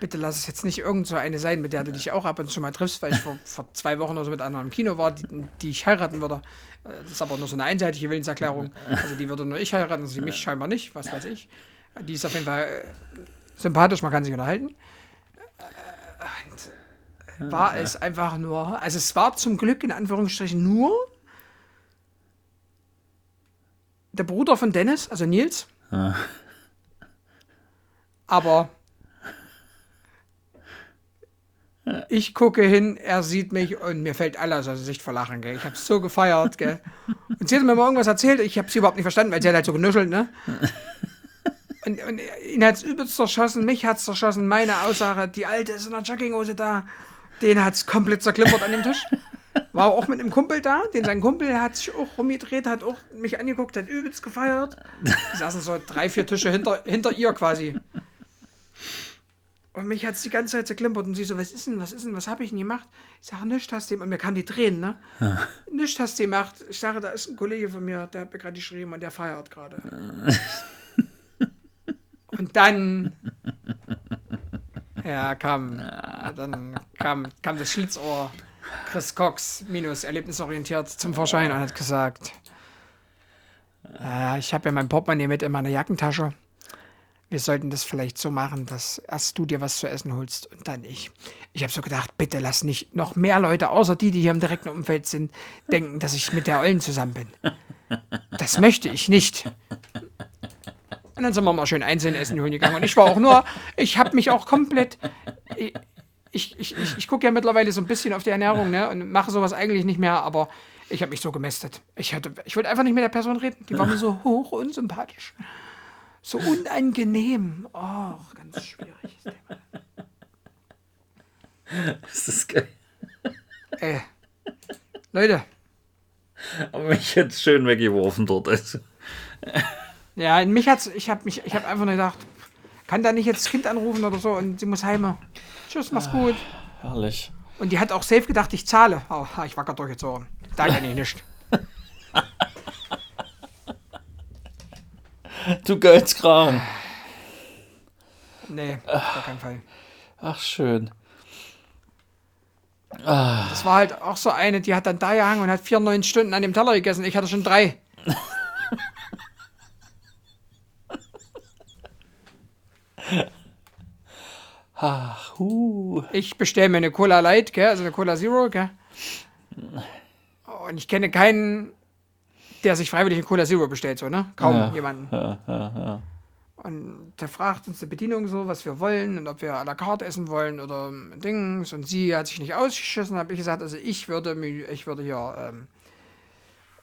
[0.00, 2.40] Bitte lass es jetzt nicht irgend so eine sein, mit der du dich auch ab
[2.40, 4.70] und zu mal triffst, weil ich vor, vor zwei Wochen oder so mit einer im
[4.70, 5.28] Kino war, die,
[5.62, 6.42] die, ich heiraten würde.
[6.82, 8.72] Das ist aber nur so eine einseitige Willenserklärung.
[8.88, 11.48] Also die würde nur ich heiraten, sie mich scheinbar nicht, was weiß ich.
[12.00, 13.20] Die ist auf jeden Fall äh,
[13.56, 14.74] sympathisch, man kann sich unterhalten.
[17.38, 20.90] Und war es einfach nur, also es war zum Glück in Anführungsstrichen nur
[24.12, 25.66] der Bruder von Dennis, also Nils.
[25.90, 26.14] Ah.
[28.26, 28.68] Aber
[32.08, 35.40] ich gucke hin, er sieht mich und mir fällt alles aus der Sicht vor Lachen.
[35.40, 35.56] Gell?
[35.56, 36.58] Ich habe so gefeiert.
[36.58, 36.80] Gell?
[37.38, 39.48] Und sie hat mir mal irgendwas erzählt, ich habe sie überhaupt nicht verstanden, weil sie
[39.48, 40.08] hat halt so genuschelt.
[40.08, 40.28] Ne?
[41.86, 45.72] Und, und ihn hat es übelst zerschossen, mich hat es zerschossen, meine Aussage, die Alte
[45.72, 46.86] ist in der Jogginghose da.
[47.40, 49.02] Den hat es komplett zerklimpert an dem Tisch.
[49.72, 52.96] War auch mit einem Kumpel da, den sein Kumpel hat sich auch rumgedreht, hat auch
[53.16, 54.76] mich angeguckt, hat übelst gefeiert.
[55.02, 57.76] Die saßen so drei, vier Tische hinter, hinter ihr quasi.
[59.72, 61.92] Und mich hat es die ganze Zeit zerklimpert und sie so, was ist denn, was
[61.92, 62.88] ist denn, was habe ich denn gemacht?
[63.22, 64.98] Ich sage, nichts hast du Und mir kamen die Tränen, ne?
[65.20, 65.48] Ja.
[65.72, 66.56] Nichts hast du gemacht.
[66.68, 69.10] Ich sage, da ist ein Kollege von mir, der hat mir gerade geschrieben und der
[69.10, 69.80] feiert gerade.
[72.40, 73.12] und dann
[75.04, 75.78] ja, kam,
[76.36, 78.30] dann kam, kam das Schlitzohr
[78.90, 82.32] Chris Cox, minus erlebnisorientiert, zum Vorschein und hat gesagt,
[84.00, 86.32] äh, ich habe ja mein Portemonnaie mit in meiner Jackentasche.
[87.28, 90.66] Wir sollten das vielleicht so machen, dass erst du dir was zu essen holst und
[90.66, 91.10] dann ich.
[91.52, 94.40] Ich habe so gedacht, bitte lass nicht noch mehr Leute, außer die, die hier im
[94.40, 95.30] direkten Umfeld sind,
[95.70, 97.28] denken, dass ich mit der Ollen zusammen bin.
[98.30, 99.44] Das möchte ich nicht.
[101.20, 102.76] Und dann sind wir mal schön einzeln essen gegangen.
[102.76, 103.44] Und ich war auch nur,
[103.76, 104.96] ich habe mich auch komplett.
[105.54, 105.74] Ich,
[106.30, 109.30] ich, ich, ich gucke ja mittlerweile so ein bisschen auf die Ernährung ne, und mache
[109.30, 110.48] sowas eigentlich nicht mehr, aber
[110.88, 111.82] ich habe mich so gemästet.
[111.94, 112.16] Ich,
[112.46, 113.66] ich wollte einfach nicht mit der Person reden.
[113.68, 115.34] Die war mir so hoch unsympathisch.
[116.22, 117.68] So unangenehm.
[117.74, 119.18] Oh, ganz schwierig.
[122.00, 122.66] Das ist geil.
[123.72, 124.00] Ey.
[125.12, 125.44] Leute.
[126.72, 128.48] Aber mich jetzt schön weggeworfen dort.
[128.48, 128.78] Also.
[130.16, 132.18] Ja, in mich hat's, ich habe mich, ich habe einfach nur gedacht,
[132.86, 135.16] kann da nicht jetzt das Kind anrufen oder so und sie muss heim.
[135.68, 136.36] Tschüss, mach's ah, gut.
[136.82, 137.32] Herrlich.
[137.58, 139.02] Und die hat auch safe gedacht, ich zahle.
[139.10, 140.26] Oh, ich war gerade durchgezogen.
[140.56, 141.24] Da kann ich nicht.
[145.64, 146.60] Du Geizkram.
[148.48, 149.62] Nee, auf gar keinen Fall.
[150.20, 150.90] Ach, schön.
[152.90, 156.34] Das war halt auch so eine, die hat dann da gehangen und hat 94 Stunden
[156.34, 157.04] an dem Teller gegessen.
[157.04, 157.78] Ich hatte schon drei.
[164.74, 166.02] Ach, huh.
[166.12, 167.68] Ich bestelle mir eine Cola Light, gell?
[167.68, 168.48] also eine Cola Zero.
[168.48, 168.70] Gell?
[170.68, 171.72] Und ich kenne keinen,
[172.64, 174.32] der sich freiwillig eine Cola Zero bestellt, so, ne?
[174.36, 174.72] Kaum Ja.
[174.72, 175.08] jemanden.
[175.10, 176.02] Ja, ja.
[176.62, 179.74] Und der fragt uns die Bedienung so, was wir wollen und ob wir à la
[179.74, 181.72] carte essen wollen oder Dings.
[181.72, 184.32] Und sie hat sich nicht ausgeschissen, habe ich gesagt, also ich würde,
[184.70, 185.68] ich würde hier ähm,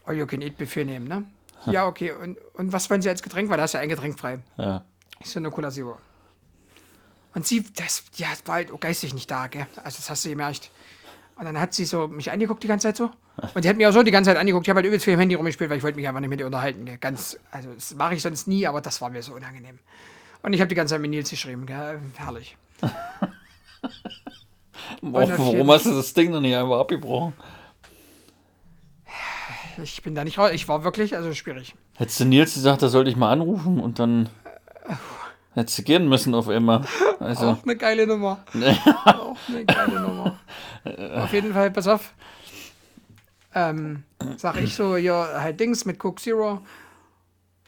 [0.06, 1.26] All You Can Eat Buffet nehmen, ne?
[1.66, 2.12] Ja, okay.
[2.12, 3.50] Und, und was wollen Sie als Getränk?
[3.50, 4.40] Weil da ist ja ein Getränk frei.
[4.58, 4.84] ja.
[5.20, 5.98] Ich so eine Cola Zero.
[7.34, 9.68] Und sie, das, ja, war halt geistig nicht da, gell?
[9.78, 10.72] Also das hast du gemerkt.
[11.38, 13.12] Und dann hat sie so mich angeguckt die ganze Zeit so.
[13.54, 14.66] Und die hat mir auch so die ganze Zeit angeguckt.
[14.66, 16.40] Ich habe halt übelst viel im Handy rumgespielt, weil ich wollte mich einfach nicht mit
[16.40, 16.86] ihr unterhalten.
[16.86, 16.98] Gell?
[16.98, 19.78] Ganz, also das mache ich sonst nie, aber das war mir so unangenehm.
[20.42, 22.00] Und ich habe die ganze Zeit mit Nils geschrieben, gell?
[22.16, 22.58] Herrlich.
[25.02, 27.34] Warum, hast du das Ding noch nicht einfach abgebrochen?
[29.84, 30.52] Ich bin da nicht raus.
[30.54, 31.76] Ich war wirklich, also schwierig.
[31.96, 34.30] Hättest du Nils gesagt, da sollte ich mal anrufen und dann
[35.58, 36.82] hättest du gehen müssen auf einmal.
[37.20, 38.44] Also, Auch eine geile Nummer.
[39.06, 40.40] Auch eine geile Nummer.
[41.16, 42.14] auf jeden Fall, pass auf.
[43.56, 44.04] Ähm,
[44.38, 46.62] sag ich so, ja, halt Dings mit Coke Zero.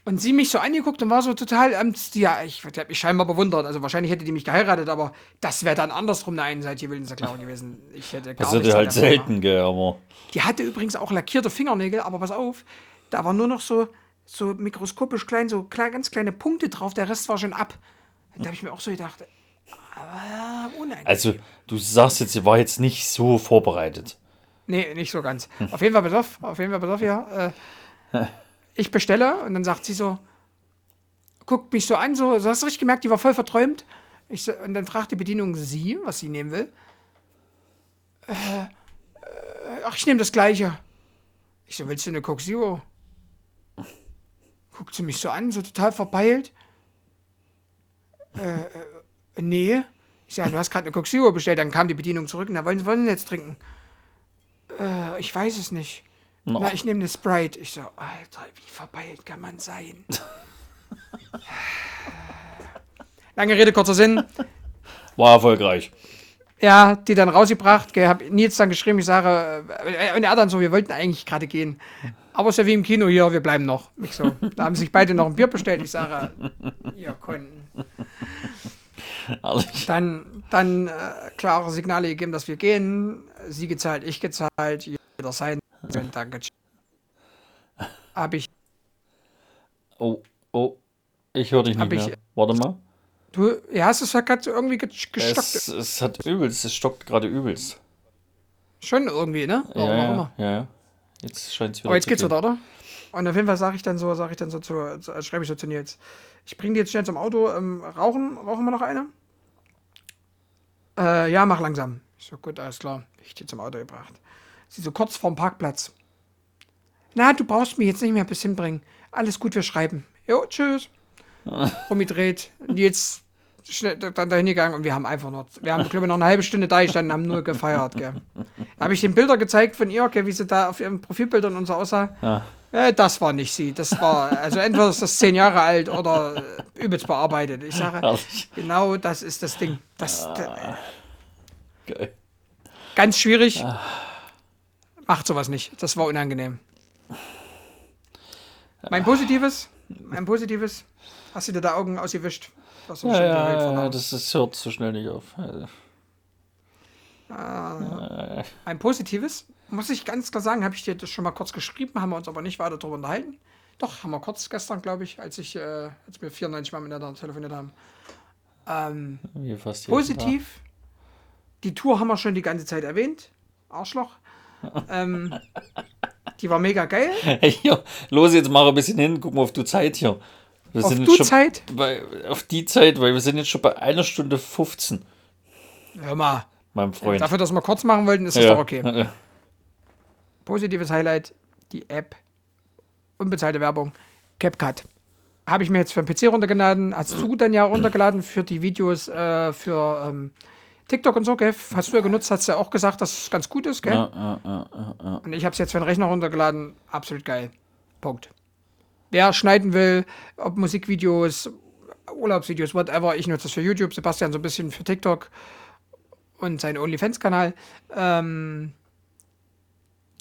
[0.05, 3.25] Und sie mich so angeguckt und war so total, ähm, ja, ich habe mich scheinbar
[3.27, 3.65] bewundert.
[3.65, 7.81] Also wahrscheinlich hätte die mich geheiratet, aber das wäre dann andersrum eine einseitige Willenserklärung gewesen.
[7.93, 9.97] Ich hätte gar das nichts halt selten, gell, aber.
[10.33, 12.65] Die hatte übrigens auch lackierte Fingernägel, aber pass auf,
[13.09, 13.87] da war nur noch so,
[14.31, 17.77] so mikroskopisch klein, so klein, ganz kleine Punkte drauf, der Rest war schon ab.
[18.35, 19.25] Da habe ich mir auch so gedacht,
[19.95, 21.07] aber unangenehm.
[21.07, 21.33] Also,
[21.67, 24.17] du sagst jetzt, sie war jetzt nicht so vorbereitet.
[24.67, 25.49] Nee, nicht so ganz.
[25.71, 27.51] Auf jeden Fall pass auf, jeden Fall auf, ja.
[28.13, 28.27] Äh,
[28.75, 30.19] ich bestelle und dann sagt sie so,
[31.47, 33.83] guckt mich so an, so, so hast du richtig gemerkt, die war voll verträumt.
[34.29, 36.71] Ich so, und dann fragt die Bedienung sie, was sie nehmen will.
[38.27, 38.67] Äh, äh,
[39.85, 40.77] ach, ich nehme das gleiche.
[41.65, 42.81] Ich so, willst du eine Coke Zero?
[44.79, 46.53] Guckt sie mich so an, so total verpeilt.
[48.37, 49.81] Äh, äh, nee.
[50.25, 52.47] Ich sage, du hast gerade eine Coke Zero bestellt, dann kam die Bedienung zurück.
[52.49, 53.57] Wollen Sie wollen Sie jetzt trinken?
[54.79, 56.05] Äh, ich weiß es nicht.
[56.45, 56.59] No.
[56.61, 57.59] Na, ich nehme eine Sprite.
[57.59, 60.05] Ich so, Alter, wie verpeilt kann man sein?
[63.35, 64.23] Lange Rede, kurzer Sinn.
[65.17, 65.91] War erfolgreich.
[66.61, 70.47] Ja, die dann rausgebracht, gell, hab Nils dann geschrieben, ich sage, äh, und er dann
[70.47, 71.81] so, wir wollten eigentlich gerade gehen.
[72.39, 73.91] Aber es ist ja wie im Kino hier, wir bleiben noch.
[74.01, 75.81] Ich so, da haben sich beide noch ein Bier bestellt.
[75.81, 76.31] Ich sage,
[76.95, 77.67] ihr konnten.
[79.43, 79.85] Ehrlich.
[79.87, 80.91] Dann, dann äh,
[81.35, 83.23] klare Signale gegeben, dass wir gehen.
[83.49, 85.59] Sie gezahlt, ich gezahlt, jeder sein.
[86.13, 86.39] Danke.
[88.15, 88.45] Hab ich,
[89.97, 90.21] Oh,
[90.53, 90.77] oh.
[91.33, 92.15] Ich höre dich nicht Hab ich- mehr.
[92.35, 92.77] Warte mal.
[93.33, 95.55] du, ja, hast es gerade so irgendwie ge- gestockt.
[95.55, 97.81] Es, es hat übelst, es stockt gerade übelst.
[98.79, 99.63] Schon irgendwie, ne?
[99.73, 100.67] Warum ja, ja, ja, ja.
[101.21, 102.57] Jetzt scheint es wieder Aber jetzt geht's wieder, oder?
[103.11, 105.43] Und auf jeden Fall sage ich dann so, sage ich dann so zu, zu schreibe
[105.43, 105.97] ich so zu Nils.
[106.45, 107.51] Ich bringe die jetzt schnell zum Auto.
[107.51, 109.07] Ähm, rauchen, rauchen wir noch eine?
[110.97, 112.01] Äh, ja, mach langsam.
[112.17, 113.03] Ich so, gut, alles klar.
[113.23, 114.13] Ich die zum Auto gebracht.
[114.67, 115.91] Sie so kurz vorm Parkplatz.
[117.15, 118.83] Na, du brauchst mich jetzt nicht mehr bis hinbringen.
[119.11, 120.05] Alles gut, wir schreiben.
[120.27, 120.89] Jo, tschüss.
[121.89, 122.51] Rumgedreht.
[122.67, 123.23] Nils
[123.67, 126.25] schnell dann dahin gegangen und wir haben einfach noch, wir haben, glaube ich, noch eine
[126.25, 128.13] halbe Stunde da gestanden, haben nur gefeiert, gell.
[128.77, 131.55] Da habe ich den Bilder gezeigt von ihr, gell, wie sie da auf ihren Profilbildern
[131.55, 132.09] und so aussah.
[132.21, 132.43] Ja.
[132.71, 133.73] Äh, das war nicht sie.
[133.73, 136.35] Das war, also entweder ist das zehn Jahre alt oder
[136.75, 137.63] äh, übelst bearbeitet.
[137.63, 138.49] Ich sage, Herrlich.
[138.55, 139.79] genau das ist das Ding.
[139.97, 140.77] Das, Ah.
[141.87, 142.13] Geil.
[142.95, 143.65] ganz schwierig.
[145.07, 145.81] Macht sowas nicht.
[145.81, 146.59] Das war unangenehm.
[148.89, 150.85] Mein Positives, mein Positives,
[151.33, 152.51] hast du dir da Augen ausgewischt?
[152.87, 155.23] Das Ja, ja, das, das hört so schnell nicht auf.
[155.37, 155.67] Also,
[158.65, 162.01] Ein Positives, muss ich ganz klar sagen, habe ich dir das schon mal kurz geschrieben,
[162.01, 163.37] haben wir uns aber nicht weiter darüber unterhalten.
[163.77, 167.17] Doch, haben wir kurz gestern, glaube ich, als ich, äh, als wir 94 Mal miteinander
[167.17, 167.71] telefoniert haben.
[168.67, 169.19] Ähm,
[169.87, 170.59] positiv,
[171.63, 173.31] die Tour haben wir schon die ganze Zeit erwähnt.
[173.69, 174.15] Arschloch.
[174.89, 175.33] ähm,
[176.41, 177.11] die war mega geil.
[177.41, 180.19] Hier, los, jetzt mach ein bisschen hin, guck mal auf die Zeit hier.
[180.71, 181.63] Wir Auf schon Zeit?
[181.73, 185.01] Bei, auf die Zeit, weil wir sind jetzt schon bei einer Stunde 15,
[185.99, 186.45] Hör mal.
[186.73, 187.21] mein Freund.
[187.21, 188.53] Dafür, dass wir kurz machen wollten, ist das ja.
[188.53, 189.07] doch okay.
[190.45, 191.33] Positives Highlight,
[191.71, 192.15] die App.
[193.17, 193.91] Unbezahlte Werbung.
[194.39, 194.83] CapCut.
[195.47, 196.95] Habe ich mir jetzt für den PC runtergeladen.
[196.95, 200.31] Hast du dann ja runtergeladen für die Videos, äh, für ähm,
[200.89, 201.53] TikTok und so, gell?
[201.75, 203.93] Hast du ja genutzt, hast du ja auch gesagt, dass es ganz gut ist, gell?
[203.93, 205.15] Ja, ja, ja, ja.
[205.23, 206.75] Und ich habe es jetzt für den Rechner runtergeladen.
[206.91, 207.51] Absolut geil.
[208.01, 208.29] Punkt.
[209.11, 210.05] Wer schneiden will,
[210.37, 211.49] ob Musikvideos,
[212.13, 215.29] Urlaubsvideos, whatever, ich nutze das für YouTube, Sebastian so ein bisschen für TikTok
[216.39, 217.53] und seinen OnlyFans-Kanal.
[217.95, 218.73] Ähm,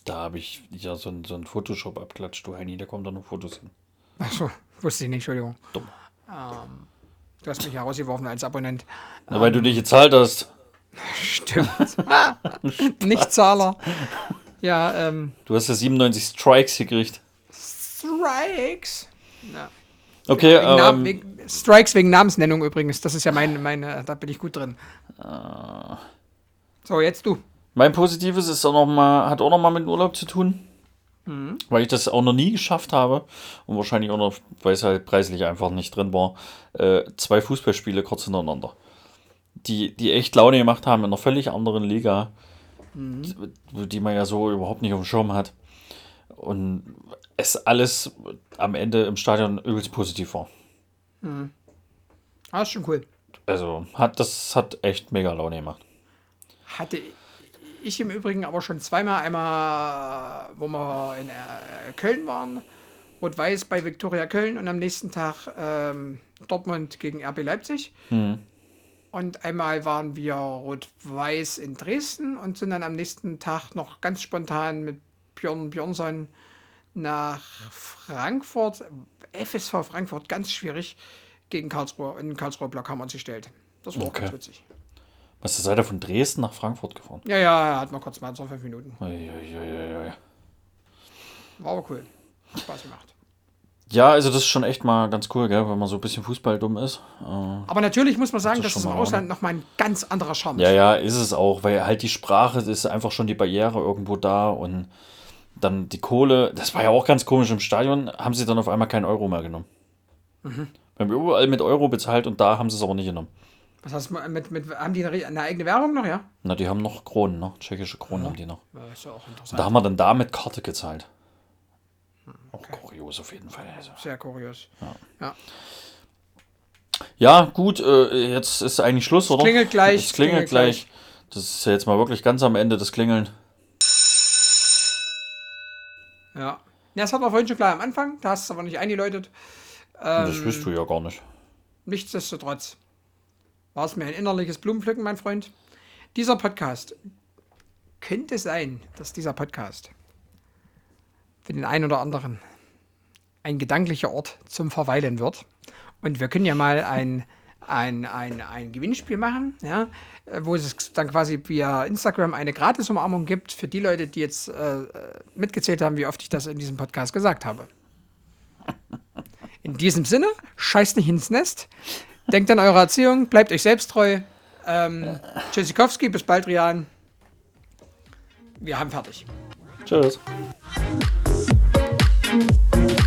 [0.05, 3.11] Da habe ich ja so ein, so ein Photoshop abklatscht, du Heini, da kommen da
[3.11, 3.71] noch Fotos hin.
[4.19, 4.51] achso,
[4.81, 5.57] wusste ich nicht, Entschuldigung.
[5.73, 5.87] Dumm.
[7.43, 8.85] Du hast mich herausgeworfen als Abonnent.
[9.31, 10.53] Na, weil du dich gezahlt hast.
[11.23, 11.69] Stimmt.
[13.05, 13.77] Nichtzahler.
[14.61, 17.21] Ja, ähm, Du hast ja 97 Strikes gekriegt.
[17.53, 19.09] Strikes.
[19.53, 19.69] Ja.
[20.27, 23.01] Okay, Wegen Namen, ähm, wegen, Strikes wegen Namensnennung übrigens.
[23.01, 24.77] Das ist ja meine, meine da bin ich gut drin.
[26.85, 27.39] So, jetzt du.
[27.75, 30.65] mein Positives ist auch noch mal, hat auch noch mal mit Urlaub zu tun.
[31.69, 33.27] Weil ich das auch noch nie geschafft habe
[33.67, 36.37] und wahrscheinlich auch noch, weil es halt preislich einfach nicht drin war,
[36.73, 38.73] äh, zwei Fußballspiele kurz hintereinander.
[39.67, 42.31] Die, die echt Laune gemacht haben in einer völlig anderen Liga,
[42.95, 45.53] die, die man ja so überhaupt nicht auf dem Schirm hat.
[46.37, 46.83] Und
[47.37, 48.13] es alles
[48.57, 50.49] am Ende im Stadion übelst positiv war.
[52.51, 53.07] Ah, ist schon cool.
[53.47, 55.81] Also hat das hat echt mega Laune gemacht.
[56.79, 57.01] Hatte
[57.83, 59.23] ich im Übrigen aber schon zweimal.
[59.23, 62.63] Einmal, wo wir in äh, Köln waren.
[63.21, 67.93] Rot-Weiß bei Viktoria Köln und am nächsten Tag ähm, Dortmund gegen RB Leipzig.
[69.11, 74.21] Und einmal waren wir Rot-Weiß in Dresden und sind dann am nächsten Tag noch ganz
[74.21, 75.01] spontan mit
[75.35, 76.29] Björn Björnsson
[76.95, 77.41] nach
[77.71, 78.85] Frankfurt.
[79.33, 80.97] FSV Frankfurt, ganz schwierig,
[81.51, 82.19] gegen Karlsruhe.
[82.21, 83.51] In den Karlsruher Block haben wir uns gestellt.
[83.83, 84.23] Das war auch Okay.
[84.23, 84.65] ganz witzig.
[85.41, 87.21] Was ist seid ihr von Dresden nach Frankfurt gefahren?
[87.25, 88.95] Ja, ja, hat man kurz mal so fünf Minuten.
[89.01, 90.13] Uiuiuiui.
[91.59, 92.05] War aber cool.
[92.53, 93.15] Hat Spaß gemacht.
[93.91, 96.23] Ja, also das ist schon echt mal ganz cool, gell, wenn man so ein bisschen
[96.23, 97.01] Fußball dumm ist.
[97.23, 99.63] Äh, Aber natürlich muss man sagen, Das ist dass es im mal Ausland nochmal ein
[99.79, 100.75] ganz anderer Charme ja, ist.
[100.77, 104.51] ja, ist es auch, weil halt die Sprache ist einfach schon die Barriere irgendwo da
[104.51, 104.89] und
[105.57, 108.69] dann die Kohle, das war ja auch ganz komisch im Stadion, haben sie dann auf
[108.69, 109.65] einmal keinen Euro mehr genommen.
[110.43, 110.67] Wir
[111.01, 113.29] haben überall mit Euro bezahlt und da haben sie es aber nicht genommen.
[113.83, 116.21] Was heißt mit, mit, haben die eine, eine eigene Währung noch, ja?
[116.43, 117.53] Na, die haben noch Kronen, ne?
[117.61, 118.59] Tschechische Kronen haben die noch.
[118.75, 119.63] ja ist ja auch Da interessant.
[119.65, 121.07] haben wir dann da mit Karte gezahlt.
[122.59, 123.67] Auch kurios auf jeden Fall.
[123.77, 123.91] Also.
[124.03, 124.69] Sehr kurios.
[125.21, 125.35] Ja.
[127.17, 129.45] Ja, gut, äh, jetzt ist eigentlich Schluss, oder?
[129.45, 130.87] klingelt gleich, Es klingelt, klingelt gleich.
[131.31, 133.29] Das ist ja jetzt mal wirklich ganz am Ende das Klingeln.
[136.35, 136.41] Ja.
[136.41, 136.61] ja.
[136.95, 139.31] Das hatten wir vorhin schon klar am Anfang, da hast du es aber nicht eingeläutet.
[139.93, 141.23] das Ähm, wirst du ja gar nicht.
[141.85, 142.77] Nichtsdestotrotz
[143.75, 145.53] war es mir ein innerliches Blumenpflücken, mein Freund.
[146.17, 146.97] Dieser Podcast
[148.01, 149.91] könnte sein, dass dieser Podcast
[151.49, 152.41] für den einen oder anderen
[153.43, 155.47] ein gedanklicher Ort zum Verweilen wird.
[156.03, 157.25] Und wir können ja mal ein,
[157.67, 159.89] ein, ein, ein Gewinnspiel machen, ja,
[160.41, 164.83] wo es dann quasi via Instagram eine Gratis-Umarmung gibt für die Leute, die jetzt äh,
[164.83, 164.89] äh,
[165.35, 167.67] mitgezählt haben, wie oft ich das in diesem Podcast gesagt habe.
[169.63, 170.27] In diesem Sinne,
[170.57, 171.69] scheißt nicht ins Nest.
[172.31, 174.21] Denkt an eure Erziehung, bleibt euch selbst treu.
[174.67, 175.19] Ähm,
[175.53, 176.87] Tschüssikowski, bis bald, Rian.
[178.61, 179.25] Wir haben fertig.
[179.87, 180.21] Tschüss.
[182.29, 182.98] Thank you.